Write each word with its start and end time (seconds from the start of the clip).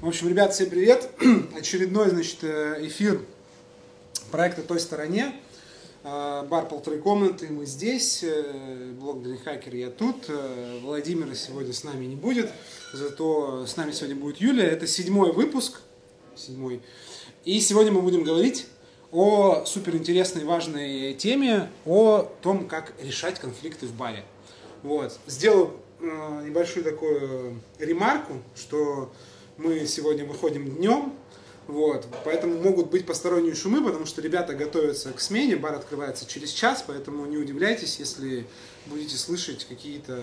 В 0.00 0.06
общем, 0.06 0.28
ребят, 0.28 0.54
всем 0.54 0.70
привет. 0.70 1.10
Очередной, 1.56 2.10
значит, 2.10 2.44
э, 2.44 2.86
эфир 2.86 3.20
проекта 4.30 4.62
«Той 4.62 4.78
стороне». 4.78 5.34
Э, 6.04 6.44
бар 6.48 6.68
полторы 6.68 6.98
комнаты, 6.98 7.48
мы 7.48 7.66
здесь. 7.66 8.22
Э, 8.22 8.92
блог 8.92 9.24
Дали 9.24 9.36
Хакер, 9.38 9.74
я 9.74 9.90
тут. 9.90 10.30
Владимира 10.82 11.34
сегодня 11.34 11.72
с 11.72 11.82
нами 11.82 12.04
не 12.04 12.14
будет. 12.14 12.48
Зато 12.92 13.66
с 13.66 13.76
нами 13.76 13.90
сегодня 13.90 14.14
будет 14.14 14.36
Юлия. 14.36 14.66
Это 14.66 14.86
седьмой 14.86 15.32
выпуск. 15.32 15.80
Седьмой. 16.36 16.80
И 17.44 17.58
сегодня 17.58 17.90
мы 17.90 18.00
будем 18.00 18.22
говорить 18.22 18.68
о 19.10 19.64
суперинтересной 19.64 20.44
важной 20.44 21.14
теме, 21.14 21.70
о 21.84 22.30
том, 22.40 22.68
как 22.68 22.92
решать 23.02 23.40
конфликты 23.40 23.86
в 23.86 23.94
баре. 23.94 24.22
Вот. 24.84 25.18
Сделаю 25.26 25.72
небольшую 26.00 26.84
такую 26.84 27.60
ремарку, 27.80 28.34
что 28.54 29.10
мы 29.58 29.86
сегодня 29.86 30.24
выходим 30.24 30.70
днем, 30.76 31.12
вот, 31.66 32.06
поэтому 32.24 32.58
могут 32.62 32.90
быть 32.90 33.04
посторонние 33.04 33.54
шумы, 33.54 33.84
потому 33.84 34.06
что 34.06 34.22
ребята 34.22 34.54
готовятся 34.54 35.12
к 35.12 35.20
смене, 35.20 35.56
бар 35.56 35.74
открывается 35.74 36.24
через 36.26 36.50
час, 36.52 36.82
поэтому 36.86 37.26
не 37.26 37.36
удивляйтесь, 37.36 37.98
если 37.98 38.46
будете 38.86 39.16
слышать 39.16 39.66
какие-то 39.66 40.22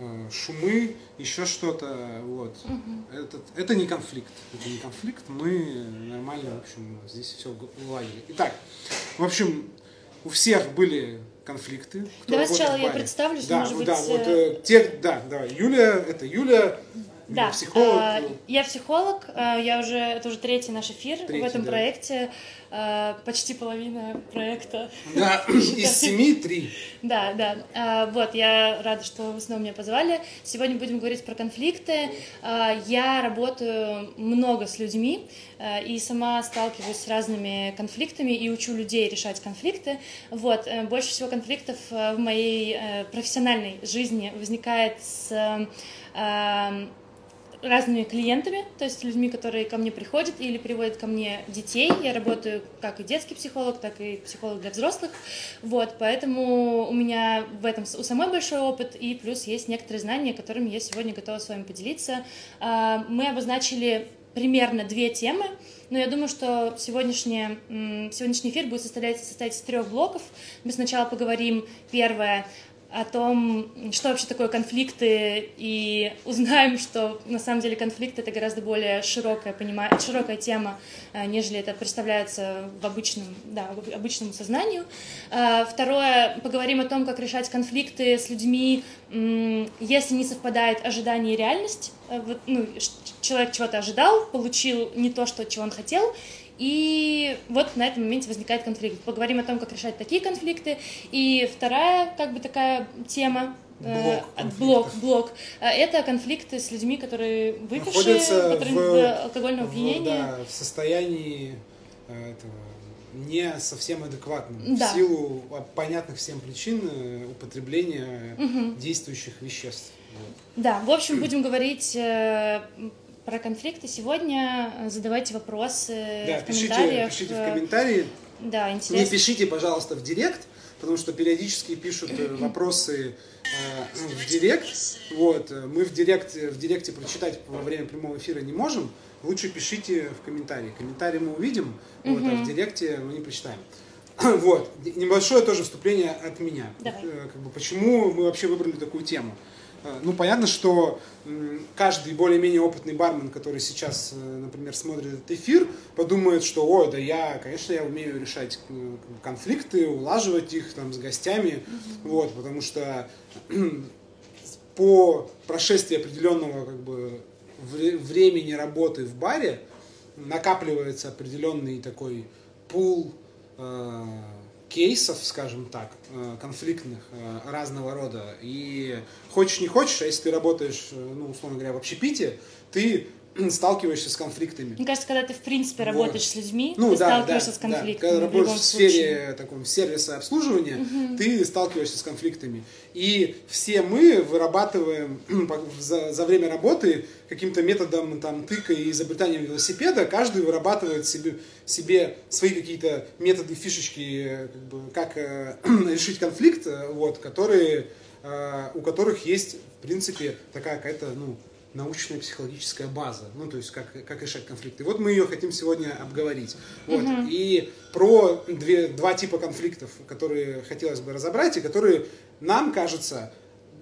э, 0.00 0.28
шумы, 0.30 0.96
еще 1.16 1.46
что-то, 1.46 2.20
вот. 2.24 2.54
Угу. 2.64 3.18
Это, 3.18 3.40
это 3.56 3.74
не 3.74 3.86
конфликт, 3.86 4.32
это 4.52 4.68
не 4.68 4.76
конфликт, 4.76 5.22
мы 5.28 5.84
нормально, 6.08 6.56
в 6.56 6.58
общем, 6.58 6.98
здесь 7.08 7.34
все 7.38 7.56
уладили. 7.88 8.22
Итак, 8.28 8.52
в 9.16 9.24
общем, 9.24 9.70
у 10.24 10.28
всех 10.28 10.72
были 10.72 11.20
конфликты. 11.46 12.06
Давай 12.26 12.46
сначала 12.46 12.76
я 12.76 12.90
представлюсь, 12.90 13.46
да, 13.46 13.60
может 13.60 13.72
ну, 13.72 13.78
быть... 13.78 13.86
Да, 13.86 13.96
вот 14.02 14.20
э, 14.26 14.60
те, 14.62 14.98
да, 15.02 15.22
да, 15.30 15.44
Юлия, 15.44 16.04
это 16.06 16.26
Юлия, 16.26 16.78
да, 17.34 17.50
психолог. 17.50 17.98
А, 18.00 18.22
я 18.48 18.64
психолог, 18.64 19.26
а, 19.34 19.56
я 19.56 19.80
уже, 19.80 19.98
это 19.98 20.28
уже 20.28 20.38
третий 20.38 20.72
наш 20.72 20.90
эфир 20.90 21.18
третий, 21.18 21.42
в 21.42 21.44
этом 21.44 21.62
да. 21.62 21.70
проекте, 21.70 22.30
а, 22.70 23.18
почти 23.24 23.54
половина 23.54 24.20
проекта. 24.32 24.90
Да, 25.14 25.44
из 25.48 25.96
семи 25.96 26.34
три. 26.34 26.70
Да, 27.02 27.32
да. 27.34 28.06
Вот, 28.12 28.34
я 28.34 28.82
рада, 28.82 29.04
что 29.04 29.30
вы 29.32 29.40
снова 29.40 29.60
меня 29.60 29.72
позвали. 29.72 30.20
Сегодня 30.42 30.76
будем 30.76 30.98
говорить 30.98 31.24
про 31.24 31.34
конфликты. 31.34 32.10
Я 32.86 33.22
работаю 33.22 34.12
много 34.16 34.66
с 34.66 34.78
людьми 34.78 35.26
и 35.86 35.98
сама 35.98 36.42
сталкиваюсь 36.42 36.96
с 36.96 37.08
разными 37.08 37.74
конфликтами 37.76 38.32
и 38.32 38.50
учу 38.50 38.74
людей 38.74 39.08
решать 39.08 39.40
конфликты. 39.40 39.98
Вот, 40.30 40.66
э, 40.66 40.84
больше 40.84 41.10
всего 41.10 41.28
конфликтов 41.28 41.76
в 41.90 42.16
моей 42.16 42.76
э, 42.78 43.04
профессиональной 43.04 43.78
жизни 43.82 44.32
возникает 44.36 44.96
с 45.02 45.68
разными 47.62 48.04
клиентами, 48.04 48.64
то 48.78 48.84
есть 48.84 49.04
людьми, 49.04 49.28
которые 49.28 49.64
ко 49.64 49.76
мне 49.76 49.90
приходят 49.90 50.34
или 50.38 50.58
приводят 50.58 50.96
ко 50.96 51.06
мне 51.06 51.40
детей. 51.48 51.90
Я 52.02 52.12
работаю 52.12 52.62
как 52.80 53.00
и 53.00 53.04
детский 53.04 53.34
психолог, 53.34 53.80
так 53.80 54.00
и 54.00 54.16
психолог 54.16 54.60
для 54.60 54.70
взрослых. 54.70 55.10
Вот, 55.62 55.96
поэтому 55.98 56.88
у 56.88 56.92
меня 56.92 57.44
в 57.60 57.66
этом 57.66 57.84
у 57.84 58.02
самой 58.02 58.28
большой 58.30 58.60
опыт, 58.60 58.96
и 58.96 59.14
плюс 59.14 59.44
есть 59.44 59.68
некоторые 59.68 60.00
знания, 60.00 60.32
которыми 60.32 60.68
я 60.68 60.80
сегодня 60.80 61.12
готова 61.12 61.38
с 61.38 61.48
вами 61.48 61.62
поделиться. 61.62 62.24
А, 62.60 63.04
мы 63.08 63.28
обозначили 63.28 64.08
примерно 64.34 64.84
две 64.84 65.10
темы, 65.10 65.44
но 65.90 65.98
я 65.98 66.06
думаю, 66.06 66.28
что 66.28 66.76
сегодняшний, 66.78 67.58
сегодняшний 68.12 68.50
эфир 68.50 68.66
будет 68.66 68.82
состоять, 68.82 69.18
состоять 69.18 69.54
из 69.54 69.60
трех 69.60 69.88
блоков. 69.88 70.22
Мы 70.62 70.72
сначала 70.72 71.04
поговорим, 71.04 71.66
первое, 71.90 72.46
о 72.92 73.04
том, 73.04 73.70
что 73.92 74.08
вообще 74.08 74.26
такое 74.26 74.48
конфликты, 74.48 75.50
и 75.56 76.12
узнаем, 76.24 76.78
что 76.78 77.20
на 77.26 77.38
самом 77.38 77.60
деле 77.60 77.76
конфликт 77.76 78.18
это 78.18 78.30
гораздо 78.32 78.62
более 78.62 79.02
широкая, 79.02 79.52
понима... 79.52 79.88
широкая 80.04 80.36
тема, 80.36 80.78
э, 81.12 81.24
нежели 81.26 81.58
это 81.58 81.72
представляется 81.72 82.68
в 82.80 82.86
обычном, 82.86 83.26
да, 83.44 83.68
в 83.74 83.94
обычному 83.94 84.32
сознанию. 84.32 84.84
Э, 85.30 85.64
второе, 85.66 86.38
поговорим 86.42 86.80
о 86.80 86.84
том, 86.84 87.06
как 87.06 87.20
решать 87.20 87.48
конфликты 87.48 88.18
с 88.18 88.28
людьми, 88.28 88.82
если 89.10 90.14
не 90.14 90.24
совпадает 90.24 90.84
ожидание 90.84 91.34
и 91.34 91.36
реальность. 91.36 91.92
Э, 92.08 92.20
ну, 92.46 92.66
человек 93.20 93.52
чего-то 93.52 93.78
ожидал, 93.78 94.26
получил 94.26 94.90
не 94.96 95.10
то, 95.10 95.26
что, 95.26 95.44
чего 95.44 95.64
он 95.64 95.70
хотел, 95.70 96.14
и 96.60 97.38
вот 97.48 97.74
на 97.74 97.86
этом 97.86 98.04
моменте 98.04 98.28
возникает 98.28 98.64
конфликт. 98.64 99.00
Поговорим 99.00 99.40
о 99.40 99.42
том, 99.42 99.58
как 99.58 99.72
решать 99.72 99.96
такие 99.96 100.20
конфликты. 100.20 100.76
И 101.10 101.50
вторая, 101.56 102.14
как 102.18 102.34
бы 102.34 102.40
такая 102.40 102.86
тема, 103.08 103.56
э, 103.80 104.20
Блок, 104.36 104.58
блок, 104.58 104.94
блок. 104.96 105.32
Э, 105.60 105.68
это 105.68 106.02
конфликты 106.02 106.60
с 106.60 106.70
людьми, 106.70 106.98
которые 106.98 107.54
выпившие, 107.54 108.18
которые 108.18 108.74
в, 108.74 109.22
алкогольного 109.22 109.70
опьянения. 109.70 110.18
Да, 110.18 110.44
в 110.46 110.50
состоянии 110.50 111.54
э, 112.08 112.32
этого 112.32 112.52
не 113.14 113.58
совсем 113.58 114.04
адекватным 114.04 114.76
да. 114.76 114.86
в 114.86 114.94
силу 114.94 115.42
понятных 115.74 116.18
всем 116.18 116.40
причин 116.40 116.82
употребления 117.30 118.36
угу. 118.36 118.74
действующих 118.78 119.40
веществ. 119.40 119.92
Да, 120.56 120.80
в 120.80 120.90
общем, 120.90 121.20
будем 121.20 121.40
говорить 121.40 121.96
про 123.24 123.38
конфликты 123.38 123.88
сегодня. 123.88 124.72
Э, 124.78 124.90
задавайте 124.90 125.34
вопросы 125.34 126.24
да, 126.26 126.40
в 126.40 126.46
пишите, 126.46 126.68
комментариях. 126.68 127.10
Пишите 127.10 127.34
в 127.34 127.48
комментарии. 127.52 128.06
Да, 128.40 128.72
интересно. 128.72 129.04
Не 129.04 129.10
пишите, 129.10 129.46
пожалуйста, 129.46 129.94
в 129.94 130.02
директ, 130.02 130.46
потому 130.80 130.96
что 130.96 131.12
периодически 131.12 131.74
пишут 131.74 132.12
э, 132.18 132.36
вопросы 132.36 133.14
э, 133.44 133.98
в 134.04 134.26
директ. 134.30 134.66
Вот, 135.16 135.50
мы 135.50 135.84
в 135.84 135.92
директе, 135.92 136.50
в 136.50 136.58
директе 136.58 136.92
прочитать 136.92 137.40
во 137.48 137.60
время 137.60 137.86
прямого 137.86 138.16
эфира 138.16 138.40
не 138.40 138.52
можем. 138.52 138.90
Лучше 139.22 139.50
пишите 139.50 140.08
в 140.08 140.24
комментарии. 140.24 140.72
Комментарии 140.78 141.18
мы 141.18 141.34
увидим, 141.34 141.78
угу. 142.04 142.14
вот, 142.14 142.32
а 142.32 142.36
в 142.36 142.46
директе 142.46 142.98
мы 142.98 143.12
не 143.12 143.20
прочитаем. 143.20 143.58
Вот, 144.40 144.70
небольшое 144.96 145.42
тоже 145.42 145.62
вступление 145.62 146.10
от 146.10 146.40
меня. 146.40 146.72
Давай. 146.80 147.02
Как 147.02 147.36
бы, 147.36 147.50
почему 147.50 148.12
мы 148.12 148.24
вообще 148.24 148.48
выбрали 148.48 148.72
такую 148.72 149.04
тему? 149.04 149.34
Э, 149.82 149.98
ну, 150.02 150.12
понятно, 150.12 150.46
что 150.46 151.00
каждый 151.76 152.14
более-менее 152.14 152.60
опытный 152.60 152.94
бармен, 152.94 153.30
который 153.30 153.60
сейчас, 153.60 154.12
э, 154.14 154.16
например, 154.16 154.74
смотрит 154.74 155.14
этот 155.14 155.30
эфир, 155.30 155.66
подумает, 155.96 156.42
что, 156.44 156.66
ой, 156.66 156.90
да 156.90 156.98
я, 156.98 157.38
конечно, 157.38 157.72
я 157.72 157.84
умею 157.84 158.20
решать 158.20 158.58
э, 158.68 158.96
конфликты, 159.22 159.88
улаживать 159.88 160.52
их 160.52 160.72
там 160.74 160.92
с 160.92 160.98
гостями, 160.98 161.62
mm-hmm. 161.64 162.08
вот, 162.08 162.34
потому 162.34 162.60
что 162.60 163.08
по 164.76 165.30
прошествии 165.46 165.96
определенного 165.96 166.66
как 166.66 166.80
бы 166.80 167.20
времени 167.62 168.52
работы 168.52 169.04
в 169.04 169.14
баре 169.14 169.60
накапливается 170.16 171.08
определенный 171.08 171.80
такой 171.80 172.26
пул 172.68 173.12
кейсов, 174.70 175.18
скажем 175.22 175.66
так, 175.66 175.90
э, 176.10 176.36
конфликтных 176.40 177.00
э, 177.12 177.40
разного 177.44 177.92
рода. 177.92 178.36
И 178.40 178.98
хочешь 179.30 179.60
не 179.60 179.66
хочешь, 179.66 180.00
а 180.00 180.06
если 180.06 180.22
ты 180.22 180.30
работаешь, 180.30 180.88
э, 180.92 181.14
ну, 181.14 181.30
условно 181.30 181.58
говоря, 181.58 181.74
в 181.74 181.76
общепите, 181.76 182.38
ты 182.70 183.08
сталкиваешься 183.50 184.10
с 184.10 184.16
конфликтами. 184.16 184.74
Мне 184.74 184.86
кажется, 184.86 185.06
когда 185.06 185.26
ты 185.26 185.34
в 185.34 185.38
принципе 185.38 185.84
работаешь 185.84 186.24
вот. 186.24 186.32
с 186.32 186.34
людьми, 186.34 186.74
ну, 186.76 186.92
ты 186.92 186.98
да, 186.98 187.06
сталкиваешься 187.06 187.50
да, 187.50 187.54
с 187.54 187.58
конфликтами. 187.58 187.92
Да. 187.92 188.00
Когда 188.00 188.20
работаешь 188.20 188.60
в 188.60 188.64
сфере 188.64 189.34
таком 189.36 189.64
сервиса 189.64 190.16
обслуживания, 190.16 190.76
угу. 190.76 191.16
ты 191.16 191.44
сталкиваешься 191.44 191.98
с 191.98 192.02
конфликтами. 192.02 192.64
И 192.94 193.36
все 193.48 193.82
мы 193.82 194.22
вырабатываем 194.22 195.20
за, 195.80 196.12
за 196.12 196.26
время 196.26 196.48
работы 196.48 197.06
каким-то 197.28 197.62
методом 197.62 198.20
там, 198.20 198.44
тыка 198.44 198.72
и 198.72 198.90
изобретания 198.90 199.38
велосипеда, 199.38 200.04
каждый 200.06 200.42
вырабатывает 200.42 201.06
себе, 201.06 201.36
себе 201.64 202.16
свои 202.28 202.50
какие-то 202.50 203.06
методы, 203.18 203.54
фишечки, 203.54 204.48
как, 204.52 204.62
бы, 204.62 204.90
как 204.90 205.16
э, 205.16 205.56
решить 205.88 206.18
конфликт, 206.18 206.66
вот, 206.90 207.18
которые, 207.18 207.86
э, 208.22 208.70
у 208.74 208.80
которых 208.80 209.24
есть, 209.24 209.56
в 209.78 209.82
принципе, 209.82 210.36
такая 210.52 210.76
какая-то, 210.76 211.10
ну, 211.14 211.36
научная 211.74 212.18
психологическая 212.18 212.88
база, 212.88 213.24
ну 213.34 213.46
то 213.48 213.56
есть 213.56 213.70
как, 213.70 213.92
как 214.04 214.22
решать 214.22 214.46
конфликты. 214.46 214.84
Вот 214.84 214.98
мы 214.98 215.10
ее 215.10 215.26
хотим 215.26 215.52
сегодня 215.52 215.96
обговорить. 216.00 216.56
Вот. 216.86 217.02
Угу. 217.02 217.28
И 217.30 217.72
про 217.92 218.44
две, 218.48 218.88
два 218.88 219.14
типа 219.14 219.38
конфликтов, 219.38 219.90
которые 220.06 220.62
хотелось 220.62 221.00
бы 221.00 221.12
разобрать, 221.12 221.56
и 221.56 221.60
которые 221.60 222.06
нам 222.40 222.72
кажется 222.72 223.32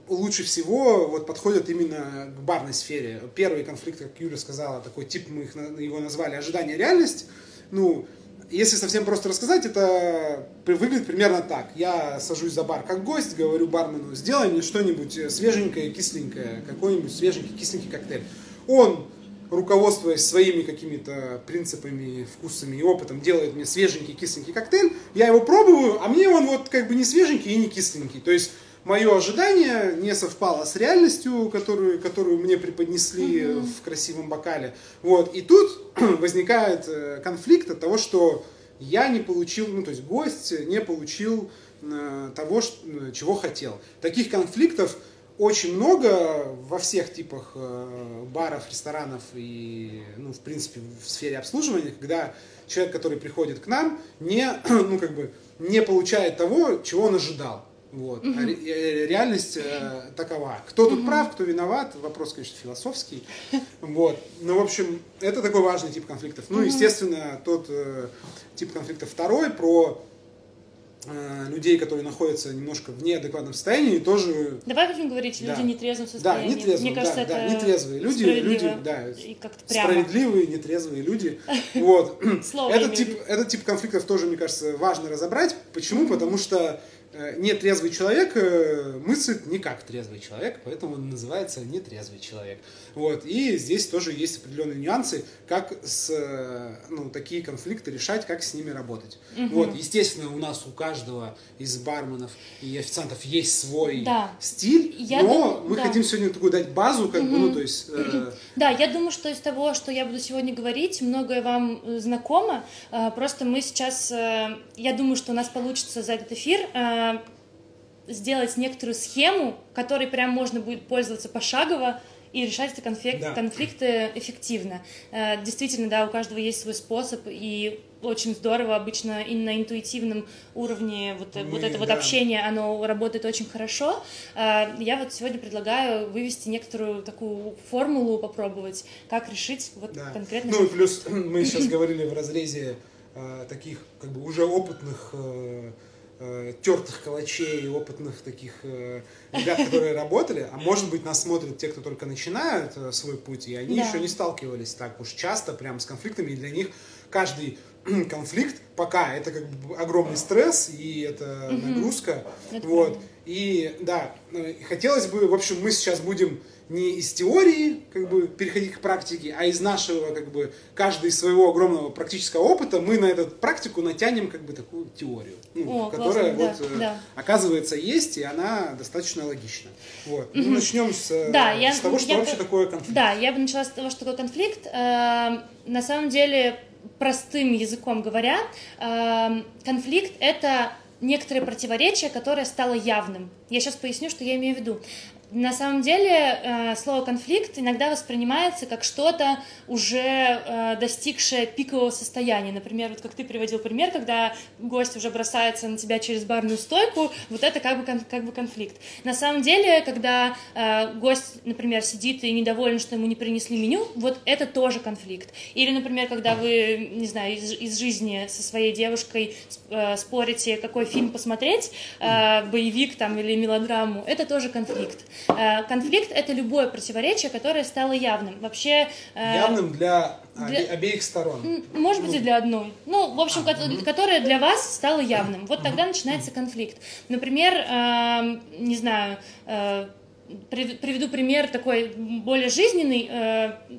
лучше 0.08 0.42
всего 0.42 1.06
вот 1.06 1.26
подходят 1.26 1.68
именно 1.68 2.32
к 2.36 2.40
барной 2.40 2.74
сфере. 2.74 3.22
Первый 3.34 3.64
конфликт, 3.64 3.98
как 3.98 4.18
Юля 4.18 4.36
сказала, 4.36 4.80
такой 4.80 5.04
тип, 5.04 5.28
мы 5.28 5.42
их, 5.42 5.54
его 5.54 6.00
назвали 6.00 6.34
ожидание-реальность. 6.34 7.26
Ну, 7.70 8.06
если 8.50 8.76
совсем 8.76 9.04
просто 9.04 9.28
рассказать, 9.28 9.66
это 9.66 10.46
выглядит 10.66 11.06
примерно 11.06 11.42
так. 11.42 11.70
Я 11.74 12.18
сажусь 12.20 12.52
за 12.52 12.62
бар 12.62 12.82
как 12.82 13.04
гость, 13.04 13.36
говорю 13.36 13.68
бармену, 13.68 14.14
сделай 14.14 14.48
мне 14.48 14.62
что-нибудь 14.62 15.16
э, 15.18 15.30
свеженькое, 15.30 15.90
кисленькое, 15.90 16.62
какой-нибудь 16.66 17.14
свеженький, 17.14 17.56
кисленький 17.56 17.90
коктейль. 17.90 18.22
Он, 18.66 19.06
руководствуясь 19.50 20.24
своими 20.24 20.62
какими-то 20.62 21.42
принципами, 21.46 22.26
вкусами 22.36 22.76
и 22.76 22.82
опытом, 22.82 23.20
делает 23.20 23.54
мне 23.54 23.66
свеженький, 23.66 24.14
кисленький 24.14 24.52
коктейль. 24.52 24.92
Я 25.14 25.28
его 25.28 25.40
пробую, 25.40 26.02
а 26.02 26.08
мне 26.08 26.28
он 26.28 26.46
вот 26.46 26.68
как 26.68 26.88
бы 26.88 26.94
не 26.94 27.04
свеженький 27.04 27.52
и 27.52 27.56
не 27.56 27.68
кисленький. 27.68 28.20
То 28.20 28.30
есть 28.30 28.52
мое 28.88 29.14
ожидание 29.14 29.94
не 29.96 30.14
совпало 30.14 30.64
с 30.64 30.74
реальностью, 30.74 31.50
которую, 31.50 32.00
которую 32.00 32.38
мне 32.38 32.56
преподнесли 32.56 33.42
mm-hmm. 33.42 33.60
в 33.60 33.82
красивом 33.82 34.28
бокале. 34.30 34.74
Вот. 35.02 35.34
И 35.34 35.42
тут 35.42 35.92
возникает 35.96 36.88
э, 36.88 37.20
конфликт 37.22 37.70
от 37.70 37.80
того, 37.80 37.98
что 37.98 38.46
я 38.80 39.08
не 39.08 39.20
получил, 39.20 39.66
ну 39.68 39.82
то 39.82 39.90
есть 39.90 40.04
гость 40.04 40.58
не 40.66 40.80
получил 40.80 41.50
э, 41.82 42.30
того, 42.34 42.62
что, 42.62 43.12
чего 43.12 43.34
хотел. 43.34 43.78
Таких 44.00 44.30
конфликтов 44.30 44.96
очень 45.36 45.76
много 45.76 46.46
во 46.68 46.78
всех 46.78 47.12
типах 47.12 47.52
э, 47.56 48.24
баров, 48.32 48.70
ресторанов 48.70 49.22
и, 49.34 50.02
ну, 50.16 50.32
в 50.32 50.40
принципе, 50.40 50.80
в 51.04 51.08
сфере 51.08 51.36
обслуживания, 51.36 51.90
когда 51.90 52.34
человек, 52.66 52.94
который 52.94 53.18
приходит 53.18 53.58
к 53.58 53.66
нам, 53.66 54.00
не, 54.18 54.50
ну, 54.70 54.98
как 54.98 55.14
бы, 55.14 55.30
не 55.58 55.82
получает 55.82 56.38
того, 56.38 56.78
чего 56.82 57.04
он 57.04 57.16
ожидал. 57.16 57.68
Вот. 57.92 58.24
Угу. 58.24 58.38
А 58.38 58.42
ре- 58.42 59.06
реальность 59.06 59.56
э, 59.56 60.10
такова. 60.14 60.58
Кто 60.68 60.88
тут 60.88 61.00
угу. 61.00 61.06
прав, 61.06 61.32
кто 61.32 61.44
виноват, 61.44 61.94
вопрос, 62.02 62.34
конечно, 62.34 62.56
философский. 62.62 63.22
Вот. 63.80 64.18
Но, 64.40 64.58
в 64.58 64.62
общем, 64.62 65.00
это 65.20 65.40
такой 65.40 65.62
важный 65.62 65.90
тип 65.90 66.06
конфликтов. 66.06 66.46
Ну, 66.48 66.58
угу. 66.58 66.66
естественно, 66.66 67.40
тот 67.44 67.66
э, 67.68 68.08
тип 68.56 68.72
конфликтов 68.72 69.10
второй 69.10 69.50
про 69.50 70.04
Э, 71.10 71.46
людей, 71.48 71.78
которые 71.78 72.04
находятся 72.04 72.52
немножко 72.52 72.90
в 72.90 73.02
неадекватном 73.02 73.54
состоянии, 73.54 73.98
тоже... 73.98 74.60
Давай 74.66 74.92
будем 74.92 75.08
говорить, 75.08 75.40
люди 75.40 75.54
да. 75.56 75.62
нетрезвом 75.62 76.06
состоянии. 76.06 76.50
Да, 76.50 76.54
нетрезвые, 76.56 76.90
Мне 76.90 76.94
кажется, 76.94 77.16
да, 77.16 77.22
это 77.22 77.32
да, 77.32 77.48
нетрезвые 77.48 78.00
люди, 78.00 78.24
люди, 78.24 78.76
да, 78.84 79.08
и 79.08 79.34
как-то 79.34 79.64
прямо. 79.64 79.88
справедливые, 79.88 80.46
нетрезвые 80.48 81.02
люди. 81.02 81.40
Вот. 81.74 82.22
Этот 82.22 82.94
тип, 82.94 83.20
этот 83.26 83.48
тип 83.48 83.64
конфликтов 83.64 84.04
тоже, 84.04 84.26
мне 84.26 84.36
кажется, 84.36 84.76
важно 84.76 85.08
разобрать. 85.08 85.54
Почему? 85.72 86.08
Потому 86.08 86.36
что 86.36 86.80
нетрезвый 87.38 87.90
человек 87.90 88.36
э, 88.36 89.00
мыслит 89.04 89.46
не 89.46 89.58
как 89.58 89.82
трезвый 89.82 90.20
человек, 90.20 90.60
поэтому 90.64 90.94
он 90.94 91.10
называется 91.10 91.60
нетрезвый 91.60 92.20
человек. 92.20 92.58
Вот. 92.94 93.24
И 93.24 93.56
здесь 93.56 93.86
тоже 93.86 94.12
есть 94.12 94.38
определенные 94.38 94.78
нюансы, 94.78 95.24
как 95.46 95.72
с, 95.82 96.10
э, 96.10 96.76
ну, 96.90 97.10
такие 97.10 97.42
конфликты 97.42 97.90
решать, 97.90 98.26
как 98.26 98.42
с 98.42 98.54
ними 98.54 98.70
работать. 98.70 99.18
Угу. 99.36 99.48
Вот. 99.48 99.74
Естественно, 99.74 100.32
у 100.32 100.38
нас 100.38 100.66
у 100.66 100.70
каждого 100.70 101.36
из 101.58 101.76
барменов 101.78 102.30
и 102.62 102.76
официантов 102.78 103.24
есть 103.24 103.58
свой 103.58 104.02
да. 104.02 104.32
стиль, 104.40 104.94
я 104.98 105.22
но 105.22 105.60
дум... 105.60 105.70
мы 105.70 105.76
да. 105.76 105.82
хотим 105.82 106.04
сегодня 106.04 106.30
такую 106.30 106.52
дать 106.52 106.70
базу, 106.70 107.08
как 107.08 107.22
угу. 107.22 107.30
бы, 107.30 107.38
ну, 107.38 107.52
то 107.52 107.60
есть... 107.60 107.86
Э... 107.90 108.32
Да, 108.56 108.70
я 108.70 108.88
думаю, 108.88 109.10
что 109.10 109.28
из 109.28 109.38
того, 109.38 109.74
что 109.74 109.90
я 109.90 110.04
буду 110.04 110.18
сегодня 110.18 110.54
говорить, 110.54 111.00
многое 111.00 111.42
вам 111.42 111.82
знакомо. 111.98 112.64
Просто 113.14 113.44
мы 113.44 113.60
сейчас, 113.60 114.10
я 114.10 114.92
думаю, 114.96 115.16
что 115.16 115.32
у 115.32 115.34
нас 115.34 115.48
получится 115.48 116.02
за 116.02 116.12
этот 116.12 116.32
эфир 116.32 116.60
сделать 118.06 118.56
некоторую 118.56 118.94
схему, 118.94 119.56
которой 119.74 120.06
прям 120.06 120.30
можно 120.30 120.60
будет 120.60 120.86
пользоваться 120.86 121.28
пошагово, 121.28 122.00
и 122.32 122.46
решать 122.46 122.72
эти 122.72 122.80
конфликт, 122.80 123.20
да. 123.20 123.32
конфликты 123.32 124.10
эффективно. 124.14 124.82
Э, 125.10 125.42
действительно, 125.42 125.88
да, 125.88 126.06
у 126.06 126.10
каждого 126.10 126.38
есть 126.38 126.60
свой 126.60 126.74
способ, 126.74 127.22
и 127.26 127.80
очень 128.02 128.34
здорово 128.34 128.76
обычно 128.76 129.22
и 129.22 129.34
на 129.34 129.56
интуитивном 129.56 130.26
уровне 130.54 131.16
вот, 131.18 131.34
Мы, 131.34 131.44
вот 131.44 131.62
это 131.62 131.72
да. 131.72 131.78
вот 131.78 131.90
общение, 131.90 132.42
оно 132.42 132.86
работает 132.86 133.24
очень 133.24 133.46
хорошо. 133.46 134.02
Э, 134.34 134.66
я 134.78 134.98
вот 134.98 135.12
сегодня 135.12 135.38
предлагаю 135.38 136.10
вывести 136.10 136.48
некоторую 136.48 137.02
такую 137.02 137.56
формулу, 137.70 138.18
попробовать, 138.18 138.84
как 139.08 139.30
решить 139.30 139.72
вот 139.76 139.92
да. 139.92 140.10
конкретно. 140.10 140.52
Ну 140.52 140.64
и 140.64 140.68
плюс 140.68 141.04
мы 141.08 141.44
сейчас 141.46 141.66
говорили 141.66 142.04
в 142.04 142.12
разрезе 142.12 142.76
э, 143.14 143.46
таких 143.48 143.84
как 144.00 144.10
бы 144.10 144.22
уже 144.22 144.44
опытных 144.44 145.14
э, 146.18 146.54
тертых 146.62 147.02
калачей, 147.02 147.68
опытных 147.68 148.20
таких 148.22 148.52
э, 148.62 149.02
ребят, 149.32 149.58
которые 149.64 149.92
работали, 149.94 150.46
а 150.52 150.56
может 150.56 150.90
быть 150.90 151.04
нас 151.04 151.22
смотрят 151.22 151.58
те, 151.58 151.68
кто 151.68 151.80
только 151.80 152.06
начинают 152.06 152.72
э, 152.76 152.92
свой 152.92 153.16
путь, 153.16 153.48
и 153.48 153.54
они 153.54 153.76
да. 153.76 153.86
еще 153.86 154.00
не 154.00 154.08
сталкивались 154.08 154.74
так 154.74 155.00
уж 155.00 155.10
часто 155.10 155.52
прям 155.52 155.80
с 155.80 155.86
конфликтами, 155.86 156.32
и 156.32 156.36
для 156.36 156.50
них 156.50 156.68
каждый 157.10 157.58
конфликт 158.10 158.56
пока 158.76 159.14
это 159.14 159.32
как 159.32 159.48
бы 159.48 159.76
огромный 159.76 160.16
стресс 160.16 160.70
и 160.76 161.00
это 161.00 161.50
угу. 161.50 161.66
нагрузка, 161.66 162.24
это 162.52 162.66
вот. 162.66 162.98
И 163.26 163.76
да, 163.80 164.14
э, 164.32 164.54
хотелось 164.66 165.06
бы, 165.06 165.26
в 165.26 165.34
общем, 165.34 165.60
мы 165.60 165.70
сейчас 165.70 166.00
будем 166.00 166.40
не 166.68 166.98
из 166.98 167.12
теории 167.12 167.80
как 167.92 168.08
бы 168.08 168.28
переходить 168.28 168.72
к 168.72 168.80
практике, 168.80 169.34
а 169.38 169.44
из 169.46 169.60
нашего 169.60 170.14
как 170.14 170.30
бы 170.30 170.52
каждый 170.74 171.10
из 171.10 171.18
своего 171.18 171.50
огромного 171.50 171.90
практического 171.90 172.42
опыта 172.42 172.80
мы 172.80 172.98
на 172.98 173.06
эту 173.06 173.26
практику 173.26 173.82
натянем 173.82 174.28
как 174.28 174.42
бы 174.42 174.52
такую 174.52 174.86
теорию, 174.90 175.36
ну, 175.54 175.86
О, 175.86 175.90
которая 175.90 176.34
классно, 176.34 176.66
вот 176.68 176.78
да, 176.78 176.78
да. 176.78 177.00
оказывается 177.14 177.76
есть 177.76 178.18
и 178.18 178.22
она 178.22 178.74
достаточно 178.78 179.26
логична. 179.26 179.70
Вот. 180.06 180.30
Угу. 180.30 180.42
Ну, 180.42 180.50
начнем 180.50 180.92
с, 180.92 181.30
да, 181.30 181.54
с 181.54 181.60
я, 181.60 181.74
того, 181.74 181.98
что 181.98 182.12
я 182.12 182.18
вообще 182.18 182.36
бы, 182.36 182.44
такое 182.44 182.66
конфликт. 182.66 182.94
Да, 182.94 183.12
я 183.12 183.32
бы 183.32 183.38
начала 183.38 183.64
с 183.64 183.68
того, 183.68 183.90
что 183.90 184.00
такое 184.00 184.16
конфликт. 184.16 184.66
Э, 184.66 185.42
на 185.66 185.82
самом 185.82 186.10
деле 186.10 186.60
простым 186.98 187.52
языком 187.52 188.02
говоря, 188.02 188.38
э, 188.80 189.42
конфликт 189.64 190.12
это 190.20 190.72
некоторое 191.00 191.42
противоречие, 191.42 192.10
которое 192.10 192.44
стало 192.44 192.74
явным. 192.74 193.30
Я 193.50 193.60
сейчас 193.60 193.76
поясню, 193.76 194.10
что 194.10 194.24
я 194.24 194.36
имею 194.36 194.56
в 194.56 194.58
виду. 194.58 194.80
На 195.30 195.52
самом 195.52 195.82
деле 195.82 196.40
э, 196.42 196.74
слово 196.74 197.04
конфликт 197.04 197.58
иногда 197.58 197.90
воспринимается 197.90 198.64
как 198.64 198.82
что-то 198.82 199.38
уже 199.66 199.98
э, 199.98 200.76
достигшее 200.80 201.44
пикового 201.44 201.90
состояния. 201.90 202.50
Например, 202.50 202.88
вот 202.88 203.02
как 203.02 203.12
ты 203.12 203.24
приводил 203.24 203.58
пример, 203.58 203.90
когда 203.90 204.34
гость 204.58 204.96
уже 204.96 205.10
бросается 205.10 205.68
на 205.68 205.76
тебя 205.76 205.98
через 205.98 206.24
барную 206.24 206.56
стойку, 206.56 207.12
вот 207.28 207.42
это 207.42 207.60
как 207.60 207.78
бы, 207.78 208.04
как 208.08 208.24
бы 208.24 208.32
конфликт. 208.32 208.76
На 209.04 209.12
самом 209.12 209.42
деле, 209.42 209.82
когда 209.82 210.34
э, 210.54 210.94
гость, 210.94 211.44
например, 211.44 211.82
сидит 211.82 212.24
и 212.24 212.32
недоволен, 212.32 212.78
что 212.78 212.94
ему 212.94 213.06
не 213.06 213.14
принесли 213.14 213.58
меню, 213.58 213.86
вот 213.96 214.18
это 214.24 214.46
тоже 214.46 214.80
конфликт. 214.80 215.34
Или, 215.52 215.72
например, 215.72 216.08
когда 216.08 216.36
вы, 216.36 216.88
не 216.90 217.06
знаю, 217.06 217.34
из, 217.34 217.52
из 217.52 217.78
жизни 217.78 218.26
со 218.30 218.42
своей 218.42 218.72
девушкой 218.72 219.36
спорите, 219.98 220.56
какой 220.56 220.86
фильм 220.86 221.10
посмотреть, 221.10 221.70
боевик 222.00 222.96
там 222.96 223.18
или 223.18 223.36
мелодраму, 223.36 224.02
это 224.06 224.24
тоже 224.24 224.48
конфликт. 224.48 225.04
Э, 225.28 225.62
конфликт— 225.64 226.10
это 226.14 226.32
любое 226.32 226.68
противоречие, 226.68 227.30
которое 227.30 227.64
стало 227.64 227.92
явным. 227.92 228.38
Вообще... 228.40 228.88
Э, 229.14 229.36
явным 229.36 229.72
для, 229.72 230.18
для... 230.34 230.58
обеих 230.72 231.02
сторон. 231.02 231.64
Может 231.72 232.04
быть, 232.04 232.14
и 232.14 232.18
для 232.18 232.36
одной. 232.36 232.72
Ну, 232.86 233.14
в 233.14 233.20
общем, 233.20 233.42
а, 233.46 233.50
угу. 233.50 233.84
которое 233.84 234.20
для 234.20 234.38
вас 234.38 234.74
стало 234.74 235.00
явным. 235.00 235.46
Вот 235.46 235.62
тогда 235.62 235.86
начинается 235.86 236.30
конфликт. 236.30 236.78
Например, 237.08 237.54
эм, 237.54 238.42
не 238.58 238.76
знаю 238.76 239.18
э, 239.46 239.88
приведу 240.50 241.08
пример 241.08 241.48
такой 241.48 241.88
более 241.96 242.50
жизненный, 242.50 243.10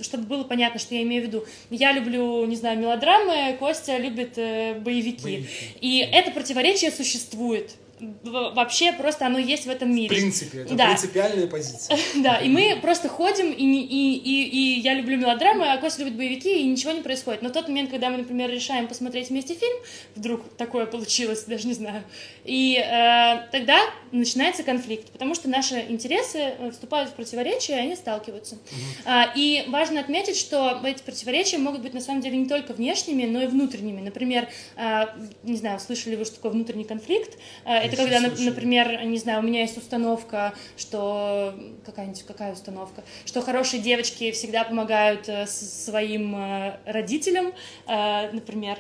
чтобы 0.02 0.24
было 0.24 0.44
понятно, 0.44 0.80
что 0.80 0.96
я 0.96 1.04
имею 1.04 1.24
в 1.24 1.28
виду. 1.28 1.46
Я 1.70 1.92
люблю, 1.92 2.44
не 2.48 2.56
знаю, 2.56 2.80
мелодрамы, 2.80 3.56
Костя 3.60 3.98
любит 3.98 4.34
боевики. 4.36 5.24
боевики. 5.24 5.48
И 5.80 6.00
это 6.00 6.32
противоречие 6.32 6.90
существует 6.90 7.76
вообще 8.24 8.94
просто 8.94 9.26
оно 9.26 9.40
есть 9.40 9.66
в 9.66 9.70
этом 9.70 9.94
мире. 9.94 10.08
В 10.08 10.18
принципе, 10.18 10.60
это 10.62 10.76
да. 10.76 10.88
принципиальная 10.88 11.48
позиция. 11.48 11.98
Да, 12.16 12.38
и 12.38 12.50
мы 12.50 12.78
просто 12.82 13.08
ходим, 13.08 13.52
и, 13.52 13.64
и, 13.64 14.16
и, 14.18 14.44
и 14.50 14.80
я 14.80 14.94
люблю 14.94 15.18
мелодрамы, 15.18 15.72
а 15.72 15.78
Костя 15.78 16.04
любит 16.04 16.18
боевики, 16.18 16.62
и 16.62 16.68
ничего 16.68 16.92
не 16.92 17.02
происходит. 17.02 17.42
Но 17.42 17.50
в 17.50 17.52
тот 17.52 17.68
момент, 17.68 17.90
когда 17.90 18.10
мы, 18.10 18.18
например, 18.18 18.50
решаем 18.50 18.88
посмотреть 18.88 19.30
вместе 19.30 19.56
фильм, 19.56 19.78
вдруг 20.16 20.42
такое 20.58 20.86
получилось, 20.86 21.44
даже 21.48 21.68
не 21.68 21.74
знаю, 21.74 22.04
и 22.46 22.78
э, 22.78 23.48
тогда 23.52 23.80
начинается 24.12 24.64
конфликт, 24.64 25.12
потому 25.12 25.36
что 25.36 25.50
наши 25.50 25.86
интересы 25.90 26.38
э, 26.38 26.72
вступают 26.72 27.10
в 27.12 27.14
противоречие, 27.14 27.78
и 27.78 27.80
они 27.80 27.96
сталкиваются. 27.96 28.58
А, 29.06 29.32
и 29.36 29.66
важно 29.68 30.00
отметить, 30.00 30.38
что 30.38 30.80
эти 30.84 31.02
противоречия 31.02 31.58
могут 31.58 31.82
быть 31.82 31.94
на 31.94 32.02
самом 32.02 32.22
деле 32.22 32.38
не 32.38 32.48
только 32.48 32.74
внешними, 32.74 33.26
но 33.26 33.42
и 33.42 33.48
внутренними. 33.48 34.02
Например, 34.02 34.48
а, 34.76 35.16
не 35.44 35.56
знаю, 35.56 35.80
слышали 35.80 36.16
вы, 36.16 36.26
что 36.26 36.36
такое 36.36 36.52
внутренний 36.52 36.84
конфликт? 36.84 37.38
А, 37.66 37.78
это 37.78 37.96
когда, 37.96 38.20
например, 38.20 39.04
не 39.06 39.18
знаю, 39.18 39.40
у 39.40 39.44
меня 39.44 39.62
есть 39.62 39.78
установка, 39.78 40.54
что 40.78 41.54
какая-нибудь 41.86 42.24
какая 42.24 42.54
установка, 42.54 43.04
что 43.26 43.42
хорошие 43.42 43.82
девочки 43.82 44.32
всегда 44.32 44.64
помогают 44.64 45.28
э, 45.30 45.46
своим 45.48 46.36
э, 46.36 46.80
родителям, 46.86 47.54
например, 47.88 48.80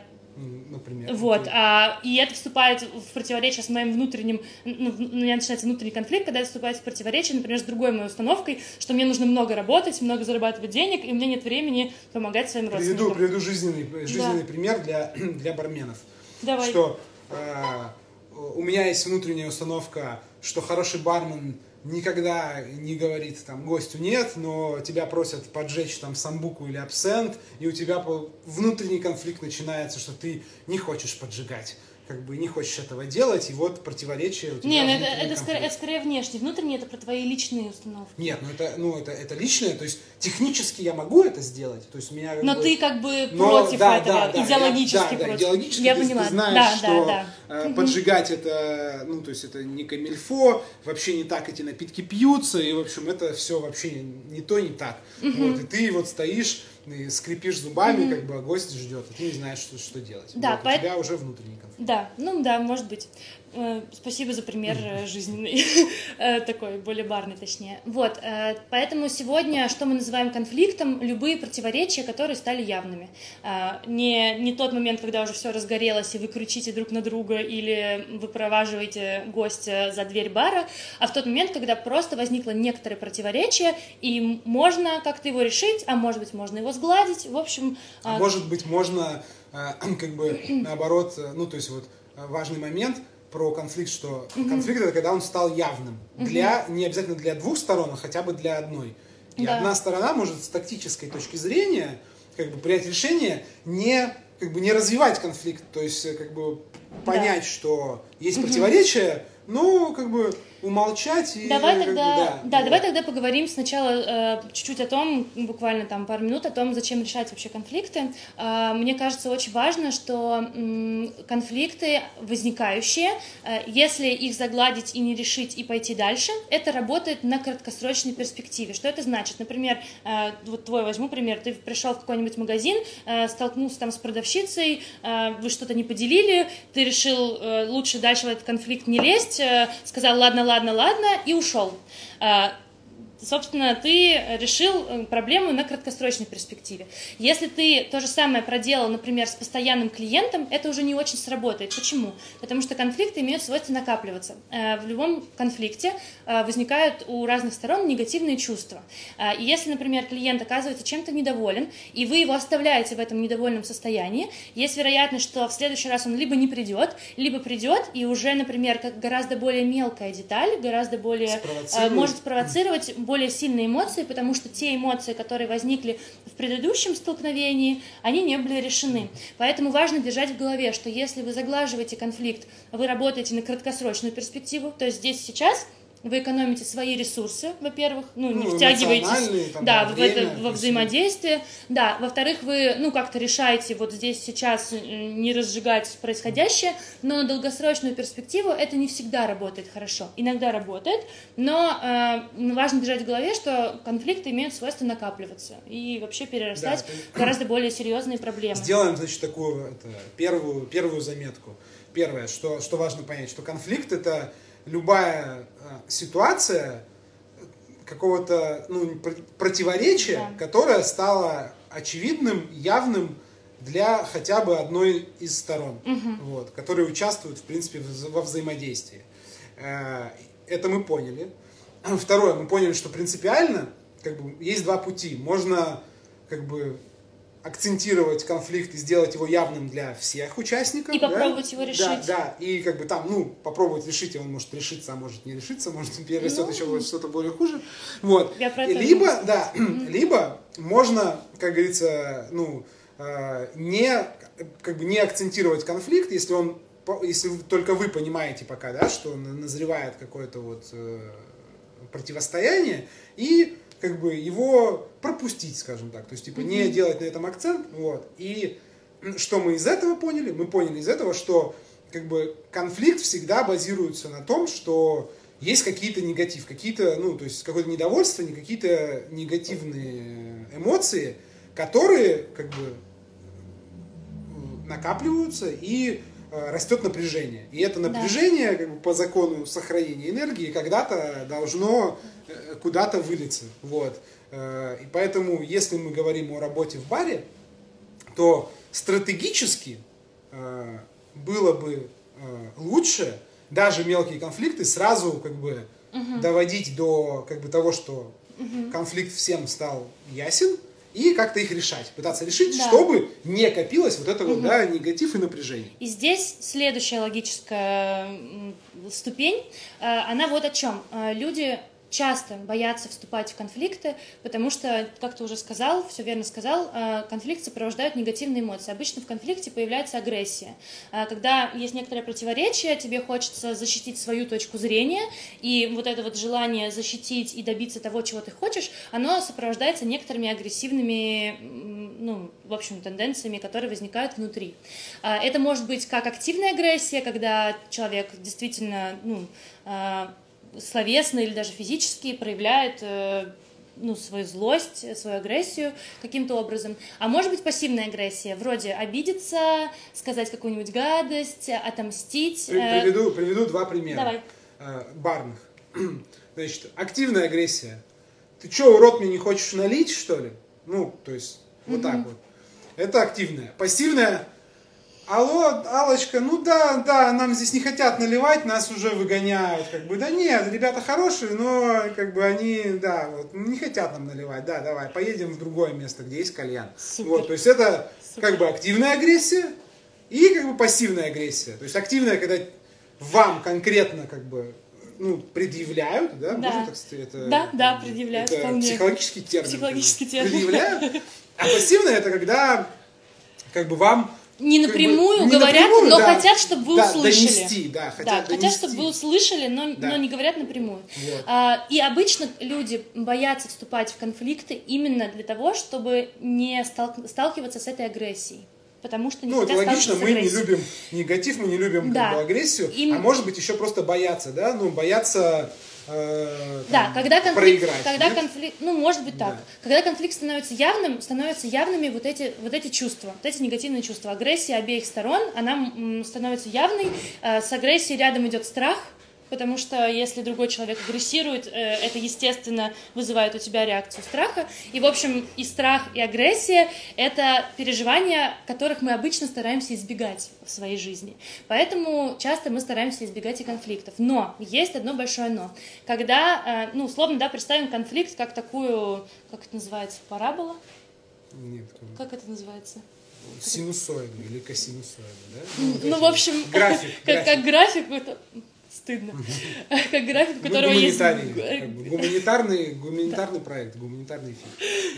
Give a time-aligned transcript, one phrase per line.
[0.70, 1.14] например.
[1.14, 5.92] Вот, а, и это вступает в противоречие с моим внутренним, ну, у меня начинается внутренний
[5.92, 9.56] конфликт, когда это вступает в противоречие, например, с другой моей установкой, что мне нужно много
[9.56, 13.14] работать, много зарабатывать денег, и у меня нет времени помогать своим родственникам.
[13.14, 14.48] Приведу, приведу жизненный, жизненный да.
[14.48, 15.98] пример для, для барменов.
[16.42, 16.70] Давай.
[16.70, 17.84] Что э,
[18.56, 24.80] у меня есть внутренняя установка, что хороший бармен никогда не говорит там гостю нет, но
[24.82, 28.04] тебя просят поджечь там самбуку или абсент, и у тебя
[28.46, 31.78] внутренний конфликт начинается, что ты не хочешь поджигать
[32.10, 34.68] как бы не хочешь этого делать, и вот противоречие у тебя.
[34.68, 36.40] Не, ну это, это, скорее, это скорее внешне.
[36.40, 38.12] Внутренне это про твои личные установки.
[38.18, 41.98] Нет, ну это, ну это, это личное, то есть технически я могу это сделать, то
[41.98, 42.34] есть меня.
[42.42, 42.64] Но бы...
[42.64, 45.28] ты как бы Но, против да, этого, да, да, идеологически я, да, против.
[45.28, 46.24] Да, идеологически я поняла.
[46.24, 47.70] ты знаешь, да, что да, да.
[47.76, 52.74] поджигать это, ну то есть это не камильфо, вообще не так эти напитки пьются, и
[52.74, 55.00] в общем это все вообще не то, не так.
[55.22, 55.32] Угу.
[55.38, 58.16] Вот, и ты вот стоишь и скрипишь зубами, mm-hmm.
[58.16, 60.32] как бы, а гость ждет, и ты не знаешь, что, что делать.
[60.36, 60.70] Да, вот, по...
[60.70, 61.80] У тебя уже внутренний конфликт.
[61.80, 63.08] Да, ну да, может быть.
[63.54, 65.08] Э, спасибо за пример mm-hmm.
[65.08, 65.66] жизненный,
[66.18, 67.80] э, такой, более барный, точнее.
[67.86, 68.20] Вот,
[68.70, 73.10] поэтому сегодня, что мы называем конфликтом, любые противоречия, которые стали явными.
[73.88, 78.06] Не, не тот момент, когда уже все разгорелось, и вы кричите друг на друга, или
[78.10, 80.68] вы проваживаете гостя за дверь бара,
[81.00, 85.96] а в тот момент, когда просто возникло некоторое противоречие, и можно как-то его решить, а
[85.96, 87.78] может быть, можно его сгладить, в общем...
[88.04, 92.98] А может быть, можно как бы наоборот, ну, то есть вот важный момент—
[93.32, 94.50] про конфликт, что mm-hmm.
[94.50, 96.00] конфликт это когда он стал явным.
[96.18, 96.26] Mm-hmm.
[96.26, 98.96] Для, не обязательно для двух сторон, а хотя бы для одной.
[99.36, 99.58] И да.
[99.58, 102.00] одна сторона может с тактической точки зрения
[102.36, 106.62] как бы принять решение не как бы не развивать конфликт, то есть как бы
[107.06, 107.46] понять, да.
[107.46, 108.44] что есть mm-hmm.
[108.44, 113.90] противоречия, но как бы умолчать и давай тогда, бы, да, да, давай тогда поговорим сначала
[113.90, 118.12] э, чуть-чуть о том, буквально там пару минут о том, зачем решать вообще конфликты.
[118.38, 123.12] Э, мне кажется очень важно, что э, конфликты возникающие,
[123.44, 128.74] э, если их загладить и не решить и пойти дальше, это работает на краткосрочной перспективе.
[128.74, 129.40] Что это значит?
[129.40, 133.98] Например, э, вот твой возьму пример, ты пришел в какой-нибудь магазин, э, столкнулся там с
[133.98, 139.00] продавщицей, э, вы что-то не поделили, ты решил э, лучше дальше в этот конфликт не
[139.00, 141.78] лезть, э, сказал, ладно, ладно, ладно, и ушел.
[143.22, 146.88] Собственно, ты решил э, проблему на краткосрочной перспективе.
[147.18, 151.76] Если ты то же самое проделал, например, с постоянным клиентом, это уже не очень сработает.
[151.76, 152.14] Почему?
[152.40, 154.38] Потому что конфликты имеют свойство накапливаться.
[154.52, 155.94] Э, в любом конфликте
[156.26, 158.82] э, возникают у разных сторон негативные чувства.
[159.40, 164.30] И если, например, клиент оказывается чем-то недоволен, и вы его оставляете в этом недовольном состоянии,
[164.56, 168.80] есть вероятность, что в следующий раз он либо не придет, либо придет, и уже, например,
[168.80, 171.42] как гораздо более мелкая деталь, гораздо более
[171.90, 178.22] может спровоцировать более сильные эмоции, потому что те эмоции, которые возникли в предыдущем столкновении, они
[178.22, 179.10] не были решены.
[179.40, 184.72] Поэтому важно держать в голове, что если вы заглаживаете конфликт, вы работаете на краткосрочную перспективу,
[184.78, 185.66] то есть здесь сейчас–
[186.04, 191.44] вы экономите свои ресурсы, во-первых, ну, не ну, втягиваетесь там, да, в это, во взаимодействие,
[191.68, 197.96] да, во-вторых, вы, ну, как-то решаете вот здесь сейчас не разжигать происходящее, но на долгосрочную
[197.96, 201.02] перспективу это не всегда работает хорошо, иногда работает,
[201.36, 207.20] но э, важно держать в голове, что конфликты имеют свойство накапливаться и вообще перерастать да,
[207.20, 208.56] гораздо более серьезные проблемы.
[208.56, 211.58] Сделаем, значит, такую это, первую, первую заметку.
[211.94, 214.32] Первое, что, что важно понять, что конфликт это
[214.70, 216.84] любая э, ситуация
[217.86, 219.00] какого-то ну,
[219.38, 220.38] противоречия, да.
[220.38, 223.18] которое стало очевидным, явным
[223.60, 226.24] для хотя бы одной из сторон, угу.
[226.24, 229.04] вот, которые участвуют, в принципе, во взаимодействии.
[229.58, 230.10] Э,
[230.48, 231.32] это мы поняли.
[231.84, 233.70] Второе, мы поняли, что принципиально
[234.04, 235.18] как бы, есть два пути.
[235.18, 235.82] Можно
[236.30, 236.80] как бы
[237.42, 240.94] акцентировать конфликт и сделать его явным для всех участников.
[240.94, 242.06] И попробовать его решить.
[242.06, 245.26] Да, да, и как бы там, ну, попробовать решить, и он может решиться, а может
[245.26, 247.62] не решиться, может перерастет ну, еще что-то более хуже.
[248.02, 248.36] Вот.
[248.38, 252.66] Я про это либо, да, либо можно, как говорится, ну,
[252.98, 254.06] э, не,
[254.62, 256.62] как бы не акцентировать конфликт, если он,
[257.04, 261.00] если только вы понимаете пока, да, что назревает какое-то вот э,
[261.94, 266.06] противостояние, и как бы его пропустить, скажем так.
[266.06, 267.68] То есть, типа, не делать на этом акцент.
[267.74, 268.10] Вот.
[268.18, 268.60] И
[269.18, 270.32] что мы из этого поняли?
[270.32, 271.56] Мы поняли из этого, что
[271.92, 277.44] как бы конфликт всегда базируется на том, что есть какие-то негатив, какие-то, ну, то есть
[277.44, 281.16] какое-то недовольство, какие-то негативные эмоции,
[281.56, 282.76] которые как бы
[284.68, 287.48] накапливаются и э, растет напряжение.
[287.52, 288.58] И это напряжение, да.
[288.58, 291.98] как бы по закону сохранения энергии, когда-то должно
[292.62, 293.46] куда-то вылиться.
[293.62, 294.00] Вот.
[294.32, 297.24] Э, и поэтому, если мы говорим о работе в баре,
[298.16, 299.80] то стратегически
[300.32, 300.80] э,
[301.16, 301.90] было бы
[302.58, 303.18] лучше
[303.50, 306.20] даже мелкие конфликты сразу как бы угу.
[306.22, 308.72] доводить до как бы того, что угу.
[308.72, 310.58] конфликт всем стал ясен,
[310.94, 312.68] и как-то их решать, пытаться решить, да.
[312.68, 314.36] чтобы не копилось вот это угу.
[314.36, 315.70] вот, да, негатив и напряжение.
[315.80, 318.10] И здесь следующая логическая
[318.92, 319.44] ступень,
[319.80, 320.82] она вот о чем.
[321.14, 321.60] Люди
[321.90, 327.04] часто боятся вступать в конфликты, потому что, как ты уже сказал, все верно сказал, э,
[327.10, 328.72] конфликт сопровождают негативные эмоции.
[328.72, 330.56] Обычно в конфликте появляется агрессия.
[330.92, 335.02] Э, когда есть некоторое противоречие, тебе хочется защитить свою точку зрения,
[335.42, 340.30] и вот это вот желание защитить и добиться того, чего ты хочешь, оно сопровождается некоторыми
[340.30, 341.38] агрессивными,
[342.00, 344.54] ну, в общем, тенденциями, которые возникают внутри.
[345.02, 349.26] Э, это может быть как активная агрессия, когда человек действительно, ну,
[350.58, 353.32] словесно или даже физически проявляет э,
[353.78, 356.76] ну, свою злость, свою агрессию каким-то образом.
[357.00, 362.48] А может быть пассивная агрессия, вроде обидеться, сказать какую-нибудь гадость, отомстить.
[362.48, 363.98] Приведу, приведу два примера.
[363.98, 364.22] Давай.
[364.60, 365.40] Э, барных.
[366.36, 367.82] Значит, активная агрессия.
[368.40, 370.32] Ты что, урод, мне не хочешь налить, что ли?
[370.66, 372.16] Ну, то есть, вот так вот.
[372.78, 373.54] Это активная.
[373.58, 374.26] Пассивная
[375.10, 379.96] Алло, Алочка, ну да, да, нам здесь не хотят наливать, нас уже выгоняют, как бы,
[379.96, 384.60] да нет, ребята хорошие, но, как бы, они, да, вот, не хотят нам наливать, да,
[384.60, 386.70] давай, поедем в другое место, где есть кальян.
[386.78, 387.10] Супер.
[387.10, 388.22] Вот, то есть это, Супер.
[388.22, 389.48] как бы, активная агрессия
[390.12, 391.54] и, как бы, пассивная агрессия.
[391.54, 392.36] То есть активная, когда
[393.00, 394.54] вам конкретно, как бы,
[395.00, 396.38] ну, предъявляют, да, да.
[396.38, 397.26] можно так сказать, это...
[397.26, 398.62] Да, да, предъявляют, это вполне.
[398.62, 399.50] психологический термин.
[399.50, 400.30] Психологический термин.
[400.30, 401.04] Предъявляют,
[401.38, 402.68] а пассивная это когда,
[403.54, 407.28] как бы, вам не напрямую не говорят, напрямую, но да, хотят, чтобы вы да, услышали.
[407.28, 408.36] Донести, да, хотят, да, донести.
[408.36, 409.90] хотят, чтобы вы услышали, но, да.
[409.90, 410.82] но не говорят напрямую.
[410.82, 411.24] Вот.
[411.28, 417.60] А, и обычно люди боятся вступать в конфликты именно для того, чтобы не стал, сталкиваться
[417.60, 418.46] с этой агрессией.
[418.82, 422.10] Потому что не ну, это логично, мы не любим негатив, мы не любим да.
[422.10, 422.96] как бы, агрессию, Им...
[422.96, 425.52] а может быть еще просто бояться, да, ну, бояться
[425.90, 427.84] э, да, когда конфликт, проиграть.
[427.84, 428.16] когда нет?
[428.16, 429.42] конфликт, ну может быть так, Да.
[429.64, 434.12] когда конфликт становится явным, становятся явными вот эти вот эти чувства, вот эти негативные чувства,
[434.12, 436.88] агрессия обеих сторон, она м, становится явной,
[437.22, 438.78] э, с агрессией рядом идет страх,
[439.30, 444.48] потому что если другой человек агрессирует, э, это, естественно, вызывает у тебя реакцию страха.
[444.74, 450.50] И, в общем, и страх, и агрессия— это переживания, которых мы обычно стараемся избегать в
[450.50, 451.16] своей жизни.
[451.48, 453.96] Поэтому часто мы стараемся избегать и конфликтов.
[453.98, 455.52] Но есть одно большое «но».
[455.86, 460.56] Когда, э, ну, условно, да, представим конфликт как такую, как это называется, парабола?
[461.34, 461.66] Нет,
[461.98, 462.82] Как это называется?
[463.42, 465.42] синусоиду или косинусоиду, да?
[465.84, 468.18] Ну, в общем, график, как, как график, это
[468.70, 469.14] стыдно.
[469.70, 471.00] Как график, у Ну, которого есть...
[471.90, 474.48] гуманитарный, гуманитарный проект, гуманитарный эфир.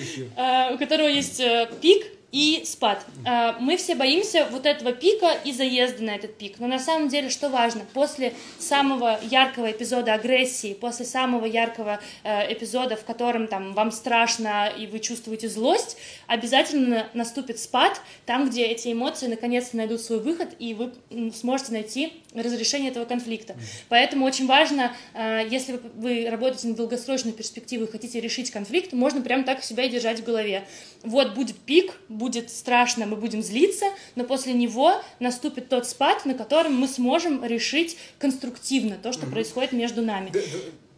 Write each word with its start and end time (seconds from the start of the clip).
эфир. 0.01 0.27
а, 0.35 0.71
у 0.73 0.77
которого 0.77 1.07
есть 1.07 1.39
э, 1.39 1.69
пик 1.81 2.05
и 2.31 2.63
спад. 2.65 3.05
А, 3.25 3.57
Мы 3.59 3.77
все 3.77 3.95
боимся 3.95 4.47
вот 4.51 4.65
этого 4.65 4.93
пика 4.93 5.31
и 5.43 5.51
заезда 5.51 6.03
на 6.03 6.15
этот 6.15 6.37
пик. 6.37 6.59
Но 6.59 6.67
на 6.67 6.79
самом 6.79 7.09
деле, 7.09 7.29
что 7.29 7.49
важно, 7.49 7.81
после 7.93 8.33
самого 8.59 9.19
яркого 9.23 9.71
эпизода 9.71 10.13
агрессии, 10.13 10.73
после 10.73 11.05
самого 11.05 11.45
яркого 11.45 11.99
э, 12.23 12.53
эпизода, 12.53 12.95
в 12.95 13.03
котором 13.03 13.47
там 13.47 13.73
вам 13.73 13.91
страшно 13.91 14.71
и 14.77 14.87
вы 14.87 14.99
чувствуете 14.99 15.49
злость, 15.49 15.97
обязательно 16.27 17.07
наступит 17.13 17.59
спад, 17.59 18.01
там, 18.25 18.49
где 18.49 18.65
эти 18.65 18.91
эмоции 18.91 19.27
наконец-то 19.27 19.75
найдут 19.77 20.01
свой 20.01 20.19
выход, 20.19 20.49
и 20.59 20.73
вы 20.73 20.93
сможете 21.33 21.73
найти 21.73 22.13
разрешение 22.33 22.91
этого 22.91 23.05
конфликта. 23.05 23.55
Поэтому 23.89 24.25
очень 24.25 24.47
важно, 24.47 24.95
э, 25.13 25.41
если 25.49 25.73
вы- 25.73 25.81
вы 25.95 26.29
работаете 26.29 26.69
на 26.69 26.75
долгосрочную 26.75 27.33
перспективу 27.35 27.85
и 27.85 27.91
хотите 27.91 28.21
решить 28.21 28.51
конфликт, 28.51 28.93
можно 28.93 29.21
прям 29.21 29.43
так 29.43 29.63
себя 29.63 29.83
и 29.83 29.89
держать 29.89 30.21
в 30.21 30.23
голове. 30.23 30.65
Вот 31.03 31.33
будет 31.33 31.57
пик, 31.57 31.99
будет 32.21 32.51
страшно, 32.51 33.07
мы 33.07 33.15
будем 33.15 33.41
злиться, 33.41 33.87
но 34.15 34.23
после 34.23 34.53
него 34.53 34.93
наступит 35.19 35.69
тот 35.69 35.87
спад, 35.87 36.23
на 36.25 36.35
котором 36.35 36.75
мы 36.75 36.87
сможем 36.87 37.43
решить 37.43 37.97
конструктивно 38.19 38.95
то, 39.01 39.11
что 39.11 39.25
происходит 39.25 39.71
между 39.71 40.03
нами. 40.03 40.31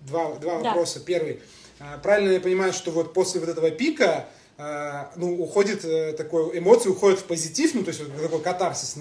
Два, 0.01 0.36
два 0.36 0.59
Да. 0.59 0.63
вопроса. 0.69 0.99
Первый. 0.99 1.39
А, 1.79 1.97
Правильно 1.97 2.31
я 2.33 2.41
понимаю, 2.41 2.73
что 2.73 2.91
вот 2.91 3.13
после 3.13 3.39
вот 3.39 3.47
этого 3.49 3.71
пика 3.71 4.27
ну, 5.15 5.41
уходит 5.41 5.83
э, 5.83 6.13
такой, 6.13 6.57
эмоции 6.59 6.89
уходят 6.89 7.19
в 7.19 7.23
позитив, 7.23 7.73
ну, 7.73 7.81
то 7.83 7.89
есть 7.89 8.01
вот 8.01 8.21
такой 8.21 8.39
катарсис, 8.41 8.95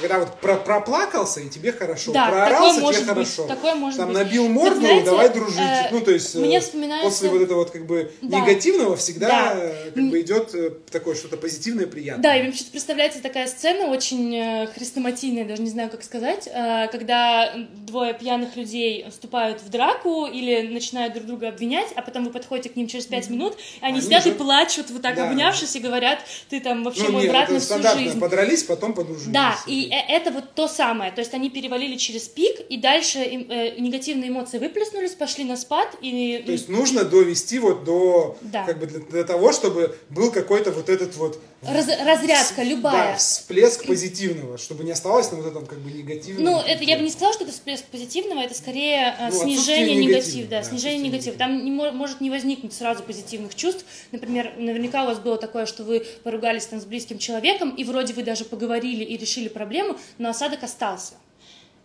когда 0.00 0.20
вот 0.20 0.40
про- 0.40 0.56
проплакался, 0.56 1.40
и 1.40 1.48
тебе 1.50 1.70
хорошо, 1.72 2.12
Да, 2.12 2.28
проорался, 2.28 2.76
такое 2.76 2.80
может 2.80 3.02
тебе 3.02 3.14
быть, 3.14 3.28
хорошо. 3.36 3.46
такое 3.46 3.74
может 3.74 3.98
Там 3.98 4.08
быть. 4.08 4.16
набил 4.18 4.48
морду, 4.48 4.80
знаете, 4.80 5.04
давай 5.04 5.28
дружить. 5.28 5.58
э, 5.58 5.88
ну, 5.92 6.00
то 6.00 6.10
есть 6.10 6.34
э, 6.34 6.38
мне 6.38 6.60
вспоминается- 6.60 7.04
после 7.10 7.28
вот 7.28 7.42
этого 7.42 7.58
вот 7.58 7.70
как 7.70 7.86
бы 7.86 8.10
Да. 8.22 8.40
негативного 8.40 8.96
всегда 8.96 9.28
Да. 9.28 9.52
э, 9.56 9.90
как 9.94 10.08
бы 10.08 10.20
идет 10.22 10.54
э, 10.54 10.70
такое 10.90 11.14
что-то 11.14 11.36
позитивное, 11.36 11.86
приятное. 11.86 12.22
Да, 12.22 12.36
и 12.36 12.42
мне 12.42 12.50
почему-то 12.52 12.72
представляется 12.72 13.20
такая 13.22 13.46
сцена 13.48 13.86
очень 13.90 14.34
э, 14.34 14.66
хрестоматийная, 14.74 15.44
даже 15.44 15.60
не 15.62 15.70
знаю, 15.70 15.90
как 15.90 16.02
сказать, 16.04 16.46
э, 16.50 16.88
когда 16.90 17.52
двое 17.86 18.14
пьяных 18.14 18.56
людей 18.56 19.04
вступают 19.10 19.60
в 19.60 19.68
драку 19.68 20.26
или 20.26 20.62
начинают 20.68 21.12
друг 21.14 21.26
друга 21.26 21.48
обвинять, 21.48 21.88
а 21.94 22.02
потом 22.02 22.24
вы 22.24 22.30
подходите 22.30 22.70
к 22.70 22.76
ним 22.76 22.86
через 22.88 23.04
пять 23.06 23.28
минут, 23.28 23.54
и 23.56 23.84
они 23.84 23.92
Они 23.98 24.00
сидят 24.00 24.24
и 24.26 24.30
уже- 24.30 24.38
плачут, 24.86 24.90
вот 24.90 25.02
так 25.02 25.16
Да. 25.16 25.28
обнявшись, 25.30 25.76
и 25.76 25.80
говорят, 25.80 26.20
ты 26.48 26.60
там 26.60 26.84
вообще 26.84 27.04
ну, 27.04 27.12
мой 27.12 27.22
нет, 27.22 27.32
брат 27.32 27.50
на 27.50 27.60
всю 27.60 27.82
жизнь. 27.98 28.20
подрались, 28.20 28.62
потом 28.62 28.92
подружились. 28.94 29.32
Да, 29.32 29.56
и 29.66 29.88
э- 29.90 30.12
это 30.12 30.30
вот 30.30 30.54
то 30.54 30.68
самое. 30.68 31.12
То 31.12 31.20
есть 31.20 31.34
они 31.34 31.50
перевалили 31.50 31.96
через 31.96 32.28
пик, 32.28 32.60
и 32.68 32.76
дальше 32.76 33.18
э, 33.20 33.78
негативные 33.78 34.28
эмоции 34.30 34.58
выплеснулись, 34.58 35.12
пошли 35.12 35.44
на 35.44 35.56
спад, 35.56 35.96
и... 36.00 36.42
То 36.46 36.52
есть 36.52 36.68
нужно 36.68 37.04
довести 37.04 37.58
вот 37.58 37.84
до, 37.84 38.36
Да. 38.40 38.64
как 38.64 38.78
бы 38.78 38.86
для, 38.86 39.00
для 39.00 39.24
того, 39.24 39.52
чтобы 39.52 39.96
был 40.10 40.30
какой-то 40.30 40.70
вот 40.72 40.88
этот 40.88 41.16
вот 41.16 41.40
раз- 41.62 41.88
разрядка 42.04 42.62
любая. 42.62 43.12
Да, 43.12 43.16
всплеск 43.16 43.86
позитивного, 43.86 44.58
чтобы 44.58 44.84
не 44.84 44.92
осталось 44.92 45.30
на 45.30 45.38
вот 45.38 45.46
этом 45.46 45.66
как 45.66 45.78
бы 45.78 45.90
негативном. 45.90 46.44
Ну, 46.44 46.60
это 46.60 46.84
я 46.84 46.96
бы 46.96 47.02
не 47.02 47.10
сказала, 47.10 47.32
что 47.34 47.44
это 47.44 47.52
всплеск 47.52 47.84
позитивного, 47.86 48.40
это 48.40 48.54
скорее 48.54 49.14
э, 49.18 49.28
Ну, 49.32 49.42
снижение 49.42 49.96
негатива, 49.96 50.48
да, 50.48 50.62
да, 50.62 50.68
снижение 50.68 51.08
негатива. 51.08 51.36
Там 51.36 51.64
не 51.64 51.70
мо- 51.70 51.92
может 51.92 52.20
не 52.20 52.30
возникнуть 52.30 52.72
сразу 52.72 53.02
позитивных 53.02 53.54
чувств. 53.54 53.84
Например, 54.12 54.52
наверняка 54.76 55.04
у 55.04 55.06
вас 55.06 55.18
было 55.18 55.38
такое, 55.38 55.66
что 55.66 55.82
вы 55.82 56.06
поругались 56.22 56.66
там 56.66 56.80
с 56.80 56.84
близким 56.84 57.18
человеком, 57.18 57.70
и 57.70 57.84
вроде 57.84 58.12
вы 58.12 58.22
даже 58.22 58.44
поговорили 58.44 59.04
и 59.04 59.16
решили 59.16 59.48
проблему, 59.48 59.96
но 60.18 60.28
осадок 60.28 60.62
остался. 60.62 61.14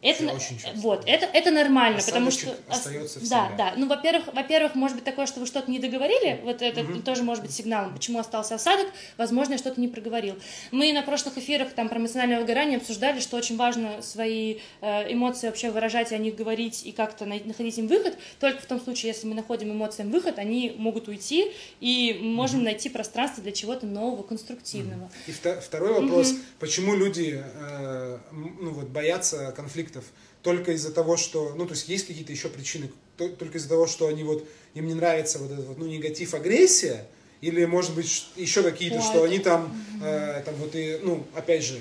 Это, 0.02 0.24
на- 0.24 0.34
очень 0.34 0.60
вот, 0.76 1.04
это, 1.06 1.26
это 1.28 1.52
нормально, 1.52 2.00
потому 2.04 2.32
что... 2.32 2.56
Остается 2.68 3.20
Да, 3.20 3.48
всегда. 3.48 3.50
да. 3.58 3.74
Ну, 3.78 3.88
во-первых, 3.88 4.34
во-первых, 4.34 4.74
может 4.74 4.96
быть 4.98 5.04
такое, 5.06 5.28
что 5.28 5.40
вы 5.40 5.46
что-то 5.46 5.70
не 5.70 5.78
договорили, 5.78 6.40
вот 6.44 6.62
это 6.64 6.84
тоже 7.02 7.22
может 7.24 7.44
быть 7.44 7.54
сигналом, 7.54 7.94
почему 7.94 8.18
остался 8.18 8.56
осадок, 8.56 8.88
возможно, 9.18 9.54
я 9.54 9.58
что-то 9.60 9.80
не 9.80 9.88
проговорил. 9.88 10.36
Мы 10.72 10.92
на 10.92 11.04
прошлых 11.04 11.38
эфирах 11.38 11.74
там 11.74 11.88
про 11.88 12.00
эмоциональное 12.00 12.40
выгорание 12.40 12.78
обсуждали, 12.78 13.20
что 13.20 13.38
очень 13.38 13.58
важно 13.58 14.02
свои 14.02 14.58
э, 14.82 15.14
эмоции 15.14 15.48
вообще 15.48 15.70
выражать, 15.70 16.12
и 16.12 16.16
о 16.16 16.18
них 16.18 16.36
говорить 16.36 16.84
и 16.86 16.92
как-то 16.92 17.26
находить 17.26 17.78
им 17.78 17.88
выход. 17.88 18.18
Только 18.40 18.62
в 18.62 18.66
том 18.66 18.82
случае, 18.82 19.12
если 19.12 19.28
мы 19.28 19.36
находим 19.36 19.72
эмоциям 19.72 20.10
выход, 20.10 20.40
они 20.40 20.74
могут 20.78 21.08
уйти, 21.10 21.52
и 21.80 22.18
мы 22.20 22.32
можем 22.32 22.64
найти 22.64 22.90
пространство 22.90 23.44
для 23.44 23.52
чего-то 23.52 23.86
нового, 23.86 24.24
конструктивного. 24.24 25.12
И 25.28 25.32
вто- 25.32 25.62
второй 25.62 26.02
вопрос, 26.02 26.34
почему 26.60 26.96
люди 26.96 27.44
э, 27.44 28.18
ну, 28.32 28.72
вот, 28.72 28.88
боятся 28.88 29.52
конфликтов? 29.92 30.06
только 30.42 30.72
из-за 30.72 30.92
того, 30.92 31.18
что, 31.18 31.54
ну, 31.56 31.68
то 31.68 31.74
есть 31.74 31.88
есть 31.88 32.08
какие-то 32.08 32.32
еще 32.32 32.50
причины, 32.50 32.90
только 33.16 33.60
из-за 33.60 33.70
того, 33.70 33.86
что 33.86 34.08
они 34.08 34.24
вот, 34.24 34.48
им 34.74 34.88
не 34.88 34.96
нравится 34.96 35.38
вот 35.38 35.52
этот 35.52 35.68
вот, 35.68 35.78
ну, 35.78 35.86
негатив, 35.86 36.34
агрессия, 36.34 37.06
или, 37.42 37.66
может 37.66 37.94
быть, 37.94 38.28
еще 38.36 38.64
какие-то, 38.64 39.02
что 39.02 39.24
они 39.24 39.38
там, 39.38 39.72
э, 40.04 40.42
там 40.44 40.56
вот 40.56 40.76
и, 40.76 41.00
ну, 41.04 41.28
опять 41.36 41.64
же, 41.64 41.80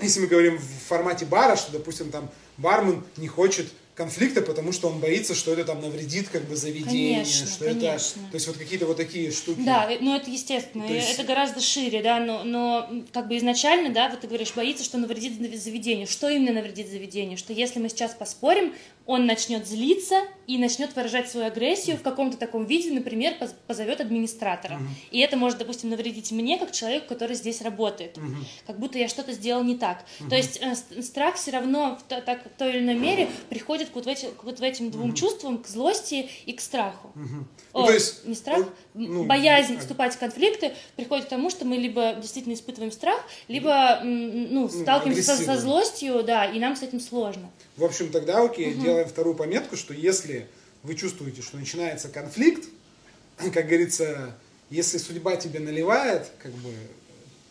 если 0.00 0.20
мы 0.20 0.26
говорим 0.26 0.58
в 0.58 0.88
формате 0.88 1.24
бара, 1.24 1.54
что, 1.54 1.70
допустим, 1.70 2.10
там 2.10 2.30
бармен 2.56 3.04
не 3.16 3.28
хочет 3.28 3.68
конфликта, 3.98 4.42
потому 4.42 4.72
что 4.72 4.88
он 4.88 5.00
боится, 5.00 5.34
что 5.34 5.52
это 5.52 5.64
там 5.64 5.80
навредит 5.80 6.28
как 6.28 6.44
бы 6.44 6.54
заведение, 6.54 7.24
конечно, 7.24 7.46
что 7.48 7.64
конечно. 7.64 8.20
это, 8.20 8.30
то 8.30 8.34
есть 8.34 8.46
вот 8.46 8.56
какие-то 8.56 8.86
вот 8.86 8.96
такие 8.96 9.32
штуки. 9.32 9.60
Да, 9.60 9.90
ну 10.00 10.14
это 10.14 10.30
естественно, 10.30 10.84
есть... 10.84 11.14
это 11.14 11.24
гораздо 11.24 11.60
шире, 11.60 12.00
да, 12.00 12.20
но, 12.20 12.44
но 12.44 12.88
как 13.12 13.26
бы 13.26 13.36
изначально, 13.36 13.92
да, 13.92 14.08
вот 14.08 14.20
ты 14.20 14.28
говоришь, 14.28 14.52
боится, 14.54 14.84
что 14.84 14.98
навредит 14.98 15.32
заведению. 15.60 16.06
Что 16.06 16.28
именно 16.28 16.52
навредит 16.52 16.88
заведению? 16.88 17.36
Что 17.36 17.52
если 17.52 17.80
мы 17.80 17.88
сейчас 17.88 18.14
поспорим, 18.14 18.72
он 19.08 19.24
начнет 19.24 19.66
злиться 19.66 20.20
и 20.46 20.58
начнет 20.58 20.94
выражать 20.94 21.30
свою 21.30 21.46
агрессию 21.46 21.96
в 21.96 22.02
каком-то 22.02 22.36
таком 22.36 22.66
виде, 22.66 22.92
например, 22.92 23.36
позовет 23.66 24.02
администратора. 24.02 24.74
Угу. 24.74 24.84
И 25.12 25.20
это 25.20 25.38
может, 25.38 25.58
допустим, 25.58 25.88
навредить 25.88 26.30
мне, 26.30 26.58
как 26.58 26.72
человеку, 26.72 27.08
который 27.08 27.34
здесь 27.34 27.62
работает. 27.62 28.18
Угу. 28.18 28.26
Как 28.66 28.78
будто 28.78 28.98
я 28.98 29.08
что-то 29.08 29.32
сделал 29.32 29.64
не 29.64 29.78
так. 29.78 30.04
Угу. 30.20 30.28
То 30.28 30.36
есть 30.36 30.60
э, 30.60 31.02
страх 31.02 31.36
все 31.36 31.52
равно 31.52 31.98
в, 31.98 32.02
так, 32.02 32.44
в 32.44 32.58
той 32.58 32.68
или 32.68 32.80
иной 32.80 32.96
мере 32.96 33.30
приходит 33.48 33.88
к 33.88 33.94
вот, 33.94 34.04
в 34.04 34.08
эти, 34.08 34.26
к 34.26 34.44
вот 34.44 34.60
этим 34.60 34.90
двум 34.90 35.08
угу. 35.08 35.16
чувствам, 35.16 35.56
к 35.56 35.66
злости 35.66 36.28
и 36.44 36.52
к 36.52 36.60
страху. 36.60 37.08
Угу. 37.14 37.46
О, 37.72 37.80
ну, 37.80 37.86
то 37.86 37.92
есть, 37.94 38.26
не 38.26 38.34
страх, 38.34 38.66
ну, 39.06 39.24
боязнь 39.24 39.74
ну, 39.74 39.80
вступать 39.80 40.14
в 40.14 40.18
конфликты 40.18 40.72
приходит 40.96 41.26
к 41.26 41.28
тому, 41.28 41.50
что 41.50 41.64
мы 41.64 41.76
либо 41.76 42.14
действительно 42.14 42.54
испытываем 42.54 42.92
страх, 42.92 43.20
либо 43.46 44.00
ну, 44.02 44.48
ну 44.50 44.68
сталкиваемся 44.68 45.36
со, 45.36 45.36
со 45.36 45.58
злостью, 45.58 46.22
да, 46.24 46.44
и 46.46 46.58
нам 46.58 46.76
с 46.76 46.82
этим 46.82 47.00
сложно. 47.00 47.50
В 47.76 47.84
общем, 47.84 48.10
тогда 48.10 48.42
окей, 48.42 48.74
угу. 48.74 48.82
делаем 48.82 49.08
вторую 49.08 49.36
пометку, 49.36 49.76
что 49.76 49.94
если 49.94 50.48
вы 50.82 50.94
чувствуете, 50.94 51.42
что 51.42 51.56
начинается 51.56 52.08
конфликт, 52.08 52.68
как 53.36 53.66
говорится, 53.66 54.34
если 54.70 54.98
судьба 54.98 55.36
тебе 55.36 55.60
наливает, 55.60 56.30
как 56.42 56.52
бы 56.52 56.72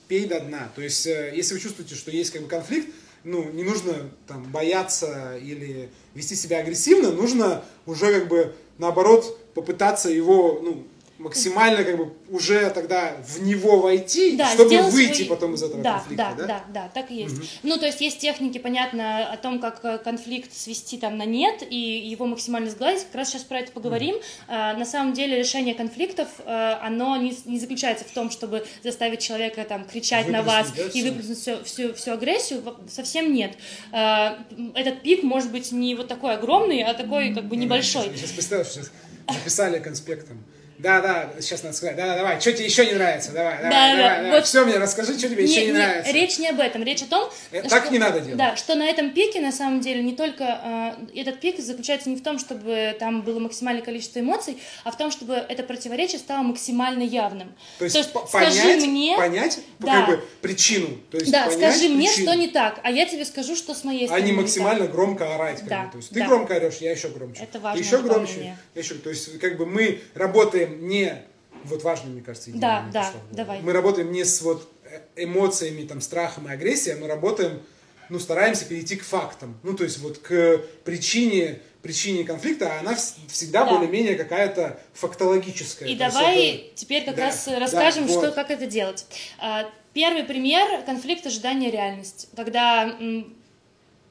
пей 0.08 0.26
до 0.26 0.40
дна. 0.40 0.72
То 0.76 0.82
есть, 0.82 1.06
э, 1.08 1.34
если 1.36 1.54
вы 1.54 1.60
чувствуете, 1.60 1.96
что 1.96 2.12
есть 2.12 2.32
как 2.32 2.42
бы 2.42 2.48
конфликт, 2.48 2.94
ну, 3.24 3.50
не 3.52 3.64
нужно 3.64 4.10
там 4.26 4.44
бояться 4.52 5.38
или 5.38 5.90
вести 6.14 6.36
себя 6.36 6.60
агрессивно, 6.60 7.12
нужно 7.12 7.64
уже 7.86 8.20
как 8.20 8.28
бы 8.30 8.56
наоборот 8.78 9.54
попытаться 9.54 10.10
его, 10.10 10.62
ну, 10.64 10.88
максимально 11.20 11.84
как 11.84 11.98
бы 11.98 12.14
уже 12.30 12.70
тогда 12.70 13.16
в 13.26 13.42
него 13.42 13.80
войти, 13.80 14.36
да, 14.36 14.52
чтобы 14.54 14.78
выйти 14.92 15.24
свой... 15.24 15.26
потом 15.28 15.56
из 15.56 15.64
этого 15.64 15.82
да, 15.82 15.94
конфликта, 15.94 16.36
да? 16.38 16.46
Да, 16.46 16.48
да, 16.48 16.64
да, 16.74 16.92
так 16.94 17.12
и 17.12 17.16
есть. 17.16 17.38
Угу. 17.38 17.46
Ну, 17.64 17.78
то 17.78 17.86
есть 17.86 18.02
есть 18.02 18.20
техники, 18.20 18.58
понятно, 18.58 19.32
о 19.32 19.38
том, 19.38 19.60
как 19.60 19.84
э, 19.84 19.98
конфликт 19.98 20.54
свести 20.54 20.98
там 20.98 21.18
на 21.18 21.26
нет 21.26 21.64
и 21.68 21.76
его 21.76 22.26
максимально 22.26 22.70
сгладить. 22.70 23.04
Как 23.06 23.16
раз 23.16 23.30
сейчас 23.30 23.44
про 23.44 23.60
это 23.60 23.72
поговорим. 23.72 24.16
Угу. 24.16 24.24
А, 24.48 24.74
на 24.74 24.86
самом 24.86 25.14
деле 25.14 25.38
решение 25.38 25.74
конфликтов, 25.74 26.28
а, 26.46 26.80
оно 26.84 27.18
не, 27.18 27.36
не 27.46 27.60
заключается 27.60 28.06
в 28.06 28.12
том, 28.12 28.30
чтобы 28.30 28.66
заставить 28.84 29.20
человека 29.20 29.64
там 29.64 29.86
кричать 29.86 30.28
на 30.28 30.44
вас 30.44 30.72
да, 30.72 30.84
и 30.84 31.04
выплеснуть 31.04 31.40
всю, 31.40 31.64
всю, 31.64 31.94
всю 31.94 32.12
агрессию. 32.12 32.64
Совсем 32.90 33.34
нет. 33.34 33.58
А, 33.92 34.38
этот 34.76 35.02
пик 35.02 35.24
может 35.24 35.52
быть 35.52 35.72
не 35.72 35.96
вот 35.96 36.08
такой 36.08 36.36
огромный, 36.36 36.84
а 36.84 36.94
такой 36.94 37.34
как 37.34 37.46
бы 37.46 37.58
небольшой. 37.58 38.12
Сейчас 38.16 38.32
представь, 38.32 38.70
сейчас 38.70 38.92
написали 39.28 39.80
конспектом 39.80 40.44
да, 40.78 41.02
да, 41.02 41.32
сейчас 41.40 41.64
надо 41.64 41.76
сказать. 41.76 41.96
Да, 41.96 42.06
да, 42.06 42.16
давай, 42.18 42.40
что 42.40 42.54
тебе 42.54 42.66
еще 42.66 42.86
не 42.86 42.94
нравится? 42.94 43.32
Давай, 43.32 43.58
давай, 43.58 43.72
да, 43.72 43.96
давай, 43.96 43.98
да. 43.98 44.16
давай. 44.18 44.32
Вот 44.32 44.46
Все 44.46 44.64
мне 44.64 44.78
расскажи, 44.78 45.18
что 45.18 45.28
тебе 45.28 45.44
не, 45.44 45.50
еще 45.50 45.62
не, 45.62 45.68
не 45.68 45.74
нравится. 45.74 46.12
Речь 46.12 46.38
не 46.38 46.50
об 46.50 46.60
этом, 46.60 46.84
речь 46.84 47.02
о 47.02 47.08
том, 47.08 47.30
э, 47.52 47.60
что, 47.62 47.70
так 47.70 47.92
не 47.92 47.98
надо 47.98 48.20
делать. 48.20 48.38
Да, 48.38 48.56
что 48.56 48.76
на 48.76 48.86
этом 48.86 49.12
пике 49.12 49.40
на 49.42 49.52
самом 49.52 49.82
деле 49.82 50.04
не 50.04 50.16
только 50.16 50.98
э, 51.14 51.20
этот 51.20 51.40
пик 51.40 51.60
заключается 51.60 52.10
не 52.10 52.16
в 52.16 52.24
том, 52.24 52.38
чтобы 52.38 52.96
там 53.00 53.24
было 53.24 53.40
максимальное 53.40 53.82
количество 53.82 54.20
эмоций, 54.20 54.58
а 54.84 54.92
в 54.92 54.98
том, 54.98 55.10
чтобы 55.10 55.34
это 55.34 55.64
противоречие 55.64 56.20
стало 56.20 56.44
максимально 56.44 57.02
явным. 57.02 57.56
То 57.80 57.86
есть, 57.86 57.96
То 57.96 58.00
есть 58.00 58.32
понять, 58.32 58.54
скажи 58.54 58.88
мне, 58.88 59.18
понять 59.18 59.60
да, 59.80 60.06
как 60.06 60.08
бы 60.08 60.26
причину. 60.42 60.90
То 61.10 61.18
есть 61.18 61.32
да, 61.32 61.48
понять 61.48 61.76
скажи 61.76 61.90
мне, 61.90 62.12
что 62.12 62.36
не 62.36 62.50
так, 62.50 62.80
а 62.84 62.92
я 62.92 63.06
тебе 63.06 63.26
скажу, 63.26 63.56
что 63.56 63.74
с 63.74 63.84
моей 63.84 64.06
стороны. 64.06 64.24
А 64.24 64.28
не 64.28 64.32
максимально 64.32 64.84
не 64.84 64.90
громко 64.90 65.34
орать. 65.34 65.60
Как 65.62 65.70
да, 65.70 65.84
бы. 65.86 65.92
То 65.94 65.98
есть 65.98 66.14
да. 66.14 66.22
ты 66.22 66.28
громко 66.28 66.56
орешь, 66.56 66.78
я 66.82 66.92
еще 66.92 67.10
громче. 67.10 67.42
Это 67.42 67.60
важно. 67.60 67.82
Ты 67.82 67.88
еще 67.88 68.02
громче. 68.04 68.56
Я 68.76 68.82
еще, 68.82 68.94
то 68.94 69.10
есть 69.10 69.40
как 69.40 69.58
бы 69.58 69.66
мы 69.66 70.02
работаем 70.14 70.67
не 70.68 71.24
вот 71.64 71.84
важно, 71.84 72.10
мне 72.10 72.22
кажется, 72.22 72.50
идея. 72.50 72.62
Да, 72.62 72.90
да, 72.94 73.14
давай. 73.32 73.62
Мы 73.62 73.74
работаем 73.74 74.12
не 74.12 74.24
с 74.24 74.42
вот 74.42 74.70
эмоциями, 75.16 75.86
там, 75.86 76.02
страхом 76.02 76.48
и 76.48 76.52
агрессией, 76.52 76.96
а 76.96 77.00
мы 77.00 77.08
работаем, 77.08 77.62
ну, 78.10 78.20
стараемся 78.20 78.66
перейти 78.66 78.96
к 78.96 79.04
фактам. 79.04 79.58
Ну, 79.64 79.74
то 79.74 79.84
есть 79.84 80.00
вот 80.00 80.20
к 80.20 80.62
причине, 80.86 81.60
причине 81.82 82.24
конфликта, 82.24 82.74
а 82.74 82.80
она 82.80 82.96
всегда 82.96 83.66
да. 83.66 83.74
более-менее 83.74 84.16
какая-то 84.16 84.80
фактологическая. 84.94 85.90
И 85.90 85.96
давай 85.96 86.48
это... 86.48 86.76
теперь 86.76 87.04
как 87.04 87.16
да, 87.16 87.26
раз 87.26 87.48
расскажем, 87.48 88.08
да, 88.08 88.14
вот. 88.14 88.26
что, 88.26 88.32
как 88.34 88.52
это 88.52 88.66
делать. 88.66 89.06
А, 89.40 89.70
первый 89.94 90.24
пример– 90.24 90.84
конфликт 90.86 91.26
ожидания 91.26 91.70
реальности. 91.70 92.28
Когда 92.36 92.96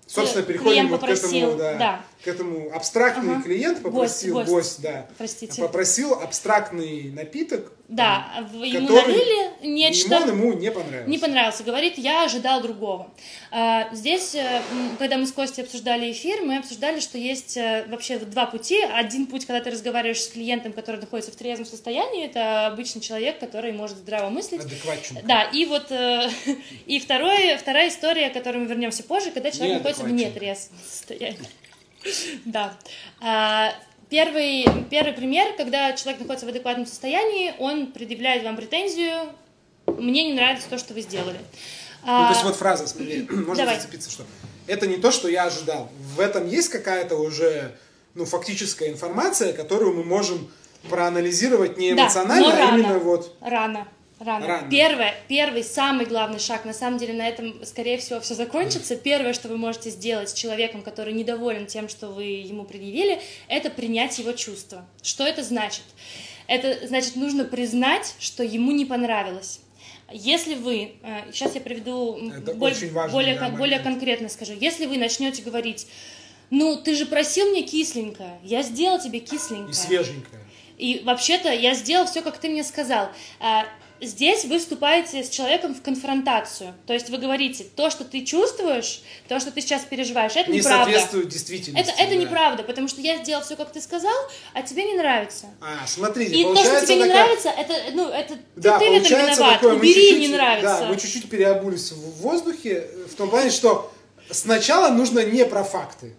Собственно, 0.06 0.44
переходим 0.44 0.88
вот 0.88 1.00
к 1.00 1.08
этому, 1.08 1.56
да, 1.56 1.74
да. 1.74 2.04
К 2.22 2.28
этому 2.28 2.72
абстрактный 2.74 3.34
ага. 3.34 3.42
клиент 3.42 3.82
попросил, 3.82 4.34
гость, 4.34 4.50
гость, 4.50 4.80
гость 4.80 4.82
да, 4.82 5.06
Простите. 5.18 5.62
попросил 5.62 6.14
абстрактный 6.14 7.10
напиток, 7.12 7.72
да, 7.88 8.44
ему 8.52 8.88
налили 8.88 9.64
нечто. 9.64 10.16
Ему, 10.16 10.50
ему 10.50 10.52
не 10.54 10.72
понравился. 10.72 11.08
Не 11.08 11.18
понравился. 11.18 11.62
Говорит, 11.62 11.98
я 11.98 12.24
ожидал 12.24 12.60
другого. 12.60 13.12
А, 13.52 13.94
здесь, 13.94 14.34
э, 14.34 14.60
когда 14.98 15.18
мы 15.18 15.26
с 15.26 15.32
Костей 15.32 15.62
обсуждали 15.62 16.10
эфир, 16.10 16.42
мы 16.42 16.58
обсуждали, 16.58 16.98
что 16.98 17.16
есть 17.16 17.56
э, 17.56 17.86
вообще 17.88 18.18
два 18.18 18.46
пути. 18.46 18.80
Один 18.82 19.26
путь, 19.26 19.46
когда 19.46 19.60
ты 19.60 19.70
разговариваешь 19.70 20.20
с 20.20 20.28
клиентом, 20.28 20.72
который 20.72 21.00
находится 21.00 21.30
в 21.30 21.36
трезвом 21.36 21.64
состоянии, 21.64 22.26
это 22.26 22.66
обычный 22.66 23.00
человек, 23.00 23.38
который 23.38 23.70
может 23.72 23.98
здраво 23.98 24.30
мыслить. 24.30 24.64
Адекватченко. 24.64 25.22
Да, 25.24 25.44
и 25.44 25.64
вот 25.66 25.92
э, 25.92 26.28
и 26.86 26.98
второе, 26.98 27.56
вторая 27.56 27.88
история, 27.88 28.30
к 28.30 28.32
которой 28.32 28.58
мы 28.58 28.66
вернемся 28.66 29.04
позже, 29.04 29.30
когда 29.30 29.52
человек 29.52 29.76
находится 29.76 30.02
в 30.02 30.10
нетрезвом 30.10 30.78
состоянии. 30.84 31.38
Да. 32.44 32.72
А, 33.20 33.72
Первый, 34.08 34.64
первый 34.88 35.12
пример, 35.14 35.56
когда 35.56 35.92
человек 35.94 36.20
находится 36.20 36.46
в 36.46 36.48
адекватном 36.48 36.86
состоянии, 36.86 37.54
он 37.58 37.90
предъявляет 37.90 38.44
вам 38.44 38.54
претензию, 38.54 39.32
мне 39.86 40.28
не 40.28 40.34
нравится 40.34 40.68
то, 40.70 40.78
что 40.78 40.94
вы 40.94 41.00
сделали. 41.00 41.38
Ну, 42.02 42.06
то 42.06 42.28
есть 42.30 42.44
вот 42.44 42.54
фраза, 42.54 42.86
смотри, 42.86 43.22
можно 43.30 43.64
Давай. 43.64 43.76
зацепиться, 43.76 44.08
что 44.10 44.24
это 44.68 44.86
не 44.86 44.98
то, 44.98 45.10
что 45.10 45.28
я 45.28 45.44
ожидал. 45.44 45.90
В 45.98 46.20
этом 46.20 46.46
есть 46.46 46.68
какая-то 46.68 47.16
уже 47.16 47.76
ну, 48.14 48.24
фактическая 48.24 48.90
информация, 48.90 49.52
которую 49.52 49.94
мы 49.94 50.04
можем 50.04 50.50
проанализировать 50.88 51.76
не 51.76 51.92
эмоционально, 51.92 52.50
да, 52.50 52.68
а 52.68 52.78
именно 52.78 52.98
вот... 53.00 53.36
Рано. 53.40 53.88
Рано. 54.18 54.46
Рано. 54.46 54.70
Первое, 54.70 55.14
первый, 55.28 55.62
самый 55.62 56.06
главный 56.06 56.38
шаг, 56.38 56.64
на 56.64 56.72
самом 56.72 56.98
деле 56.98 57.12
на 57.12 57.28
этом, 57.28 57.64
скорее 57.66 57.98
всего, 57.98 58.18
все 58.20 58.34
закончится. 58.34 58.96
Первое, 58.96 59.34
что 59.34 59.48
вы 59.48 59.58
можете 59.58 59.90
сделать 59.90 60.30
с 60.30 60.32
человеком, 60.32 60.80
который 60.80 61.12
недоволен 61.12 61.66
тем, 61.66 61.88
что 61.88 62.08
вы 62.08 62.24
ему 62.24 62.64
предъявили, 62.64 63.20
это 63.48 63.68
принять 63.68 64.18
его 64.18 64.32
чувства. 64.32 64.86
Что 65.02 65.24
это 65.24 65.42
значит? 65.42 65.84
Это 66.46 66.86
значит, 66.86 67.16
нужно 67.16 67.44
признать, 67.44 68.14
что 68.18 68.42
ему 68.42 68.72
не 68.72 68.86
понравилось. 68.86 69.60
Если 70.10 70.54
вы, 70.54 70.92
сейчас 71.32 71.50
э, 71.50 71.54
я 71.56 71.60
приведу 71.60 72.16
это 72.30 72.54
более, 72.54 72.90
более, 73.10 73.36
кон, 73.36 73.56
более 73.56 73.80
конкретно 73.80 74.28
скажу, 74.28 74.54
если 74.58 74.86
вы 74.86 74.98
начнете 74.98 75.42
говорить, 75.42 75.88
ну 76.50 76.76
ты 76.76 76.94
же 76.94 77.06
просил 77.06 77.50
мне 77.50 77.62
кисленькое, 77.62 78.38
я 78.44 78.62
сделал 78.62 79.00
тебе 79.00 79.18
кисленькое. 79.18 79.70
И 79.70 79.74
свеженькое. 79.74 80.42
И 80.78 81.02
вообще-то 81.04 81.52
я 81.52 81.74
сделал 81.74 82.06
все, 82.06 82.22
как 82.22 82.38
ты 82.38 82.48
мне 82.48 82.62
сказал. 82.62 83.08
Здесь 84.00 84.44
вы 84.44 84.58
вступаете 84.58 85.24
с 85.24 85.28
человеком 85.30 85.74
в 85.74 85.82
конфронтацию. 85.82 86.74
То 86.86 86.92
есть 86.92 87.08
вы 87.08 87.18
говорите, 87.18 87.64
то, 87.64 87.90
что 87.90 88.04
ты 88.04 88.24
чувствуешь, 88.24 89.02
то, 89.28 89.40
что 89.40 89.50
ты 89.50 89.60
сейчас 89.60 89.84
переживаешь, 89.84 90.36
это 90.36 90.50
не 90.50 90.58
неправда. 90.58 90.84
соответствует 90.84 91.28
действительности. 91.28 91.90
Это, 91.90 92.02
это 92.02 92.10
да. 92.10 92.16
неправда, 92.16 92.62
потому 92.62 92.88
что 92.88 93.00
я 93.00 93.16
сделал 93.22 93.42
все, 93.42 93.56
как 93.56 93.72
ты 93.72 93.80
сказал, 93.80 94.16
а 94.52 94.62
тебе 94.62 94.84
не 94.84 94.94
нравится. 94.94 95.46
А, 95.60 95.86
смотрите, 95.86 96.34
И 96.34 96.44
то, 96.44 96.56
что 96.56 96.64
тебе 96.64 96.80
такая... 96.80 96.98
не 96.98 97.04
нравится, 97.06 97.48
это, 97.48 97.74
ну, 97.92 98.08
это 98.08 98.38
да, 98.56 98.78
ты, 98.78 98.84
ты 98.84 98.90
в 98.90 99.04
этом 99.04 99.18
виноват. 99.18 99.54
Такое, 99.60 99.74
Убери, 99.76 99.94
чуть 99.94 100.12
-чуть, 100.12 100.20
не 100.20 100.28
нравится. 100.28 100.78
Да, 100.80 100.88
мы 100.88 100.96
чуть-чуть 100.96 101.30
переобулись 101.30 101.92
в 101.92 102.22
воздухе, 102.22 102.88
в 103.10 103.14
том 103.14 103.30
плане, 103.30 103.50
что 103.50 103.92
сначала 104.30 104.90
нужно 104.90 105.24
не 105.24 105.44
про 105.46 105.64
факты. 105.64 106.14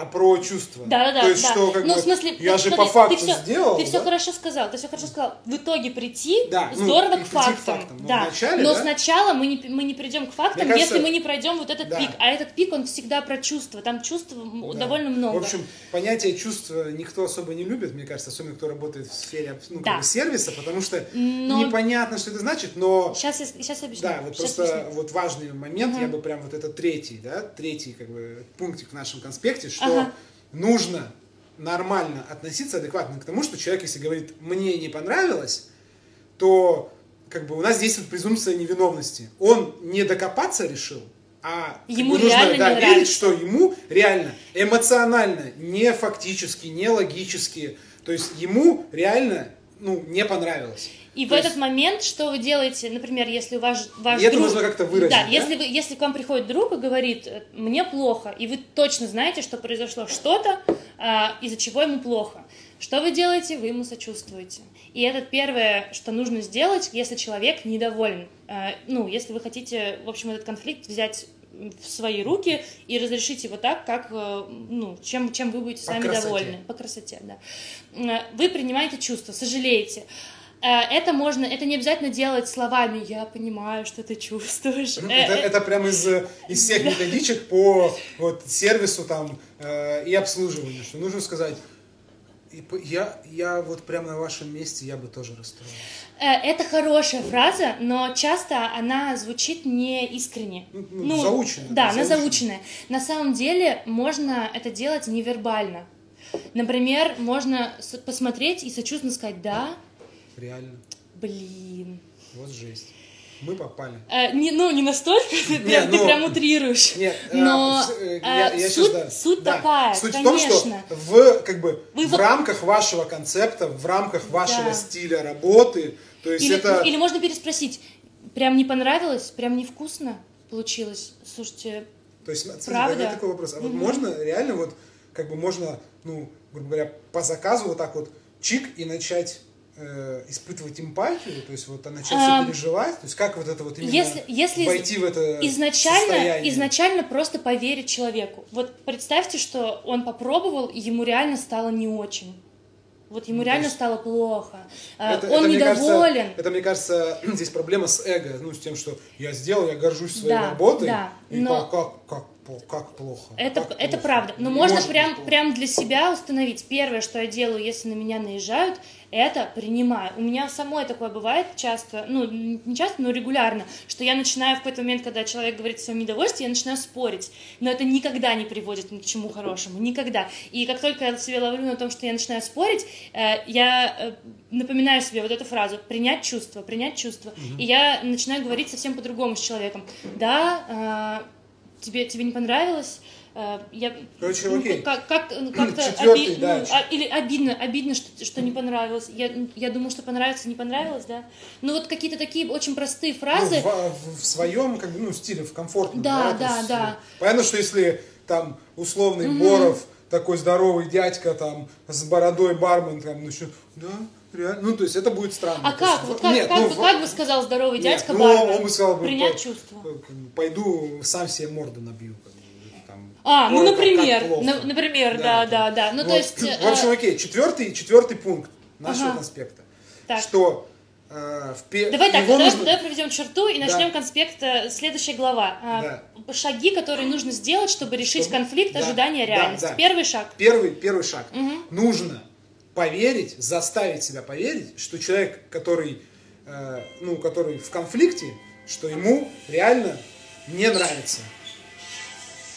А 0.00 0.04
про 0.06 0.36
чувства. 0.38 0.84
Да, 0.86 1.04
да, 1.04 1.12
да. 1.12 1.20
То 1.22 1.28
есть, 1.28 1.42
да. 1.42 1.50
что, 1.50 1.70
как 1.72 1.84
ну, 1.84 1.94
бы, 1.94 2.00
в 2.00 2.02
смысле, 2.02 2.36
я 2.38 2.52
ну, 2.52 2.58
же 2.58 2.64
смотри, 2.68 2.76
по 2.76 2.92
факту 2.92 3.16
ты 3.16 3.22
все, 3.22 3.34
сделал, 3.42 3.76
Ты 3.76 3.84
все 3.84 3.98
да? 3.98 4.04
хорошо 4.04 4.32
сказал, 4.32 4.70
ты 4.70 4.76
все 4.76 4.88
хорошо 4.88 5.06
сказал. 5.06 5.34
В 5.44 5.56
итоге 5.56 5.90
прийти 5.90 6.46
Да, 6.50 6.70
ну, 6.76 6.84
здорово 6.84 7.14
и 7.14 7.24
к 7.24 7.26
прийти 7.26 7.30
к 7.30 7.32
фактам. 7.32 7.78
фактам. 7.80 7.96
Но 8.00 8.08
да. 8.08 8.24
вначале, 8.24 8.62
Но 8.62 8.74
да? 8.74 8.80
сначала 8.80 9.32
мы 9.34 9.46
не, 9.46 9.68
мы 9.68 9.84
не 9.84 9.94
придем 9.94 10.26
к 10.26 10.32
фактам, 10.32 10.64
Мне 10.66 10.72
кажется, 10.74 10.94
если 10.94 11.06
мы 11.06 11.12
не 11.12 11.20
пройдем 11.20 11.58
вот 11.58 11.70
этот 11.70 11.88
да. 11.88 11.98
пик. 11.98 12.10
А 12.18 12.30
этот 12.30 12.54
пик, 12.54 12.72
он 12.72 12.86
всегда 12.86 13.20
про 13.22 13.38
чувства. 13.38 13.82
Там 13.82 14.02
чувств 14.02 14.32
Да. 14.34 14.78
довольно 14.78 15.10
много. 15.10 15.34
В 15.38 15.42
общем, 15.42 15.66
понятие 15.92 16.36
чувства 16.36 16.90
никто 16.90 17.24
особо 17.24 17.54
не 17.54 17.64
любит, 17.64 17.94
мне 17.94 18.04
кажется, 18.04 18.30
особенно 18.30 18.54
кто 18.54 18.68
работает 18.68 19.08
в 19.08 19.14
сфере 19.14 19.58
ну, 19.70 19.76
как 19.76 19.84
Да. 19.84 19.96
бы 19.98 20.02
сервиса, 20.04 20.52
потому 20.52 20.80
что 20.80 21.04
Но- 21.12 21.64
непонятно, 21.64 22.18
что 22.18 22.30
это 22.30 22.38
значит, 22.40 22.72
но 22.76 23.14
Сейчас 23.14 23.40
я, 23.40 23.46
сейчас 23.46 23.80
я 23.82 23.86
объясню. 23.86 24.08
Да, 24.08 24.20
вот 24.24 24.36
Щас 24.36 24.52
просто 24.52 24.80
объясню. 24.80 25.02
вот 25.02 25.12
важный 25.12 25.52
момент, 25.52 25.94
Мгм. 25.94 26.02
я 26.02 26.08
бы 26.08 26.20
прям 26.20 26.40
вот 26.42 26.54
это 26.54 26.68
третий, 26.68 27.18
да, 27.22 27.40
третий 27.40 27.92
как 27.92 28.08
бы 28.08 28.44
пунктик 28.56 28.90
в 28.90 28.92
нашем 28.92 29.20
конспекте, 29.20 29.68
что 29.68 29.84
Ага. 29.92 30.12
нужно 30.52 31.12
нормально 31.58 32.24
относиться 32.30 32.78
адекватно 32.78 33.20
к 33.20 33.24
тому, 33.24 33.42
что 33.42 33.58
человек, 33.58 33.82
если 33.82 33.98
говорит 33.98 34.40
«мне 34.40 34.78
не 34.78 34.88
понравилось», 34.88 35.68
то 36.38 36.92
как 37.28 37.46
бы 37.46 37.56
у 37.56 37.60
нас 37.60 37.78
действует 37.78 38.08
презумпция 38.08 38.56
невиновности. 38.56 39.28
Он 39.38 39.74
не 39.82 40.04
докопаться 40.04 40.66
решил, 40.66 41.02
а 41.42 41.80
Ему 41.88 42.14
нужно 42.14 42.28
реально 42.28 42.58
да, 42.58 42.70
верить, 42.74 42.88
нравится. 42.88 43.12
что 43.12 43.32
ему 43.32 43.74
реально 43.88 44.34
эмоционально, 44.54 45.52
не 45.56 45.92
фактически, 45.92 46.68
не 46.68 46.88
логически, 46.88 47.78
то 48.04 48.12
есть 48.12 48.32
ему 48.38 48.86
реально 48.92 49.48
ну, 49.80 50.02
не 50.08 50.24
понравилось. 50.24 50.90
И 51.18 51.26
в 51.26 51.30
То 51.30 51.34
этот 51.34 51.46
есть- 51.46 51.56
момент, 51.58 52.02
что 52.04 52.30
вы 52.30 52.38
делаете, 52.38 52.90
например, 52.90 53.26
если 53.28 53.56
у 53.56 53.60
вас 53.60 53.90
ваш 53.98 54.22
И 54.22 54.24
это 54.24 54.36
друг... 54.36 54.46
нужно 54.46 54.60
как-то 54.62 54.84
выразить, 54.84 55.10
Да, 55.10 55.24
да? 55.24 55.28
если, 55.28 55.56
вы, 55.56 55.64
если 55.64 55.96
к 55.96 56.00
вам 56.00 56.12
приходит 56.12 56.46
друг 56.46 56.72
и 56.72 56.76
говорит, 56.76 57.26
э, 57.26 57.42
мне 57.54 57.82
плохо, 57.82 58.34
и 58.38 58.46
вы 58.46 58.56
точно 58.74 59.08
знаете, 59.08 59.42
что 59.42 59.56
произошло 59.56 60.06
что-то, 60.06 60.60
а, 60.96 61.36
из-за 61.42 61.56
чего 61.56 61.82
ему 61.82 61.98
плохо. 61.98 62.44
Что 62.78 63.00
вы 63.00 63.10
делаете? 63.10 63.58
Вы 63.58 63.66
ему 63.68 63.82
сочувствуете. 63.82 64.62
И 64.94 65.02
это 65.02 65.20
первое, 65.20 65.88
что 65.92 66.12
нужно 66.12 66.40
сделать, 66.40 66.90
если 66.92 67.16
человек 67.16 67.64
недоволен. 67.64 68.28
А, 68.46 68.74
Ну, 68.86 69.08
если 69.08 69.32
вы 69.32 69.40
хотите, 69.40 69.98
в 70.04 70.08
общем, 70.08 70.30
этот 70.30 70.44
конфликт 70.44 70.86
взять 70.86 71.26
в 71.82 71.88
свои 71.88 72.22
руки 72.22 72.64
и 72.86 72.96
разрешить 73.00 73.42
его 73.42 73.56
так, 73.56 73.84
как, 73.84 74.08
э, 74.12 74.44
ну, 74.70 74.96
чем, 75.02 75.32
чем 75.32 75.50
вы 75.50 75.62
будете 75.62 75.84
По 75.84 75.92
сами 75.94 76.02
красоте. 76.02 76.22
довольны. 76.26 76.58
По 76.68 76.74
красоте, 76.74 77.18
да. 77.22 77.38
Э, 77.96 78.20
Вы 78.34 78.48
принимаете 78.50 78.98
чувства, 78.98 79.32
сожалеете. 79.32 80.04
Э, 80.60 80.80
Это 80.90 81.12
можно, 81.12 81.44
это 81.44 81.64
не 81.66 81.76
обязательно 81.76 82.10
делать 82.10 82.48
словами. 82.48 83.04
Я 83.08 83.24
понимаю, 83.24 83.86
что 83.86 84.02
ты 84.02 84.14
чувствуешь. 84.16 84.96
Ну, 85.00 85.08
Э, 85.08 85.14
Это, 85.14 85.32
э, 85.34 85.40
это 85.40 85.60
прям 85.60 85.86
из, 85.86 86.06
из 86.48 86.62
всех 86.64 86.84
методичек 86.84 87.48
по 87.48 87.96
вот, 88.18 88.42
сервису 88.46 89.04
там 89.04 89.38
и 90.06 90.14
обслуживанию, 90.14 90.82
что 90.84 90.98
нужно 90.98 91.20
сказать, 91.20 91.54
и 92.50 92.64
я, 92.84 93.20
я 93.30 93.60
вот 93.60 93.82
прямо 93.82 94.08
на 94.08 94.18
вашем 94.18 94.54
месте, 94.54 94.86
я 94.86 94.96
бы 94.96 95.06
тоже 95.08 95.36
расстроился. 95.36 95.76
э, 96.18 96.24
Это 96.50 96.64
хорошая 96.64 97.22
фраза, 97.22 97.74
но 97.80 98.14
часто 98.14 98.72
она 98.74 99.16
звучит 99.16 99.66
не 99.66 100.06
искренне. 100.06 100.66
Ну, 100.72 101.20
заученная, 101.20 101.68
Да, 101.70 101.90
она 101.90 102.04
заученная. 102.04 102.60
На 102.88 103.00
самом 103.00 103.34
деле 103.34 103.82
можно 103.84 104.50
это 104.54 104.70
делать 104.70 105.06
невербально. 105.08 105.86
Например, 106.54 107.14
можно 107.18 107.72
посмотреть 108.06 108.62
и 108.64 108.70
сочувственно 108.70 109.12
сказать, 109.12 109.42
да, 109.42 109.74
Реально, 110.38 110.76
блин. 111.16 112.00
вот 112.34 112.48
жесть. 112.50 112.86
Мы 113.40 113.54
попали. 113.56 114.00
Э, 114.08 114.32
не, 114.32 114.50
ну, 114.50 114.70
не 114.70 114.82
настолько, 114.82 115.30
ты, 115.30 115.58
Не, 115.58 115.64
прям, 115.64 115.90
ты 115.90 115.96
ну, 115.96 116.04
прям 116.04 116.24
утрируешь. 116.24 116.96
Нет, 116.96 117.16
э, 117.30 117.36
Но 117.36 117.84
э, 118.00 118.16
э, 118.16 118.20
я, 118.22 118.52
я 118.52 118.70
суть, 118.70 118.92
да, 118.92 119.10
суть 119.10 119.42
да. 119.44 119.56
такая, 119.56 119.94
Суть 119.94 120.12
конечно. 120.12 120.56
в 120.56 120.64
том, 120.64 120.64
что 120.86 120.94
в, 120.96 121.42
как 121.44 121.60
бы, 121.60 121.84
Вы 121.94 122.06
в 122.06 122.10
вот- 122.10 122.20
рамках 122.20 122.62
вашего 122.62 123.04
концепта, 123.04 123.68
в 123.68 123.84
рамках 123.86 124.28
вашего 124.30 124.64
Да. 124.64 124.74
стиля 124.74 125.22
работы, 125.22 125.96
то 126.24 126.32
есть 126.32 126.44
Или, 126.44 126.56
это... 126.56 126.82
или 126.82 126.96
можно 126.96 127.20
переспросить, 127.20 127.80
прям 128.34 128.56
не 128.56 128.64
понравилось, 128.64 129.30
прям 129.30 129.56
невкусно 129.56 130.18
получилось. 130.50 131.14
Слушайте, 131.24 131.84
То 132.24 132.32
есть, 132.32 132.42
смотрите, 132.42 132.70
Правда? 132.70 133.10
такой 133.10 133.28
вопрос. 133.30 133.54
А 133.54 133.60
вот 133.60 133.72
можно 133.72 134.20
реально 134.22 134.54
вот, 134.54 134.74
как 135.12 135.28
бы 135.28 135.36
можно, 135.36 135.78
ну, 136.04 136.28
грубо 136.52 136.66
говоря, 136.68 136.92
по 137.12 137.22
заказу 137.22 137.68
вот 137.68 137.78
так 137.78 137.94
вот 137.94 138.10
чик 138.40 138.68
и 138.76 138.84
начать 138.84 139.40
э, 139.78 140.24
испытывать 140.28 140.80
эмпатию, 140.80 141.42
то 141.42 141.52
есть 141.52 141.68
вот 141.68 141.86
а 141.86 141.90
начать 141.90 142.12
Ам, 142.12 142.46
сопереживать, 142.46 142.94
то 143.00 143.04
есть 143.04 143.14
как 143.14 143.36
вот 143.36 143.48
это 143.48 143.62
вот 143.64 143.78
именно 143.78 143.90
если, 143.90 144.24
если 144.28 144.66
войти 144.66 144.98
в 144.98 145.04
это 145.04 145.38
изначально, 145.46 145.98
состояние? 146.14 146.52
изначально 146.52 147.02
просто 147.04 147.38
поверить 147.38 147.88
человеку. 147.88 148.44
Вот 148.50 148.74
представьте, 148.84 149.38
что 149.38 149.80
он 149.84 150.04
попробовал, 150.04 150.66
и 150.66 150.78
ему 150.80 151.04
реально 151.04 151.36
стало 151.36 151.70
не 151.70 151.86
очень. 151.88 152.40
Вот 153.10 153.26
ему 153.26 153.38
Ну, 153.38 153.44
реально 153.44 153.64
есть 153.64 153.76
стало 153.76 153.96
плохо. 153.96 154.58
А, 154.98 155.14
Это- 155.14 155.28
он 155.28 155.44
это, 155.44 155.48
мне 155.48 155.58
кажется, 155.58 155.84
недоволен. 155.86 156.26
это, 156.36 156.50
мне 156.50 156.60
кажется, 156.60 157.18
здесь 157.34 157.48
проблема 157.48 157.86
с 157.86 158.04
эго, 158.04 158.36
ну, 158.42 158.52
с 158.52 158.58
тем, 158.58 158.76
что 158.76 158.98
я 159.18 159.32
сделал, 159.32 159.66
я 159.68 159.76
горжусь 159.76 160.12
своей 160.12 160.34
Да, 160.34 160.50
работой, 160.50 160.88
да, 160.88 161.12
и 161.30 161.36
но- 161.40 161.66
как, 161.68 162.06
как, 162.06 162.24
как, 162.68 162.96
плохо. 162.96 163.34
Это, 163.36 163.62
как 163.62 163.72
это 163.72 163.90
плохо. 163.90 164.02
правда. 164.02 164.34
Но 164.38 164.50
можно 164.50 164.76
быть 164.76 164.86
прям, 164.86 165.14
плохо. 165.14 165.26
прям 165.26 165.54
для 165.54 165.66
себя 165.66 166.12
установить. 166.12 166.66
Первое, 166.68 167.00
что 167.00 167.20
я 167.20 167.26
делаю, 167.26 167.62
если 167.62 167.88
на 167.88 167.94
меня 167.94 168.18
наезжают, 168.18 168.80
это 169.10 169.50
принимаю. 169.54 170.12
У 170.16 170.20
меня 170.20 170.48
самой 170.48 170.84
такое 170.84 171.08
бывает 171.08 171.46
часто, 171.56 172.04
ну, 172.08 172.26
не 172.26 172.76
часто, 172.76 173.00
но 173.00 173.10
регулярно, 173.10 173.64
что 173.86 174.04
я 174.04 174.14
начинаю 174.14 174.56
в 174.56 174.58
какой-то 174.58 174.82
момент, 174.82 175.02
когда 175.02 175.24
человек 175.24 175.56
говорит 175.56 175.78
о 175.78 175.80
своем 175.80 176.00
недовольстве, 176.00 176.44
я 176.44 176.50
начинаю 176.50 176.76
спорить. 176.76 177.30
Но 177.60 177.70
это 177.70 177.84
никогда 177.84 178.34
не 178.34 178.44
приводит 178.44 178.90
ни 178.90 178.98
к 178.98 179.04
чему 179.04 179.30
хорошему. 179.30 179.78
Никогда. 179.78 180.28
И 180.52 180.66
как 180.66 180.80
только 180.80 181.06
я 181.06 181.16
себя 181.16 181.42
ловлю 181.42 181.64
на 181.64 181.76
том, 181.76 181.90
что 181.90 182.06
я 182.06 182.12
начинаю 182.12 182.42
спорить, 182.42 182.84
э, 183.14 183.44
я 183.46 183.96
э, 183.98 184.12
напоминаю 184.50 185.00
себе 185.00 185.22
вот 185.22 185.30
эту 185.30 185.44
фразу 185.44 185.78
«принять 185.78 186.22
чувство», 186.22 186.62
«принять 186.62 186.96
чувство». 186.96 187.32
И 187.58 187.64
я 187.64 188.00
начинаю 188.02 188.44
говорить 188.44 188.68
совсем 188.68 188.94
по-другому 188.94 189.36
с 189.36 189.40
человеком. 189.40 189.84
Да, 190.16 191.22
э, 191.24 191.37
тебе, 191.80 192.04
тебе 192.06 192.24
не 192.24 192.32
понравилось, 192.32 193.00
э, 193.34 193.58
я, 193.72 193.96
Короче, 194.20 194.48
ну, 194.48 194.58
окей. 194.58 194.82
как, 194.82 195.06
как, 195.06 195.32
ну, 195.40 195.52
как-то 195.54 195.82
Четвертый, 195.82 196.32
оби- 196.34 196.40
да, 196.40 196.58
ну, 196.58 196.66
а- 196.72 196.92
или 196.92 197.04
обидно, 197.04 197.54
обидно, 197.54 197.94
что, 197.94 198.24
что 198.24 198.40
не 198.40 198.50
понравилось. 198.50 199.08
Я, 199.14 199.30
я 199.56 199.70
думаю, 199.70 199.90
что 199.90 200.02
понравится, 200.02 200.48
не 200.48 200.54
понравилось, 200.54 201.04
да. 201.06 201.24
Ну 201.62 201.72
вот 201.74 201.86
какие-то 201.86 202.18
такие 202.18 202.48
очень 202.48 202.74
простые 202.74 203.12
Ну, 203.14 203.18
фразы. 203.20 203.60
в, 203.62 204.20
в 204.20 204.24
своем 204.24 204.78
как 204.78 204.90
бы, 204.90 204.98
ну, 205.00 205.12
стиле, 205.12 205.44
в 205.44 205.52
комфортном. 205.52 206.02
Да, 206.02 206.32
то 206.32 206.38
да, 206.38 206.56
есть, 206.56 206.68
да. 206.68 206.98
э, 206.98 207.18
Понятно, 207.20 207.42
что 207.42 207.56
если 207.56 208.00
там 208.26 208.58
условный 208.76 209.28
Боров, 209.28 209.86
такой 210.10 210.36
здоровый 210.38 210.88
дядька 210.88 211.34
там 211.34 211.68
с 211.86 212.04
бородой 212.04 212.54
бармен, 212.54 213.00
там, 213.00 213.22
ну, 213.22 213.28
еще, 213.28 213.48
да, 213.76 213.88
реально, 214.32 214.62
ну, 214.62 214.76
то 214.76 214.84
есть 214.84 214.96
это 214.96 215.10
будет 215.10 215.32
странно. 215.32 215.60
А 215.64 215.72
То 215.72 215.78
как? 215.78 215.88
есть, 215.90 216.04
Вот 216.04 216.20
как, 216.20 216.34
нет, 216.34 216.48
как, 216.48 216.58
ну, 216.58 216.68
бы, 216.68 216.74
в- 216.74 216.80
как 216.80 217.00
бы 217.00 217.06
сказал 217.06 217.42
здоровый 217.42 217.78
нет, 217.78 217.98
дядька 217.98 218.12
ну, 218.12 218.18
бармен? 218.20 218.56
он 218.56 218.62
бы 218.62 218.68
сказал 218.68 218.96
бы, 218.96 219.04
Принять 219.06 219.32
по- 219.34 219.38
чувство. 219.38 219.80
как 219.82 220.16
бы, 220.16 220.30
Пойду 220.30 221.00
сам 221.02 221.28
себе 221.28 221.48
морду 221.48 221.80
набью. 221.80 222.14
как 222.24 222.32
бы, 222.34 222.40
там. 222.86 223.12
А, 223.24 223.50
ну, 223.50 223.60
Ой, 223.60 223.66
как- 223.68 223.76
как 223.76 223.86
например, 223.86 224.42
на- 224.42 224.62
например, 224.64 225.18
да, 225.18 225.46
да, 225.46 225.70
да. 225.70 225.92
Ну, 225.92 226.02
то 226.02 226.08
Вот. 226.10 226.16
есть... 226.18 226.42
э, 226.42 226.58
В 226.62 226.66
общем, 226.66 226.90
окей, 226.90 227.16
четвертый, 227.16 227.72
четвертый 227.72 228.16
пункт 228.16 228.50
нашего 228.78 229.06
Ага. 229.08 229.16
конспекта. 229.16 229.62
Так. 230.06 230.20
Что 230.20 230.66
э, 231.10 231.54
в 231.58 231.62
пе- 231.70 231.90
Давай 231.90 232.12
так, 232.12 232.26
давай, 232.26 232.44
нужно- 232.44 232.64
давай 232.64 232.78
проведем 232.80 233.08
черту 233.08 233.48
и 233.48 233.58
Да. 233.58 233.64
начнем 233.66 233.90
конспект. 233.92 234.42
э, 234.42 234.68
Следующая 234.70 235.14
глава. 235.14 235.56
А, 235.62 236.02
Шаги, 236.34 236.68
которые 236.74 237.08
нужно 237.08 237.30
сделать, 237.32 237.70
чтобы 237.70 237.96
решить 237.96 238.24
Чтобы- 238.24 238.36
конфликт 238.36 238.74
да, 238.74 238.80
ожидания 238.80 239.26
да, 239.26 239.32
реальности. 239.34 239.66
да. 239.68 239.74
Первый 239.74 240.04
шаг. 240.04 240.26
Первый, 240.36 240.70
первый 240.72 241.02
шаг. 241.02 241.24
Нужно 241.70 242.22
поверить, 242.78 243.34
заставить 243.38 244.04
себя 244.04 244.22
поверить, 244.22 244.78
что 244.78 245.00
человек, 245.00 245.40
который, 245.50 246.00
э, 246.46 246.80
ну, 247.00 247.16
который 247.16 247.58
в 247.58 247.70
конфликте, 247.70 248.32
что 248.68 248.88
ему 248.88 249.28
реально 249.48 249.98
не 250.46 250.70
нравится. 250.70 251.22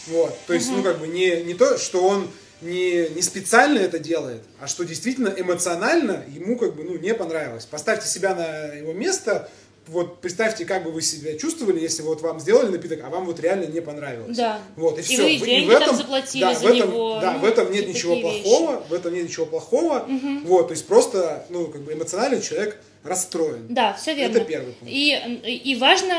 Вот. 0.06 0.38
То 0.46 0.54
есть, 0.54 0.70
ну, 0.70 0.84
как 0.84 1.00
бы 1.00 1.08
не, 1.08 1.42
не 1.42 1.56
то, 1.56 1.80
что 1.80 2.06
он 2.06 2.30
не, 2.62 3.10
не 3.10 3.24
специально 3.24 3.80
это 3.80 3.98
делает, 3.98 4.44
а 4.60 4.68
что 4.68 4.84
действительно 4.84 5.34
эмоционально 5.36 6.24
ему 6.28 6.56
как 6.56 6.76
бы 6.76 6.84
ну, 6.84 7.00
не 7.00 7.16
понравилось. 7.16 7.66
Поставьте 7.66 8.08
себя 8.08 8.36
на 8.36 8.76
его 8.76 8.94
место, 8.94 9.50
вот 9.92 10.22
представьте, 10.22 10.64
как 10.66 10.84
бы 10.86 10.92
вы 10.92 11.02
себя 11.02 11.38
чувствовали, 11.38 11.80
если 11.80 12.02
вот 12.02 12.22
вам 12.22 12.40
сделали 12.40 12.72
напиток, 12.72 13.02
а 13.04 13.10
вам 13.10 13.26
вот 13.26 13.40
реально 13.42 13.66
не 13.66 13.82
понравилось. 13.82 14.38
Да. 14.38 14.60
Вот, 14.78 14.98
и, 14.98 15.02
И 15.02 15.04
все. 15.04 15.24
вы 15.24 15.46
деньги 15.46 15.70
там 15.74 15.96
заплатили 15.96 16.42
да, 16.42 16.54
за 16.54 16.62
в 16.62 16.66
этом, 16.66 16.90
него, 16.90 17.20
Да, 17.22 17.34
ну, 17.34 17.40
в 17.40 17.46
этом 17.46 17.72
нет 17.72 17.86
и 17.86 17.90
ничего 17.90 18.16
такие 18.16 18.32
вещи. 18.32 18.44
плохого, 18.44 18.84
в 18.90 18.94
этом 18.94 19.14
нет 19.14 19.24
ничего 19.26 19.46
плохого. 19.46 20.08
Вот, 20.46 20.68
то 20.70 20.74
есть 20.74 20.88
просто, 20.88 21.46
ну, 21.50 21.68
как 21.68 21.82
бы 21.82 21.92
эмоционально 21.94 22.42
человек 22.42 22.82
расстроен. 23.04 23.66
Да, 23.70 23.94
все 23.94 24.14
верно. 24.14 24.38
Это 24.38 24.46
первый 24.46 24.74
пункт. 24.74 24.94
И, 24.94 25.62
и 25.64 25.76
важно 25.76 26.14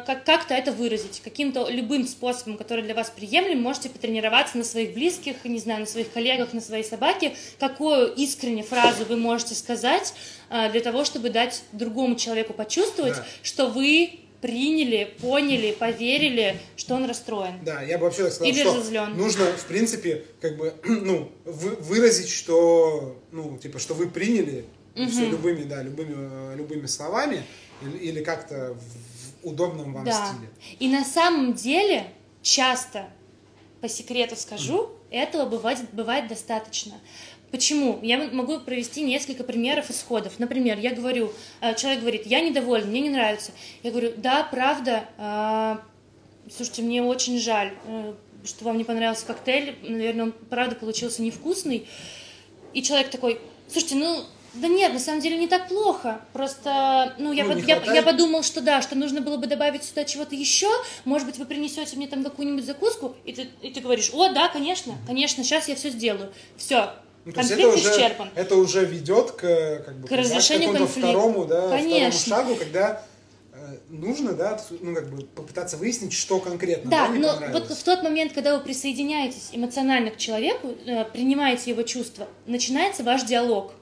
э, 0.00 0.06
как, 0.06 0.24
как-то 0.24 0.54
это 0.54 0.72
выразить. 0.72 1.20
Каким-то 1.24 1.68
любым 1.70 2.06
способом, 2.06 2.56
который 2.58 2.84
для 2.84 2.94
вас 2.94 3.10
приемлем, 3.10 3.60
можете 3.62 3.88
потренироваться 3.88 4.58
на 4.58 4.64
своих 4.64 4.92
близких, 4.94 5.36
не 5.44 5.58
знаю, 5.58 5.80
на 5.80 5.86
своих 5.86 6.12
коллегах, 6.12 6.52
на 6.52 6.60
своей 6.60 6.84
собаке. 6.84 7.34
Какую 7.58 8.12
искренне 8.14 8.62
фразу 8.62 9.04
вы 9.06 9.16
можете 9.16 9.54
сказать 9.54 10.12
э, 10.50 10.70
для 10.70 10.80
того, 10.80 11.04
чтобы 11.04 11.30
дать 11.30 11.62
другому 11.72 12.14
человеку 12.16 12.52
почувствовать, 12.52 13.14
Да. 13.16 13.24
что 13.42 13.66
вы 13.68 14.20
приняли, 14.40 15.12
поняли, 15.20 15.72
поверили, 15.72 16.60
что 16.76 16.94
он 16.94 17.06
расстроен. 17.06 17.54
Да, 17.64 17.82
я 17.82 17.98
бы 17.98 18.04
вообще 18.04 18.22
так 18.24 18.32
сказал, 18.32 18.52
Или 18.52 18.60
что 18.60 18.74
разозлен. 18.76 19.16
нужно, 19.16 19.46
в 19.46 19.64
принципе, 19.64 20.24
как 20.40 20.56
бы, 20.56 20.74
ну, 20.84 21.32
вы- 21.44 21.74
выразить, 21.76 22.28
что, 22.30 23.16
ну, 23.32 23.58
типа, 23.58 23.78
что 23.80 23.94
вы 23.94 24.08
приняли 24.08 24.64
все 25.06 25.28
любыми, 25.28 25.64
да, 25.64 25.82
любыми, 25.82 26.14
э, 26.16 26.56
любыми 26.56 26.86
словами 26.86 27.42
или, 28.00 28.22
как-то 28.22 28.76
в 29.42 29.46
удобном 29.48 29.92
вам 29.92 30.04
Да. 30.04 30.12
стиле. 30.12 30.50
И 30.78 30.88
на 30.88 31.04
самом 31.04 31.54
деле 31.54 32.06
часто, 32.42 33.08
по 33.80 33.88
секрету 33.88 34.34
скажу, 34.36 34.90
этого 35.10 35.48
бывает, 35.48 35.78
бывает 35.92 36.28
достаточно. 36.28 36.94
Почему? 37.50 37.98
Я 38.02 38.18
могу 38.30 38.60
провести 38.60 39.02
несколько 39.02 39.42
примеров 39.42 39.90
исходов. 39.90 40.38
Например, 40.38 40.78
я 40.78 40.94
говорю, 40.94 41.32
э, 41.60 41.74
человек 41.76 42.00
говорит, 42.00 42.26
я 42.26 42.40
недоволен, 42.40 42.88
мне 42.88 43.00
не 43.00 43.10
нравится. 43.10 43.52
Я 43.82 43.90
говорю, 43.90 44.12
да, 44.16 44.44
правда, 44.44 45.80
слушайте, 46.54 46.82
мне 46.82 47.02
очень 47.02 47.38
жаль, 47.38 47.72
э, 47.86 48.14
что 48.44 48.64
вам 48.64 48.78
не 48.78 48.84
понравился 48.84 49.26
коктейль, 49.26 49.76
наверное, 49.82 50.26
он 50.26 50.32
правда 50.32 50.74
получился 50.74 51.22
невкусный. 51.22 51.86
И 52.72 52.82
человек 52.82 53.10
такой, 53.10 53.40
слушайте, 53.68 53.96
ну, 53.96 54.24
да 54.54 54.66
нет, 54.68 54.92
на 54.92 54.98
самом 54.98 55.20
деле 55.20 55.36
не 55.36 55.46
так 55.48 55.68
плохо. 55.68 56.20
Просто, 56.32 57.14
ну, 57.18 57.32
я, 57.32 57.44
Ну, 57.44 57.54
под- 57.54 57.68
я, 57.68 57.80
я 57.94 58.02
подумал, 58.02 58.42
что 58.42 58.60
да, 58.60 58.82
что 58.82 58.94
нужно 58.96 59.20
было 59.20 59.36
бы 59.36 59.46
добавить 59.46 59.84
сюда 59.84 60.04
чего-то 60.04 60.34
еще. 60.34 60.68
Может 61.04 61.26
быть, 61.26 61.38
вы 61.38 61.44
принесете 61.44 61.96
мне 61.96 62.08
там 62.08 62.24
какую-нибудь 62.24 62.64
закуску, 62.64 63.14
и 63.24 63.32
ты, 63.32 63.48
и 63.62 63.70
ты 63.70 63.80
говоришь, 63.80 64.10
о, 64.12 64.30
да, 64.32 64.48
конечно, 64.48 64.94
конечно, 65.06 65.44
сейчас 65.44 65.68
я 65.68 65.74
все 65.76 65.90
сделаю. 65.90 66.32
Все, 66.56 66.90
Ну, 67.24 67.32
конфликт 67.32 67.60
это 67.60 67.68
уже, 67.68 67.90
исчерпан. 67.92 68.30
это 68.34 68.56
уже 68.56 68.84
ведет 68.84 69.32
к, 69.32 69.82
как 69.84 69.96
бы, 70.00 70.08
К 70.08 70.12
разрешению 70.12 70.72
конфликта. 70.72 71.10
второму, 71.10 71.44
да, 71.44 71.68
Конечно. 71.68 72.18
второму 72.20 72.48
шагу, 72.48 72.54
когда 72.58 73.02
э, 73.52 73.76
нужно, 73.90 74.32
да, 74.32 74.60
ну, 74.80 74.94
как 74.94 75.10
бы 75.10 75.24
попытаться 75.26 75.76
выяснить, 75.76 76.12
что 76.14 76.38
конкретно 76.40 76.90
Да, 76.90 77.08
не 77.08 77.18
но 77.18 77.38
вот 77.52 77.68
в 77.70 77.82
тот 77.82 78.02
момент, 78.02 78.32
когда 78.32 78.56
вы 78.56 78.62
присоединяетесь 78.64 79.50
эмоционально 79.52 80.10
к 80.10 80.16
человеку, 80.16 80.74
э, 80.86 81.04
принимаете 81.04 81.70
его 81.70 81.82
чувства, 81.82 82.28
начинается 82.46 83.02
ваш 83.02 83.24
диалог. 83.24 83.72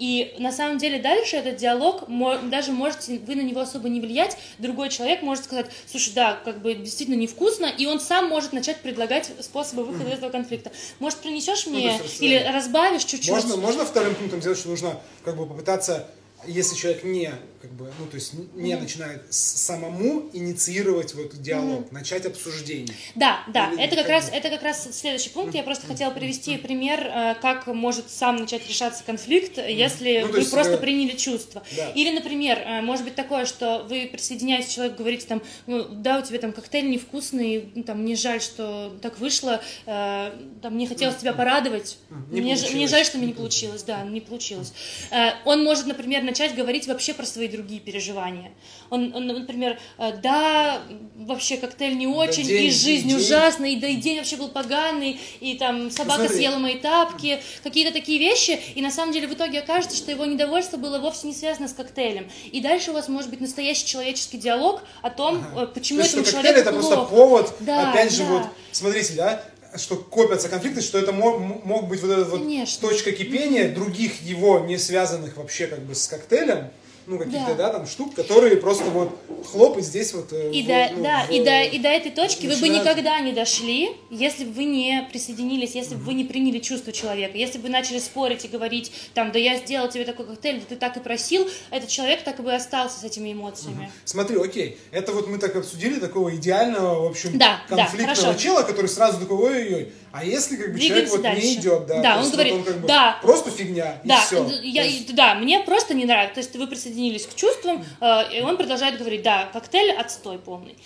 И 0.00 0.34
на 0.38 0.50
самом 0.50 0.78
деле 0.78 0.98
дальше 0.98 1.36
этот 1.36 1.56
диалог, 1.56 2.04
даже 2.48 2.72
можете 2.72 3.18
вы 3.18 3.34
на 3.36 3.42
него 3.42 3.60
особо 3.60 3.90
не 3.90 4.00
влиять, 4.00 4.36
другой 4.58 4.88
человек 4.88 5.20
может 5.20 5.44
сказать, 5.44 5.66
слушай, 5.86 6.14
да, 6.14 6.40
как 6.42 6.62
бы 6.62 6.74
действительно 6.74 7.16
невкусно, 7.16 7.66
и 7.66 7.84
он 7.84 8.00
сам 8.00 8.28
может 8.28 8.54
начать 8.54 8.78
предлагать 8.78 9.30
способы 9.40 9.84
выхода 9.84 10.08
из 10.08 10.14
этого 10.14 10.30
конфликта. 10.30 10.72
Может, 11.00 11.18
принесешь 11.18 11.66
Ну, 11.66 11.72
мне 11.72 11.98
есть 11.98 12.22
или 12.22 12.36
рассказать. 12.36 12.54
разбавишь 12.54 13.04
чуть-чуть? 13.04 13.30
Можно, 13.30 13.56
можно 13.58 13.84
вторым 13.84 14.14
пунктом 14.14 14.40
сделать, 14.40 14.58
что 14.58 14.70
нужно 14.70 14.98
как 15.22 15.36
бы 15.36 15.46
попытаться, 15.46 16.08
если 16.46 16.74
человек 16.76 17.04
не, 17.04 17.30
как 17.60 17.72
бы, 17.72 17.92
ну, 17.98 18.06
то 18.06 18.14
есть 18.14 18.32
не 18.54 18.74
начинает 18.74 19.22
с- 19.28 19.36
самому 19.66 20.30
инициировать 20.32 21.14
вот 21.14 21.40
диалог, 21.42 21.92
начать 21.92 22.24
обсуждение. 22.24 22.94
Да, 23.14 23.40
да, 23.52 23.70
Или 23.72 23.82
это 23.84 23.96
как 23.96 24.04
как 24.06 24.12
раз 24.14 24.30
это 24.32 24.48
как 24.48 24.62
раз 24.62 24.88
следующий 24.96 25.28
пункт. 25.28 25.54
Я 25.54 25.62
просто 25.62 25.86
хотела 25.86 26.10
привести 26.10 26.56
пример, 26.56 27.00
э, 27.06 27.34
как 27.42 27.66
может 27.66 28.08
сам 28.10 28.36
начать 28.36 28.66
решаться 28.66 29.04
конфликт, 29.04 29.58
если 29.58 30.20
Ну, 30.22 30.28
вы 30.32 30.38
есть, 30.38 30.50
просто 30.50 30.72
э, 30.74 30.78
приняли 30.78 31.14
чувства. 31.16 31.62
да. 31.76 31.90
Или, 31.90 32.12
например, 32.14 32.58
э, 32.64 32.80
может 32.80 33.04
быть 33.04 33.14
такое, 33.14 33.44
что 33.44 33.84
вы 33.88 34.08
присоединяетесь, 34.10 34.72
человек 34.72 34.96
говорите 34.96 35.26
там, 35.26 35.42
ну, 35.66 35.84
да, 35.84 36.18
у 36.18 36.22
тебя 36.22 36.38
там 36.38 36.52
коктейль 36.52 36.88
невкусный, 36.90 37.70
ну, 37.74 37.82
там 37.82 38.02
мне 38.02 38.16
жаль, 38.16 38.40
что 38.40 38.96
так 39.02 39.18
вышло, 39.18 39.60
э, 39.84 40.32
там 40.62 40.74
мне 40.76 40.86
хотелось 40.86 41.16
тебя 41.16 41.34
порадовать, 41.34 41.98
Не 42.30 42.40
мне, 42.40 42.56
ж- 42.56 42.70
мне 42.72 42.86
жаль, 42.88 43.04
что 43.04 43.18
мне 43.18 43.26
не 43.28 43.32
получилось, 43.34 43.82
да, 43.82 44.02
не 44.04 44.22
получилось. 44.22 44.72
Э, 45.10 45.32
Он 45.44 45.62
может, 45.62 45.86
например, 45.86 46.22
начать 46.22 46.54
говорить 46.54 46.86
вообще 46.86 47.12
про 47.12 47.26
свои 47.26 47.49
другие 47.50 47.80
переживания. 47.80 48.52
Он, 48.90 49.14
он, 49.14 49.26
например, 49.26 49.78
э, 49.98 50.12
да, 50.22 50.82
вообще 51.16 51.56
коктейль 51.56 51.96
не 51.96 52.06
очень, 52.06 52.44
день- 52.44 52.66
и 52.66 52.70
жизнь 52.70 53.08
день- 53.08 53.16
ужасная, 53.16 53.70
и 53.70 53.76
да 53.76 53.86
и 53.88 53.96
день 53.96 54.18
вообще 54.18 54.36
был 54.36 54.48
поганый, 54.48 55.20
и 55.40 55.54
там 55.54 55.90
собака 55.90 56.20
смотри. 56.24 56.36
съела 56.38 56.58
мои 56.58 56.78
тапки, 56.78 57.40
какие-то 57.62 57.92
такие 57.92 58.18
вещи, 58.18 58.58
и 58.74 58.80
на 58.82 58.90
самом 58.90 59.12
деле 59.12 59.28
в 59.28 59.34
итоге 59.34 59.60
окажется, 59.60 59.96
что 59.96 60.10
его 60.10 60.24
недовольство 60.24 60.76
было 60.76 60.98
вовсе 60.98 61.26
не 61.26 61.34
связано 61.34 61.68
с 61.68 61.72
коктейлем. 61.72 62.28
И 62.50 62.60
дальше 62.60 62.90
у 62.90 62.94
вас 62.94 63.08
может 63.08 63.30
быть 63.30 63.40
настоящий 63.40 63.86
человеческий 63.86 64.38
диалог 64.38 64.82
о 65.02 65.10
том, 65.10 65.44
э, 65.56 65.66
почему 65.66 65.98
То 66.00 66.04
есть, 66.04 66.14
этому 66.14 66.26
что 66.26 66.34
коктейль 66.36 66.54
человеку 66.54 66.60
это 66.70 66.72
плохо. 66.80 66.96
просто 66.96 67.14
повод, 67.14 67.54
Да, 67.60 67.90
опять 67.90 68.12
же, 68.12 68.18
да. 68.24 68.28
вот, 68.30 68.42
смотрите, 68.72 69.12
да, 69.14 69.44
что 69.76 69.94
копятся 69.96 70.48
конфликты, 70.48 70.80
что 70.80 70.98
это 70.98 71.12
мо- 71.12 71.36
м- 71.36 71.60
мог 71.64 71.86
быть 71.88 72.00
вот 72.02 72.10
эта 72.10 72.24
вот 72.24 72.40
Конечно. 72.40 72.88
точка 72.88 73.12
кипения 73.12 73.72
других 73.72 74.20
его 74.22 74.58
не 74.60 74.76
связанных 74.78 75.36
вообще 75.36 75.68
как 75.68 75.80
бы 75.84 75.94
с 75.94 76.08
коктейлем, 76.08 76.70
ну 77.06 77.18
каких-то, 77.18 77.54
Да. 77.54 77.54
да, 77.54 77.70
там 77.70 77.86
штук, 77.86 78.14
которые 78.14 78.56
просто 78.56 78.84
вот 78.84 79.10
хлоп 79.50 79.78
и 79.78 79.82
здесь 79.82 80.12
вот... 80.12 80.32
э, 80.32 80.50
И 80.52 80.62
в- 80.62 80.66
до, 80.66 80.90
ну, 80.96 81.02
да, 81.02 81.26
в- 81.26 81.30
и, 81.30 81.42
до, 81.44 81.62
и 81.62 81.78
до 81.78 81.88
этой 81.88 82.10
точки 82.12 82.46
вы 82.46 82.54
бы 82.54 82.60
начинают- 82.68 82.84
никогда 82.84 83.20
не 83.20 83.32
дошли, 83.32 83.90
если 84.10 84.44
бы 84.44 84.52
вы 84.52 84.64
не 84.64 85.08
присоединились, 85.10 85.74
если 85.74 85.94
бы 85.96 86.02
вы 86.04 86.14
не 86.14 86.24
приняли 86.24 86.58
чувство 86.58 86.92
человека. 86.92 87.36
Если 87.36 87.58
бы 87.58 87.64
вы 87.64 87.68
начали 87.70 87.98
спорить 87.98 88.44
и 88.44 88.48
говорить, 88.48 88.92
там, 89.14 89.32
да 89.32 89.38
я 89.38 89.56
сделал 89.58 89.88
тебе 89.88 90.04
такой 90.04 90.26
коктейль, 90.26 90.60
да 90.60 90.66
ты 90.68 90.76
так 90.76 90.96
и 90.96 91.00
просил, 91.00 91.48
этот 91.70 91.88
человек 91.88 92.22
так 92.22 92.38
и 92.38 92.42
бы 92.42 92.52
остался 92.54 93.00
с 93.00 93.04
этими 93.04 93.32
эмоциями. 93.32 93.90
Смотри, 94.04 94.36
окей, 94.38 94.78
это 94.92 95.12
вот 95.12 95.28
мы 95.28 95.38
так 95.38 95.56
обсудили 95.56 95.98
такого 95.98 96.34
идеального, 96.36 97.02
в 97.06 97.10
общем, 97.10 97.36
Да, 97.38 97.60
да, 97.68 97.76
конфликтного 97.76 98.16
хорошо. 98.24 98.38
чела, 98.38 98.62
который 98.62 98.86
сразу 98.86 99.18
такой, 99.20 99.36
ой-ой-ой, 99.38 99.92
а 100.12 100.24
если 100.24 100.56
как 100.56 100.72
бы 100.72 100.78
человек 100.78 101.08
Двигаемся 101.08 101.12
вот 101.12 101.22
дальше. 101.22 101.42
не 101.46 101.54
идет, 101.54 101.86
да, 101.86 102.02
Да, 102.02 102.14
он 102.16 102.20
есть 102.20 102.32
говорит, 102.32 102.54
вот 102.54 102.66
как 102.66 102.80
бы 102.80 102.88
да. 102.88 103.18
просто 103.22 103.50
фигня, 103.50 104.00
Да, 104.04 104.16
и 104.16 104.26
все. 104.26 104.60
я, 104.62 104.84
да, 105.12 105.34
мне 105.34 105.60
просто 105.60 105.94
не 105.94 106.04
нравится. 106.04 106.34
То 106.34 106.40
есть 106.40 106.56
вы 106.56 106.66
присоединились 106.66 107.26
к 107.26 107.34
чувствам, 107.34 107.84
э, 108.00 108.38
и 108.38 108.40
он 108.40 108.56
продолжает 108.56 108.98
говорить, 108.98 109.22
да, 109.22 109.48
коктейль 109.52 109.92
отстой 109.92 110.38
полный. 110.38 110.76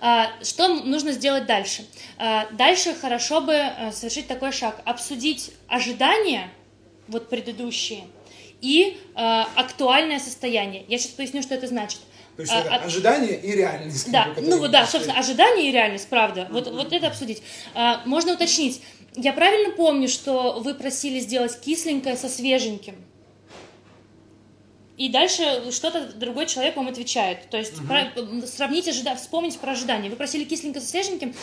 А, 0.00 0.28
Что 0.42 0.68
нужно 0.68 1.12
сделать 1.12 1.46
дальше? 1.46 1.86
А, 2.18 2.46
Дальше 2.52 2.94
хорошо 2.94 3.40
бы 3.40 3.54
э, 3.54 3.90
совершить 3.92 4.26
такой 4.26 4.52
шаг, 4.52 4.80
обсудить 4.84 5.52
ожидания, 5.66 6.50
вот 7.08 7.30
предыдущие, 7.30 8.04
и 8.60 8.98
э, 9.14 9.44
актуальное 9.54 10.18
состояние. 10.18 10.84
Я 10.88 10.98
сейчас 10.98 11.12
поясню, 11.12 11.42
что 11.42 11.54
это 11.54 11.66
значит. 11.68 12.00
То 12.36 12.42
есть 12.42 12.52
А, 12.52 12.60
это 12.60 12.74
от- 12.74 12.86
ожидание 12.86 13.38
и 13.40 13.52
реальность. 13.52 14.04
как 14.04 14.12
да, 14.12 14.28
бы, 14.34 14.40
ну 14.42 14.58
вот 14.58 14.70
да, 14.70 14.86
собственно, 14.86 15.18
ожидания 15.18 15.68
и 15.68 15.72
реальность, 15.72 16.08
правда. 16.08 16.48
Вот, 16.50 16.66
вот 16.70 16.92
это 16.92 17.06
обсудить. 17.06 17.42
А, 17.74 18.02
можно 18.06 18.32
уточнить. 18.34 18.82
Я 19.14 19.32
правильно 19.32 19.72
помню, 19.74 20.08
что 20.08 20.58
вы 20.60 20.74
просили 20.74 21.20
сделать 21.20 21.60
кисленькое 21.60 22.16
со 22.16 22.28
свеженьким? 22.28 22.96
И 24.96 25.08
дальше 25.08 25.72
что-то 25.72 26.12
другой 26.14 26.46
человек 26.46 26.76
вам 26.76 26.86
отвечает. 26.88 27.50
То 27.50 27.56
есть 27.56 27.74
про- 27.86 28.12
сравните, 28.46 28.90
ожида... 28.90 29.16
вспомните 29.16 29.58
про 29.58 29.72
ожидания. 29.72 30.08
Вы 30.08 30.14
просили 30.16 30.44
кисленько 30.44 30.80
со 30.80 30.86
свеженьким, 30.88 31.34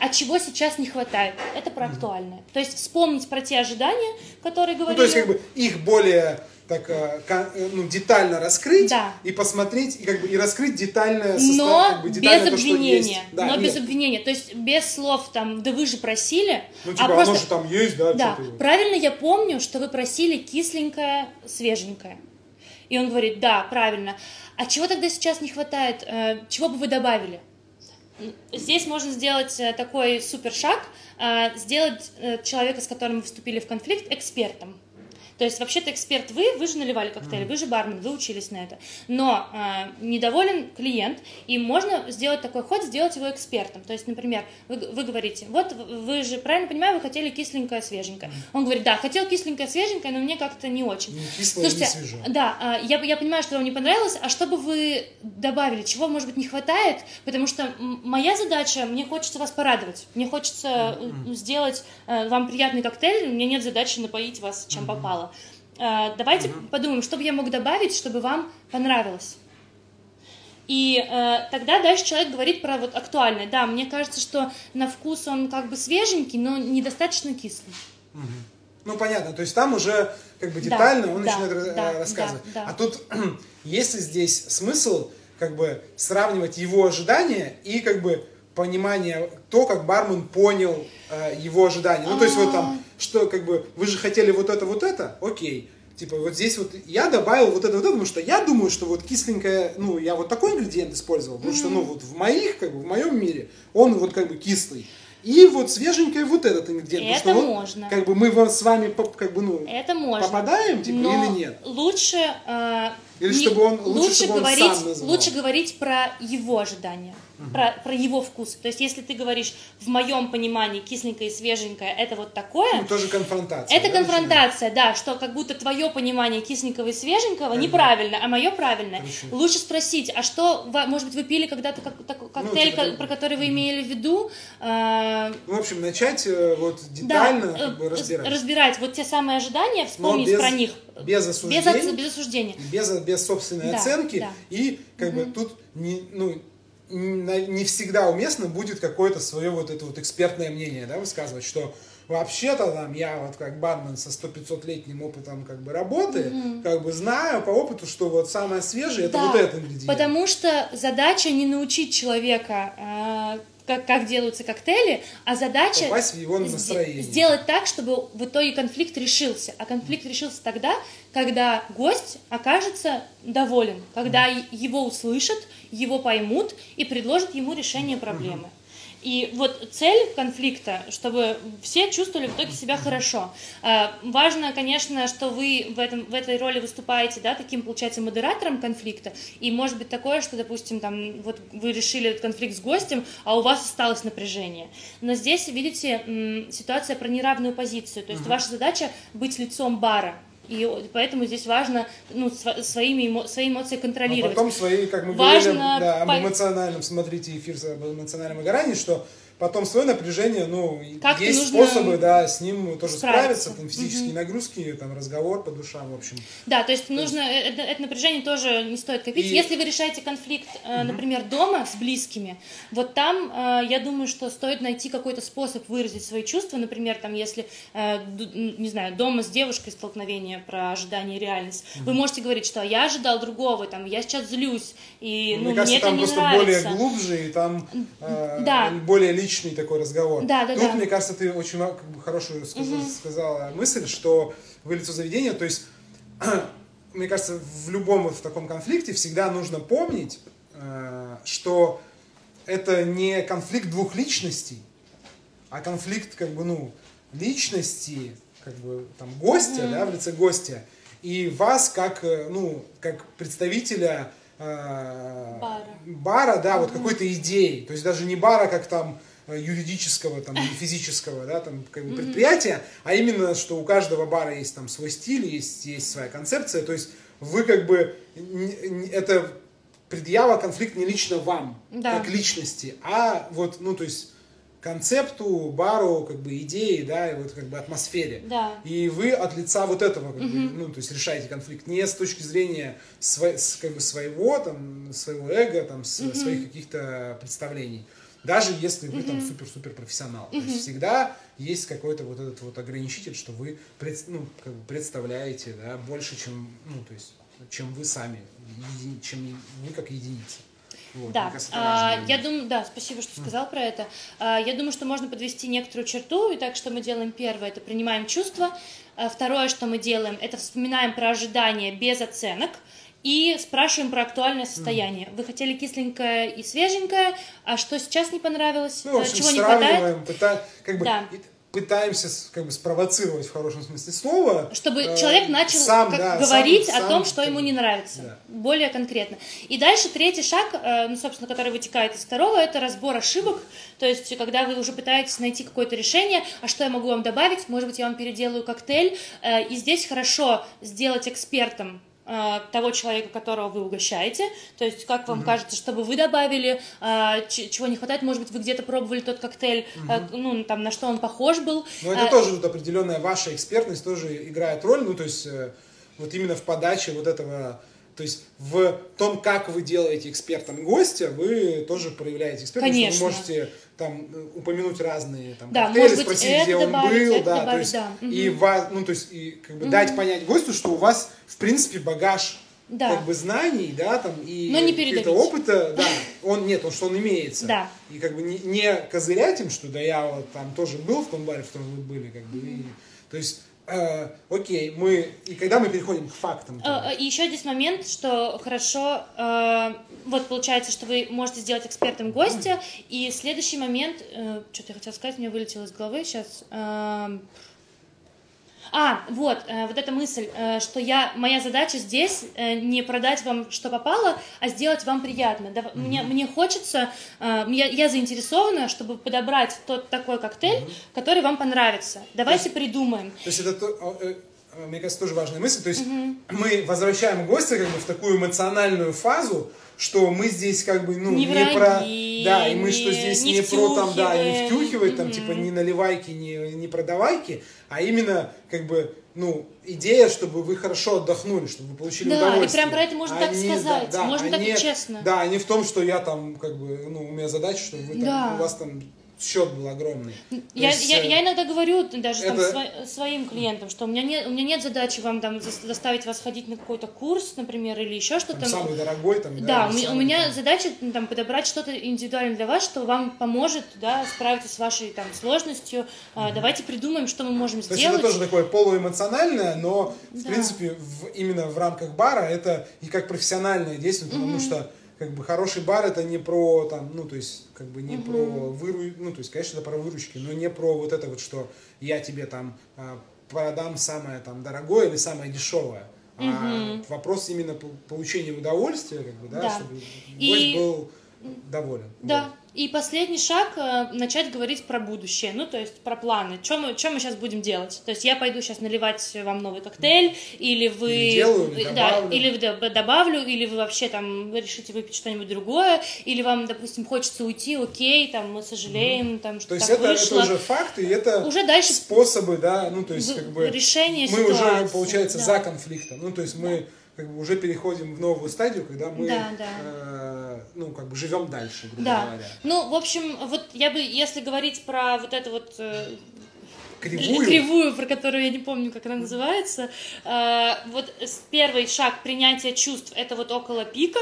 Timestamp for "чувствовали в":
181.90-182.36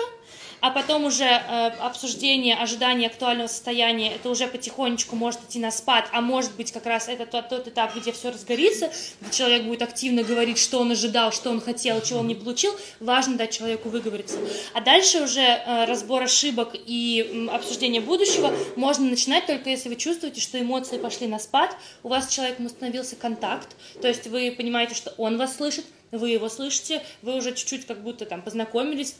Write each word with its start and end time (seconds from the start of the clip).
а 0.62 0.70
потом 0.70 1.04
уже 1.04 1.24
э, 1.24 1.66
обсуждение, 1.80 2.54
ожидание 2.54 3.08
актуального 3.08 3.48
состояния, 3.48 4.14
это 4.14 4.30
уже 4.30 4.46
потихонечку 4.46 5.16
может 5.16 5.40
идти 5.42 5.58
на 5.58 5.72
спад, 5.72 6.08
а 6.12 6.20
может 6.20 6.54
быть 6.54 6.70
как 6.70 6.86
раз 6.86 7.08
это 7.08 7.26
тот, 7.26 7.48
тот 7.48 7.66
этап, 7.66 7.96
где 7.96 8.12
все 8.12 8.30
разгорится, 8.30 8.92
где 9.20 9.30
человек 9.32 9.64
будет 9.64 9.82
активно 9.82 10.22
говорить, 10.22 10.58
что 10.58 10.78
он 10.78 10.92
ожидал, 10.92 11.32
что 11.32 11.50
он 11.50 11.60
хотел, 11.60 12.00
чего 12.00 12.20
он 12.20 12.28
не 12.28 12.36
получил, 12.36 12.72
важно 13.00 13.36
дать 13.36 13.50
человеку 13.50 13.88
выговориться. 13.88 14.38
А 14.72 14.80
дальше 14.80 15.22
уже 15.22 15.40
э, 15.40 15.84
разбор 15.86 16.22
ошибок 16.22 16.76
и 16.86 17.28
м, 17.28 17.50
обсуждение 17.50 18.00
будущего 18.00 18.54
можно 18.76 19.04
начинать 19.04 19.46
только 19.46 19.68
если 19.68 19.88
вы 19.88 19.96
чувствуете, 19.96 20.40
что 20.40 20.60
эмоции 20.60 20.96
пошли 20.96 21.26
на 21.26 21.40
спад, 21.40 21.76
у 22.04 22.08
вас 22.08 22.26
с 22.26 22.32
человеком 22.32 22.66
установился 22.66 23.16
контакт, 23.16 23.74
то 24.00 24.06
есть 24.06 24.28
вы 24.28 24.54
понимаете, 24.56 24.94
что 24.94 25.12
он 25.18 25.38
вас 25.38 25.56
слышит, 25.56 25.84
вы 26.12 26.30
его 26.30 26.48
слышите, 26.48 27.02
вы 27.22 27.36
уже 27.36 27.54
чуть-чуть 27.54 27.86
как 27.86 28.02
будто 28.02 28.26
там 28.26 28.42
познакомились. 28.42 29.16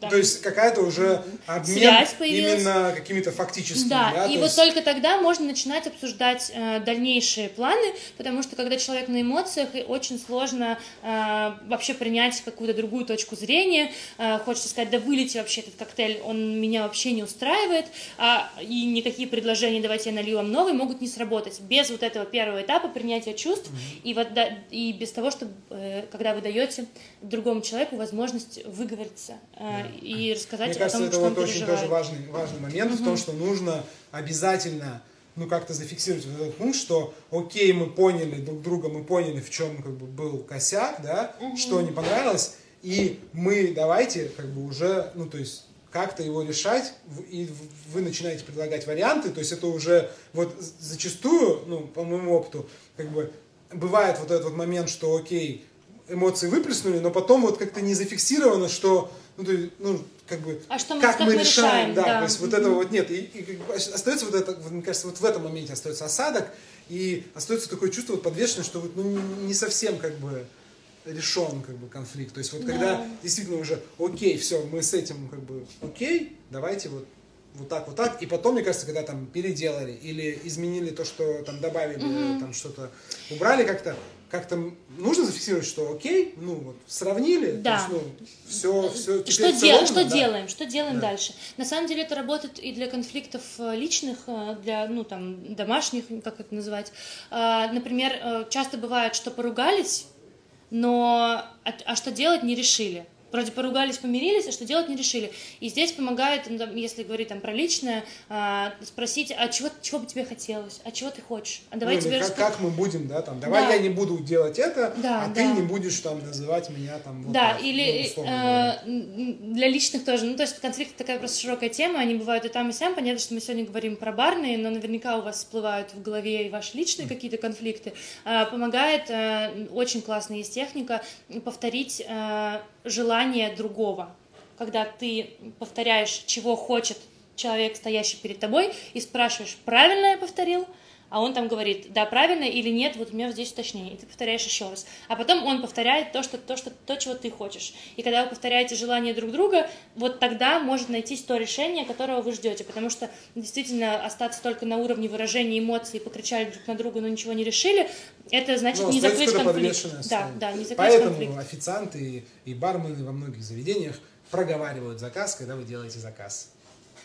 там, 0.00 0.10
То 0.10 0.16
есть 0.16 0.40
какая-то 0.40 0.80
уже 0.80 1.22
обмен 1.46 1.76
Связь 1.78 2.14
появилась. 2.14 2.62
именно 2.62 2.92
какими-то 2.94 3.30
фактическими, 3.30 3.90
да, 3.90 4.12
да, 4.14 4.26
и 4.26 4.34
то 4.34 4.40
вот 4.40 4.44
есть- 4.46 4.56
только 4.56 4.80
тогда 4.82 5.20
можно 5.20 5.44
начинать 5.46 5.86
обсуждать 5.86 6.50
э, 6.54 6.80
дальнейшие 6.80 7.50
планы, 7.50 7.94
потому 8.16 8.42
что 8.42 8.56
когда 8.56 8.76
человек 8.78 9.08
на 9.08 9.20
эмоциях, 9.20 9.74
и 9.74 9.82
очень 9.82 10.18
сложно 10.18 10.78
э, 11.02 11.52
вообще 11.68 11.92
принять 11.94 12.40
какую-то 12.40 12.74
другую 12.74 13.04
точку 13.04 13.36
зрения. 13.36 13.92
Э, 14.18 14.38
хочется 14.38 14.68
сказать, 14.70 14.90
да 14.90 14.98
вылейте 14.98 15.38
вообще 15.40 15.60
этот 15.60 15.74
коктейль, 15.76 16.20
он 16.24 16.58
меня 16.58 16.82
вообще 16.84 17.12
не 17.12 17.22
устраивает, 17.22 17.86
а, 18.16 18.50
и 18.62 18.86
никакие 18.86 19.28
предложения, 19.28 19.80
давайте 19.82 20.08
я 20.10 20.16
налью 20.16 20.36
вам 20.38 20.50
новый, 20.50 20.72
могут 20.72 21.00
не 21.02 21.08
сработать 21.08 21.60
без 21.60 21.90
вот 21.90 22.02
этого 22.02 22.24
первого 22.24 22.62
этапа 22.62 22.88
принятия 22.88 23.34
чувств 23.34 23.70
и, 24.02 24.14
вот, 24.14 24.32
да, 24.32 24.48
и 24.70 24.92
без 24.92 25.12
того, 25.12 25.30
чтобы 25.30 25.52
э, 25.70 26.02
когда 26.14 26.32
вы 26.32 26.42
даете 26.42 26.86
другому 27.22 27.60
человеку 27.60 27.96
возможность 27.96 28.64
выговориться 28.66 29.32
э, 29.56 29.90
и 30.00 30.32
рассказать 30.32 30.68
Мне 30.68 30.76
о 30.76 30.78
кажется, 30.78 30.98
том, 30.98 31.08
это 31.08 31.16
что 31.16 31.28
вот 31.28 31.38
он 31.38 31.42
очень 31.42 31.54
переживает. 31.54 31.80
тоже 31.80 31.90
важный, 31.90 32.28
важный 32.28 32.60
момент 32.60 32.92
в 32.92 33.04
том, 33.04 33.16
что 33.16 33.32
нужно 33.32 33.82
обязательно 34.12 35.02
ну 35.34 35.48
как-то 35.48 35.74
зафиксировать 35.74 36.24
вот 36.26 36.40
этот 36.40 36.56
пункт, 36.56 36.76
что 36.76 37.12
окей, 37.32 37.72
мы 37.72 37.90
поняли 37.90 38.40
друг 38.40 38.62
друга, 38.62 38.88
мы 38.88 39.02
поняли, 39.02 39.40
в 39.40 39.50
чем 39.50 39.82
как 39.82 39.90
бы 39.96 40.06
был 40.06 40.38
косяк, 40.38 41.02
да, 41.02 41.34
что 41.56 41.80
не 41.80 41.90
понравилось, 41.90 42.58
и 42.82 43.18
мы 43.32 43.72
давайте 43.74 44.28
как 44.36 44.46
бы 44.46 44.64
уже, 44.64 45.10
ну 45.16 45.26
то 45.26 45.38
есть 45.38 45.64
как-то 45.90 46.22
его 46.22 46.44
решать, 46.44 46.94
и 47.28 47.50
вы 47.92 48.02
начинаете 48.02 48.44
предлагать 48.44 48.86
варианты, 48.86 49.30
то 49.30 49.40
есть 49.40 49.50
это 49.50 49.66
уже 49.66 50.12
вот 50.32 50.54
зачастую, 50.60 51.64
ну 51.66 51.88
по 51.88 52.04
моему 52.04 52.34
опыту, 52.34 52.68
как 52.96 53.10
бы 53.10 53.32
бывает 53.72 54.20
вот 54.20 54.30
этот 54.30 54.44
вот 54.44 54.54
момент, 54.54 54.88
что 54.88 55.16
окей, 55.16 55.66
эмоции 56.08 56.48
выплеснули, 56.48 56.98
но 56.98 57.10
потом 57.10 57.42
вот 57.42 57.58
как-то 57.58 57.80
не 57.80 57.94
зафиксировано, 57.94 58.68
что 58.68 59.10
ну, 59.36 59.44
то 59.44 59.52
ну, 59.78 60.04
как 60.26 60.40
бы, 60.40 60.60
А 60.68 60.78
что 60.78 60.94
мы- 60.94 61.00
как, 61.00 61.18
как 61.18 61.26
мы 61.26 61.34
решаем, 61.34 61.90
решаем, 61.90 61.94
да, 61.94 62.02
да. 62.04 62.18
то 62.18 62.24
есть 62.24 62.40
вот 62.40 62.52
этого 62.54 62.74
вот 62.74 62.90
нет, 62.90 63.10
и, 63.10 63.16
и 63.16 63.58
остается 63.68 64.26
вот 64.26 64.34
это, 64.34 64.56
мне 64.70 64.82
кажется, 64.82 65.08
вот 65.08 65.18
в 65.18 65.24
этом 65.24 65.42
моменте 65.42 65.72
остается 65.72 66.04
осадок, 66.04 66.48
и 66.88 67.24
остается 67.34 67.68
такое 67.68 67.90
чувство 67.90 68.12
вот 68.12 68.22
подвешенное, 68.22 68.64
что 68.64 68.80
вот, 68.80 68.94
ну, 68.96 69.02
не, 69.46 69.54
совсем 69.54 69.98
как 69.98 70.16
бы 70.18 70.46
решен 71.04 71.62
как 71.62 71.76
бы 71.76 71.88
конфликт, 71.88 72.32
то 72.32 72.38
есть 72.38 72.52
вот 72.52 72.64
когда 72.64 73.06
действительно 73.22 73.58
уже 73.58 73.82
окей, 73.98 74.38
все, 74.38 74.62
мы 74.64 74.82
с 74.82 74.94
этим 74.94 75.28
как 75.28 75.40
бы 75.40 75.66
окей, 75.82 76.38
давайте 76.50 76.88
вот 76.88 77.06
вот 77.54 77.68
так, 77.68 77.86
вот 77.86 77.94
так, 77.94 78.20
и 78.20 78.26
потом, 78.26 78.54
мне 78.54 78.64
кажется, 78.64 78.84
когда 78.84 79.02
там 79.02 79.26
переделали 79.26 79.92
или 79.92 80.40
изменили 80.42 80.90
то, 80.90 81.04
что 81.04 81.42
там 81.44 81.60
добавили, 81.60 82.00
там 82.40 82.52
что-то 82.52 82.90
убрали 83.30 83.64
как-то, 83.64 83.96
как-то 84.30 84.72
нужно 84.98 85.24
зафиксировать, 85.24 85.66
что 85.66 85.92
окей, 85.92 86.34
ну 86.36 86.54
вот 86.56 86.76
сравнили, 86.86 87.52
Да. 87.52 87.78
то 87.88 87.94
есть, 87.94 88.04
ну, 88.20 88.26
все, 88.48 88.88
все, 88.90 89.24
Что, 89.30 89.52
дел- 89.52 89.86
что 89.86 90.04
делаем, 90.04 90.48
что 90.48 90.66
делаем 90.66 91.00
дальше? 91.00 91.34
На 91.56 91.64
самом 91.64 91.86
деле 91.86 92.02
это 92.02 92.14
работает 92.14 92.58
и 92.58 92.72
для 92.72 92.86
конфликтов 92.88 93.42
э, 93.58 93.76
личных, 93.76 94.18
э, 94.26 94.56
для, 94.62 94.86
ну, 94.88 95.04
там, 95.04 95.54
домашних, 95.54 96.04
как 96.22 96.40
это 96.40 96.54
называть. 96.54 96.92
Например, 97.30 98.12
э, 98.22 98.44
часто 98.50 98.78
бывает, 98.78 99.14
что 99.14 99.30
поругались, 99.30 100.06
но 100.70 101.44
а, 101.64 101.72
а 101.86 101.96
что 101.96 102.10
делать 102.10 102.42
не 102.42 102.54
решили. 102.54 103.06
Вроде 103.34 103.50
поругались, 103.50 103.98
помирились, 103.98 104.46
а 104.46 104.52
что 104.52 104.64
делать 104.64 104.88
не 104.88 104.94
решили. 104.94 105.32
И 105.58 105.68
здесь 105.68 105.90
помогает, 105.90 106.42
ну, 106.48 106.72
если 106.74 107.02
говорить 107.02 107.28
там 107.28 107.40
про 107.40 107.52
личное, 107.52 108.04
а, 108.28 108.72
спросить, 108.82 109.34
а 109.36 109.48
чего, 109.48 109.70
чего 109.82 109.98
бы 109.98 110.06
тебе 110.06 110.24
хотелось, 110.24 110.80
а 110.84 110.92
чего 110.92 111.10
ты 111.10 111.20
хочешь, 111.20 111.62
а 111.70 111.76
давай 111.76 111.96
ну, 111.96 112.02
тебе 112.02 112.20
как, 112.20 112.36
как 112.36 112.60
мы 112.60 112.70
будем, 112.70 113.08
да, 113.08 113.22
там, 113.22 113.40
давай 113.40 113.66
Да. 113.66 113.74
я 113.74 113.80
не 113.80 113.88
буду 113.88 114.18
делать 114.18 114.60
это, 114.60 114.94
Да, 114.98 115.24
а 115.24 115.28
да. 115.28 115.34
ты 115.34 115.46
не 115.46 115.62
будешь 115.62 115.98
там 115.98 116.24
называть 116.24 116.70
меня 116.70 116.96
там 117.00 117.24
вот 117.24 117.32
Да, 117.32 117.54
так, 117.54 117.62
или 117.64 118.08
ну, 118.16 118.24
э, 118.24 119.52
для 119.52 119.68
личных 119.68 120.04
тоже. 120.04 120.26
Ну, 120.26 120.36
то 120.36 120.44
есть 120.44 120.60
конфликт 120.60 120.96
такая 120.96 121.18
просто 121.18 121.40
широкая 121.40 121.70
тема, 121.70 121.98
они 121.98 122.14
бывают 122.14 122.44
и 122.44 122.48
там, 122.48 122.70
и 122.70 122.72
сям. 122.72 122.94
Понятно, 122.94 123.18
что 123.18 123.34
мы 123.34 123.40
сегодня 123.40 123.64
говорим 123.64 123.96
про 123.96 124.12
барные, 124.12 124.58
но 124.58 124.70
наверняка 124.70 125.18
у 125.18 125.22
вас 125.22 125.38
всплывают 125.38 125.92
в 125.92 126.00
голове 126.02 126.46
и 126.46 126.50
ваши 126.50 126.76
личные 126.76 127.08
какие-то 127.08 127.36
конфликты. 127.38 127.94
А, 128.24 128.44
Помогает, 128.44 129.10
э, 129.10 129.66
очень 129.72 130.02
классная 130.02 130.36
есть 130.38 130.54
техника, 130.54 131.02
повторить 131.44 132.00
э, 132.06 132.58
желание 132.84 133.54
другого. 133.54 134.14
Когда 134.58 134.84
ты 134.84 135.30
повторяешь, 135.58 136.22
чего 136.26 136.54
хочет 136.54 136.98
человек, 137.34 137.76
стоящий 137.76 138.16
перед 138.18 138.38
тобой, 138.38 138.72
и 138.92 139.00
спрашиваешь, 139.00 139.56
правильно 139.64 140.06
я 140.06 140.18
повторил? 140.18 140.66
А 141.14 141.20
он 141.20 141.32
там 141.32 141.46
говорит, 141.46 141.92
да, 141.92 142.06
правильно 142.06 142.42
или 142.42 142.70
нет, 142.70 142.96
вот 142.96 143.12
у 143.12 143.14
меня 143.14 143.26
вот 143.26 143.34
здесь 143.34 143.52
уточнение. 143.52 143.94
И 143.94 143.96
ты 143.96 144.04
повторяешь 144.04 144.44
еще 144.44 144.68
раз. 144.68 144.84
А 145.06 145.14
потом 145.14 145.44
он 145.44 145.62
повторяет 145.62 146.10
то, 146.10 146.24
что, 146.24 146.38
то, 146.38 146.56
что, 146.56 146.70
то, 146.70 146.96
чего 146.96 147.14
ты 147.14 147.30
хочешь. 147.30 147.72
И 147.94 148.02
когда 148.02 148.24
вы 148.24 148.30
повторяете 148.30 148.74
желание 148.74 149.14
друг 149.14 149.30
друга, 149.30 149.70
вот 149.94 150.18
тогда 150.18 150.58
может 150.58 150.88
найтись 150.88 151.22
то 151.22 151.36
решение, 151.36 151.84
которого 151.84 152.20
вы 152.20 152.32
ждете. 152.32 152.64
Потому 152.64 152.90
что 152.90 153.08
действительно 153.36 154.04
остаться 154.04 154.42
только 154.42 154.66
на 154.66 154.76
уровне 154.78 155.08
выражения 155.08 155.60
эмоций, 155.60 156.00
покричали 156.00 156.50
друг 156.50 156.66
на 156.66 156.74
друга, 156.74 157.00
но 157.00 157.06
ничего 157.06 157.32
не 157.32 157.44
решили, 157.44 157.88
это 158.32 158.58
значит 158.58 158.82
Ну, 158.82 158.90
не 158.90 159.00
закрыть 159.00 159.32
конфликт. 159.32 159.86
Да, 160.10 160.32
да, 160.40 160.50
не 160.50 160.64
закрыть 160.64 160.78
Поэтому 160.78 161.10
конфликт. 161.10 161.38
официанты 161.38 162.24
и 162.44 162.54
бармены 162.54 163.04
во 163.04 163.12
многих 163.12 163.44
заведениях 163.44 164.00
проговаривают 164.32 164.98
заказ, 164.98 165.36
когда 165.36 165.54
вы 165.54 165.62
делаете 165.62 166.00
заказ. 166.00 166.50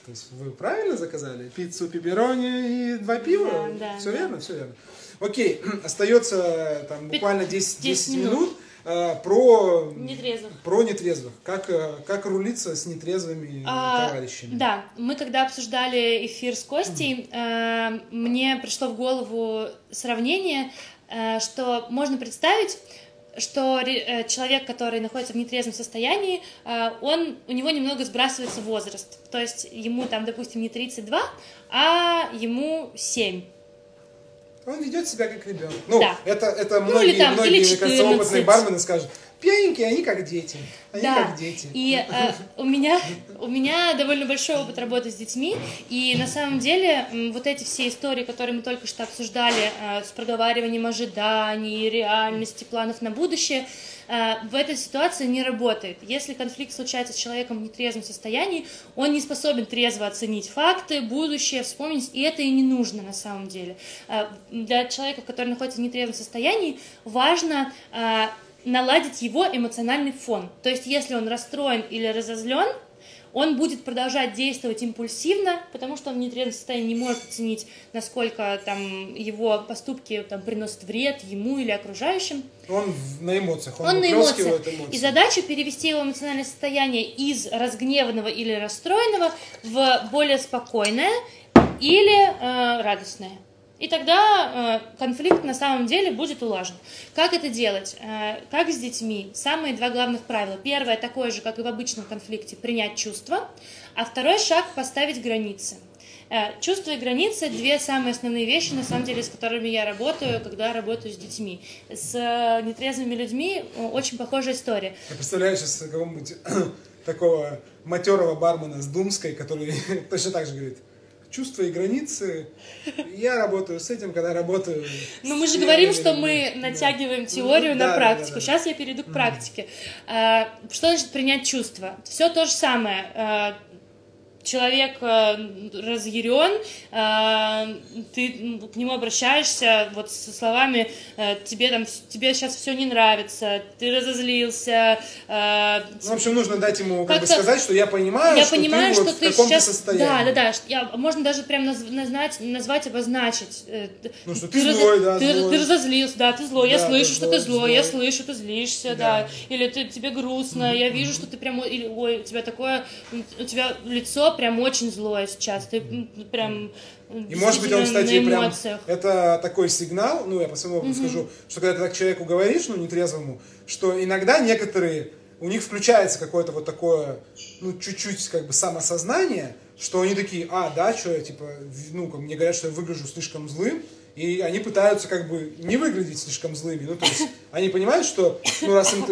То 0.10 0.14
есть 0.14 0.32
вы 0.32 0.50
правильно 0.50 0.98
заказали? 0.98 1.50
Пиццу, 1.50 1.88
пепперони 1.88 2.94
и 2.94 2.98
два 2.98 3.18
пива? 3.18 3.70
Да, 3.78 3.92
да, 3.94 3.98
все 4.00 4.12
да. 4.12 4.18
верно, 4.18 4.40
все 4.40 4.54
верно. 4.56 4.76
Окей, 5.20 5.62
остается 5.84 6.84
там 6.90 7.10
буквально 7.10 7.46
10, 7.46 7.82
10 7.82 8.08
10 8.08 8.16
минут, 8.16 8.32
минут. 8.34 8.58
э, 8.86 9.16
про, 9.24 9.94
Нетрезвых. 9.96 10.52
про 10.64 10.82
нетрезвых. 10.82 11.32
Как, 11.44 11.70
э, 11.70 11.94
как 12.08 12.26
рулиться 12.26 12.76
с 12.76 12.88
нетрезвыми 12.88 13.64
А, 13.68 14.08
товарищами. 14.08 14.56
Да, 14.56 14.84
мы 14.98 15.16
когда 15.16 15.46
обсуждали 15.46 16.26
эфир 16.26 16.56
с 16.56 16.64
Костей, 16.64 17.30
э, 17.32 18.00
мне 18.10 18.58
пришло 18.64 18.88
в 18.88 18.96
голову 18.96 19.68
сравнение, 19.92 20.72
что 21.40 21.86
можно 21.92 22.18
представить, 22.18 22.80
что 23.40 23.80
э, 23.80 24.28
человек, 24.28 24.66
который 24.66 25.00
находится 25.00 25.34
в 25.34 25.36
нетрезвом 25.36 25.74
состоянии, 25.74 26.42
э, 26.66 26.92
он, 27.02 27.38
у 27.48 27.52
него 27.52 27.70
немного 27.70 28.06
сбрасывается 28.06 28.62
возраст. 28.62 29.20
То 29.32 29.40
есть 29.40 29.68
ему 29.72 30.06
там, 30.06 30.26
допустим, 30.26 30.62
не 30.62 30.70
32, 30.70 31.22
а 31.70 32.30
ему 32.34 32.92
7. 32.96 33.44
Он 34.66 34.84
ведет 34.84 35.08
себя 35.08 35.28
как 35.28 35.48
ребенок. 35.48 35.74
Ну, 35.88 36.00
Да. 36.00 36.16
это, 36.26 36.46
это 36.46 36.80
Ну, 36.80 36.92
многие, 36.92 37.10
или 37.10 37.18
там, 37.18 37.34
многие, 37.34 37.50
или 37.50 37.68
мне 37.68 37.78
кажется, 37.78 38.04
14. 38.04 38.20
опытные 38.22 38.44
бармены 38.44 38.80
скажут, 38.80 39.10
пьяненькие, 39.40 39.88
они 39.88 40.04
как 40.04 40.24
дети. 40.26 40.58
Они 40.92 41.02
Да, 41.04 41.24
как 41.26 41.38
дети. 41.38 41.68
и 41.74 41.96
э, 41.96 42.32
у, 42.58 42.64
меня, 42.64 43.00
у 43.40 43.48
меня 43.48 43.94
довольно 43.94 44.26
большой 44.26 44.56
опыт 44.58 44.78
работы 44.80 45.12
с 45.12 45.16
детьми, 45.16 45.56
и 45.90 46.16
на 46.18 46.28
самом 46.28 46.60
деле 46.60 47.06
вот 47.32 47.46
эти 47.48 47.64
все 47.64 47.88
истории, 47.88 48.24
которые 48.24 48.56
мы 48.56 48.62
только 48.64 48.88
что 48.88 49.04
обсуждали, 49.04 49.72
э, 49.82 50.04
с 50.04 50.08
проговариванием 50.12 50.86
ожиданий, 50.86 51.90
реальности, 51.90 52.64
планов 52.64 53.02
на 53.02 53.12
будущее, 53.12 53.68
э, 54.08 54.34
в 54.50 54.56
этой 54.56 54.76
ситуации 54.76 55.26
не 55.28 55.44
работает. 55.44 55.98
Если 56.02 56.34
конфликт 56.34 56.74
случается 56.74 57.14
с 57.14 57.16
человеком 57.16 57.60
в 57.60 57.62
нетрезвом 57.62 58.04
состоянии, 58.04 58.66
он 58.96 59.14
не 59.14 59.22
способен 59.22 59.66
трезво 59.68 60.08
оценить 60.08 60.50
факты, 60.50 61.02
будущее, 61.02 61.62
вспомнить, 61.64 62.10
и 62.14 62.24
это 62.24 62.42
и 62.42 62.50
не 62.50 62.64
нужно 62.64 63.04
на 63.04 63.14
самом 63.14 63.48
деле. 63.48 63.78
Э, 64.08 64.26
Для 64.52 64.86
человека, 64.86 65.22
который 65.22 65.48
находится 65.50 65.80
в 65.80 65.84
нетрезвом 65.84 66.16
состоянии, 66.16 66.80
важно 67.06 67.72
э, 67.94 68.28
наладить 68.66 69.22
его 69.22 69.46
эмоциональный 69.46 70.12
фон. 70.12 70.50
То 70.64 70.70
есть, 70.70 70.86
если 70.86 71.16
он 71.16 71.28
расстроен 71.28 71.82
или 71.82 72.08
разозлен, 72.08 72.68
он 73.32 73.58
будет 73.58 73.84
продолжать 73.84 74.34
действовать 74.34 74.82
импульсивно, 74.82 75.62
потому 75.72 75.98
что 75.98 76.10
он 76.10 76.16
в 76.16 76.20
нетрезвом 76.20 76.54
состоянии 76.54 76.94
не 76.94 76.96
может 76.96 77.24
оценить, 77.26 77.68
насколько 77.94 78.60
там 78.66 79.14
его 79.14 79.60
поступки 79.68 80.26
там, 80.28 80.42
приносят 80.42 80.84
вред 80.84 81.24
ему 81.24 81.60
или 81.60 81.72
окружающим. 81.72 82.44
Он 82.68 82.94
на 83.22 83.38
эмоциях, 83.38 83.80
он, 83.80 83.88
Он 83.88 84.00
на 84.00 84.12
эмоциях. 84.12 84.48
эмоции. 84.48 84.86
И 84.92 84.98
задача 84.98 85.42
перевести 85.42 85.90
его 85.90 86.02
эмоциональное 86.02 86.44
состояние 86.44 87.04
из 87.04 87.48
разгневанного 87.48 88.28
или 88.28 88.54
расстроенного 88.54 89.32
в 89.64 90.10
более 90.12 90.40
спокойное 90.40 91.14
или 91.80 92.30
э, 92.30 92.82
радостное. 92.82 93.38
И 93.80 93.88
тогда 93.88 94.82
э, 94.84 94.98
конфликт 94.98 95.44
на 95.46 95.54
самом 95.54 95.88
деле 95.88 96.12
будет 96.12 96.44
улажен. 96.44 96.76
Как 97.16 97.32
это 97.34 97.48
делать? 97.48 97.96
Э, 98.02 98.42
как 98.52 98.70
с 98.70 98.78
детьми? 98.78 99.32
Самые 99.34 99.74
два 99.74 99.90
главных 99.90 100.22
правила. 100.24 100.58
Первое, 100.58 100.98
такое 100.98 101.32
же, 101.32 101.40
как 101.42 101.60
и 101.60 101.62
в 101.62 101.68
обычном 101.68 102.06
конфликте, 102.06 102.58
принять 102.58 102.98
чувства. 102.98 103.48
А 103.96 104.04
второй 104.04 104.38
шаг– 104.38 104.66
поставить 104.76 105.22
границы. 105.24 105.78
Э, 106.30 106.60
Чувства 106.60 106.92
и 106.92 106.98
границы– 106.98 107.50
две 107.50 107.80
самые 107.80 108.12
основные 108.12 108.46
вещи, 108.46 108.74
на 108.74 108.84
самом 108.84 109.06
деле, 109.06 109.24
с 109.24 109.30
которыми 109.30 109.70
я 109.70 109.86
работаю, 109.86 110.42
когда 110.42 110.74
работаю 110.74 111.14
с 111.14 111.18
детьми. 111.18 111.62
С 111.90 112.14
нетрезвыми 112.66 113.16
людьми 113.16 113.64
очень 113.94 114.18
похожая 114.18 114.56
история. 114.56 114.94
Я 115.10 115.16
представляю 115.16 115.56
сейчас 115.56 115.78
какого-нибудь 115.78 116.36
такого 117.06 117.62
матерого 117.86 118.36
бармена 118.36 118.82
с 118.82 118.88
Думской, 118.88 119.32
который 119.32 119.74
точно 120.10 120.32
так 120.32 120.48
же 120.48 120.54
говорит, 120.54 120.78
чувства 121.32 121.64
и 121.64 121.72
границы, 121.72 122.48
я 123.16 123.38
работаю 123.38 123.80
с 123.80 123.90
этим, 123.90 124.14
когда 124.14 124.34
работаю 124.34 124.84
Ну, 125.24 125.36
мы 125.36 125.48
же 125.48 125.60
говорим, 125.60 125.94
что 125.94 126.12
людьми». 126.12 126.22
мы 126.56 126.62
натягиваем 126.62 127.26
теорию 127.26 127.76
Ну, 127.76 127.86
на 127.86 127.96
практику. 127.96 128.40
Сейчас 128.40 128.66
я 128.66 128.74
перейду 128.74 129.04
к 129.04 129.14
практике. 129.14 129.68
А, 130.08 130.50
Что 130.72 130.88
значит 130.88 131.10
принять 131.12 131.46
чувства? 131.46 131.98
Все 132.04 132.30
то 132.30 132.46
же 132.46 132.52
самое. 132.52 133.56
Человек 134.44 134.98
э, 135.02 135.36
разъярен, 135.74 136.62
э, 136.92 137.76
ты 138.16 138.60
к 138.74 138.76
нему 138.78 138.94
обращаешься 138.94 139.90
вот 139.94 140.10
со 140.10 140.32
словами 140.32 140.90
э, 141.18 141.36
тебе 141.46 141.70
там 141.70 141.86
тебе 142.08 142.34
сейчас 142.34 142.56
все 142.56 142.74
не 142.74 142.86
нравится, 142.86 143.62
ты 143.78 143.94
разозлился, 143.96 144.98
Ну, 145.28 145.34
в 146.10 146.12
общем, 146.14 146.34
нужно 146.36 146.58
дать 146.58 146.80
ему 146.80 147.06
как 147.06 147.18
бы 147.22 147.28
Как-то- 147.28 147.34
сказать, 147.44 147.62
что 147.62 147.74
я 147.74 147.86
понимаю, 147.86 148.38
я 148.38 148.46
что 148.46 148.56
понимаю, 148.56 148.88
ты 148.90 148.94
что 148.94 149.04
вот 149.04 149.16
в 149.16 149.20
ты 149.20 149.30
таком-то 149.30 149.50
сейчас, 149.54 149.66
состоянии. 149.66 150.06
да, 150.06 150.24
да, 150.24 150.32
да, 150.52 150.54
я, 150.68 150.84
можно 150.96 151.24
даже 151.24 151.44
прям 151.44 151.68
наз- 151.70 151.90
назвать, 151.92 152.38
назвать, 152.40 152.88
обозначить. 152.88 153.66
Ну, 154.26 154.36
что 154.36 154.48
ты 154.48 154.60
разо- 154.64 154.74
злой, 154.74 155.00
да, 155.02 155.20
ты, 155.20 155.34
злой. 155.40 155.52
ты 155.52 155.58
разозлился, 155.64 156.18
да, 156.18 156.32
ты 156.34 156.48
злой, 156.48 156.70
я 156.72 156.78
Да, 156.78 156.88
слышу, 156.88 157.10
ты 157.10 157.16
что 157.16 157.30
ты 157.30 157.40
злой, 157.40 157.58
злой, 157.60 157.74
я 157.74 157.84
злой. 157.84 158.12
слышу, 158.12 158.24
ты 158.24 158.34
злишься, 158.34 158.96
Да. 158.96 159.22
да, 159.22 159.30
или 159.50 159.68
ты, 159.68 159.86
тебе 159.86 160.10
грустно, 160.12 160.74
я 160.74 160.90
вижу, 160.90 161.14
что 161.14 161.28
ты 161.28 161.38
прям, 161.38 161.60
или, 161.62 161.88
ой, 161.88 162.20
у 162.20 162.24
тебя 162.24 162.42
такое, 162.42 162.86
у 163.40 163.44
тебя 163.44 163.76
лицо 163.86 164.29
прям 164.36 164.60
очень 164.60 164.92
злое 164.92 165.28
сейчас, 165.28 165.68
ты 165.68 165.82
прям 166.32 166.72
И 167.10 167.36
может 167.36 167.62
быть 167.62 167.72
он, 167.72 167.84
кстати, 167.84 168.20
на 168.20 168.30
прям 168.30 168.54
это 168.88 169.40
такой 169.42 169.70
сигнал, 169.70 170.26
ну 170.26 170.42
я 170.42 170.48
по 170.48 170.56
своему 170.56 170.80
опыту 170.80 170.96
скажу, 170.96 171.30
что 171.48 171.62
когда 171.62 171.76
ты 171.76 171.82
так 171.82 171.94
человеку 171.94 172.26
говоришь, 172.26 172.68
ну 172.68 172.76
нетрезвому, 172.78 173.42
что 173.66 174.04
иногда 174.04 174.40
некоторые 174.40 175.12
у 175.40 175.48
них 175.48 175.64
включается 175.64 176.20
какое-то 176.20 176.52
вот 176.52 176.66
такое, 176.66 177.20
ну 177.62 177.78
чуть-чуть 177.78 178.28
как 178.30 178.48
бы 178.48 178.54
самосознание, 178.54 179.56
что 179.80 180.02
они 180.02 180.16
такие, 180.16 180.48
а 180.52 180.72
да, 180.76 180.94
что 180.94 181.12
я 181.12 181.22
типа, 181.22 181.46
ну 181.92 182.10
как 182.10 182.20
мне 182.20 182.36
говорят, 182.36 182.56
что 182.56 182.68
я 182.68 182.74
выгляжу 182.74 183.08
слишком 183.08 183.48
злым, 183.48 183.82
и 184.16 184.42
они 184.42 184.60
пытаются 184.60 185.08
как 185.08 185.30
бы 185.30 185.54
не 185.60 185.78
выглядеть 185.78 186.20
слишком 186.20 186.56
злыми, 186.56 186.84
ну 186.86 186.96
то 186.96 187.06
есть 187.06 187.24
они 187.52 187.70
понимают, 187.70 188.06
что 188.06 188.42
ну 188.62 188.74
раз 188.74 188.94
им, 188.94 189.06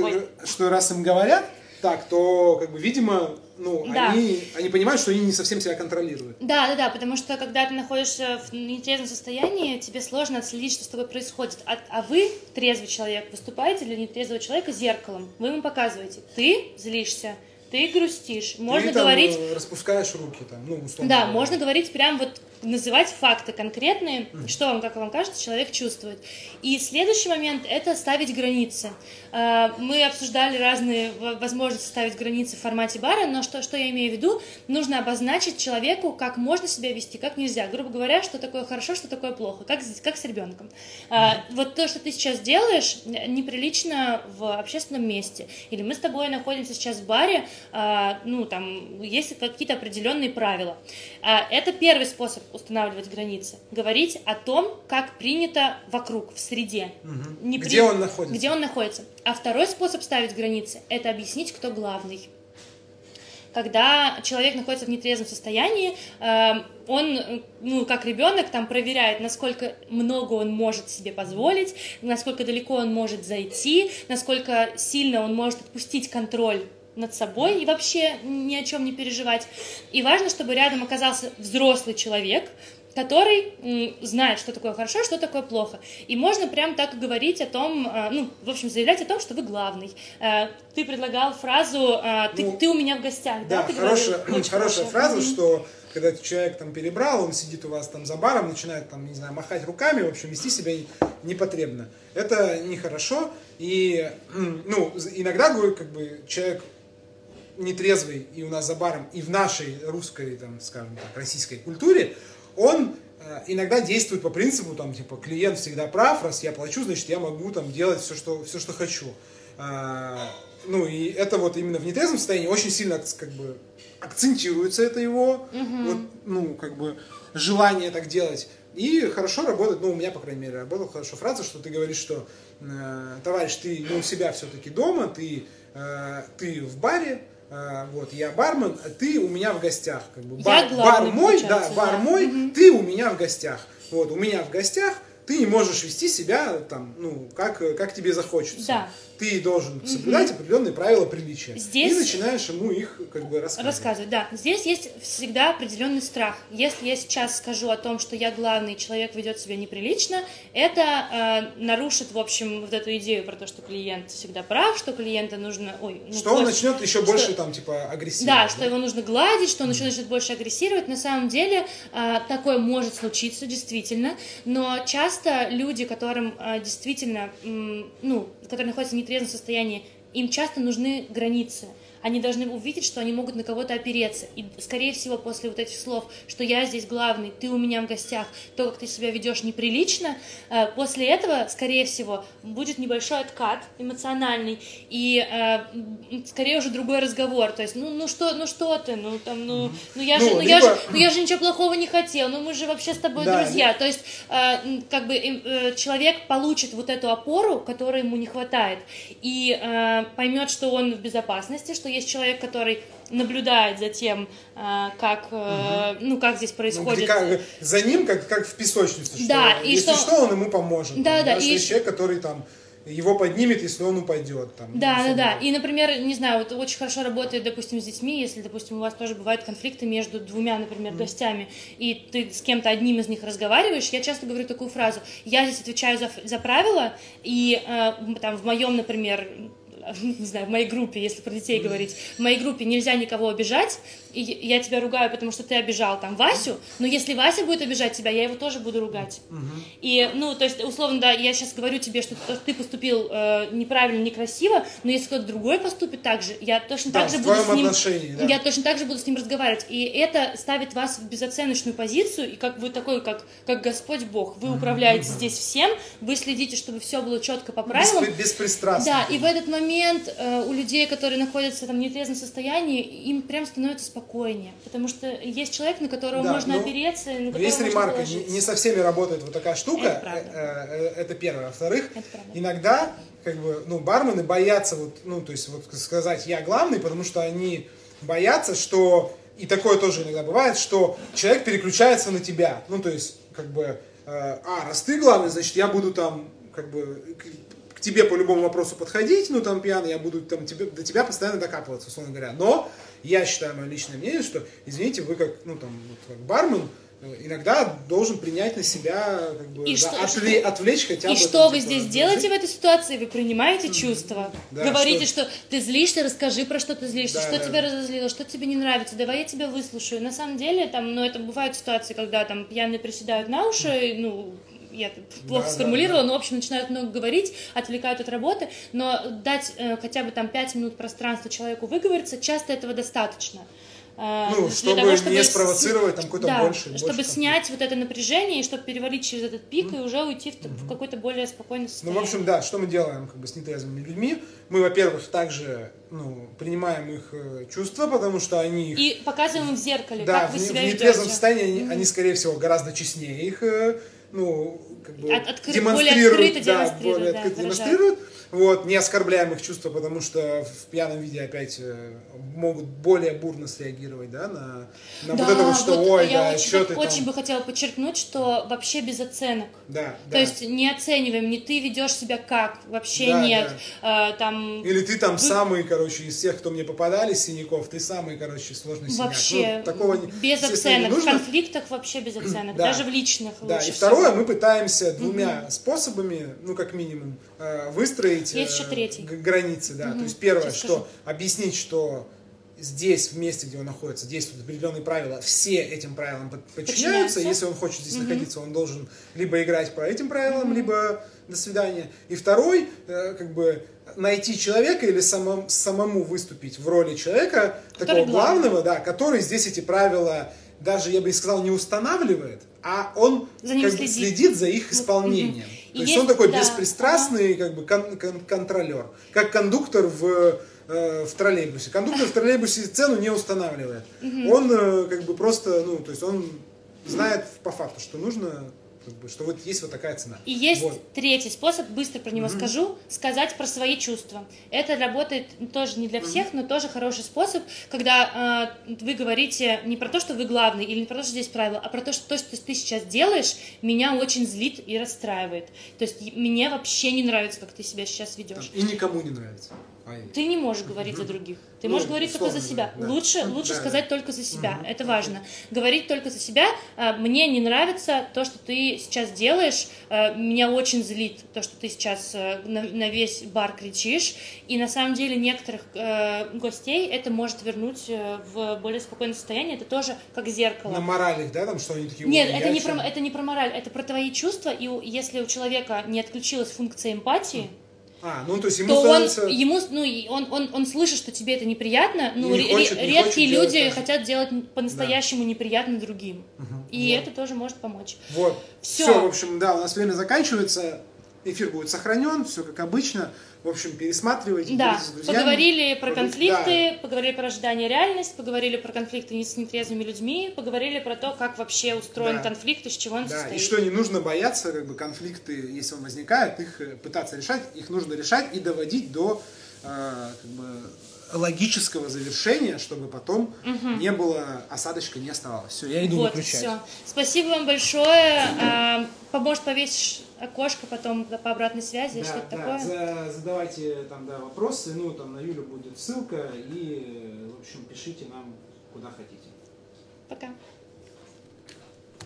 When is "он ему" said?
220.26-220.50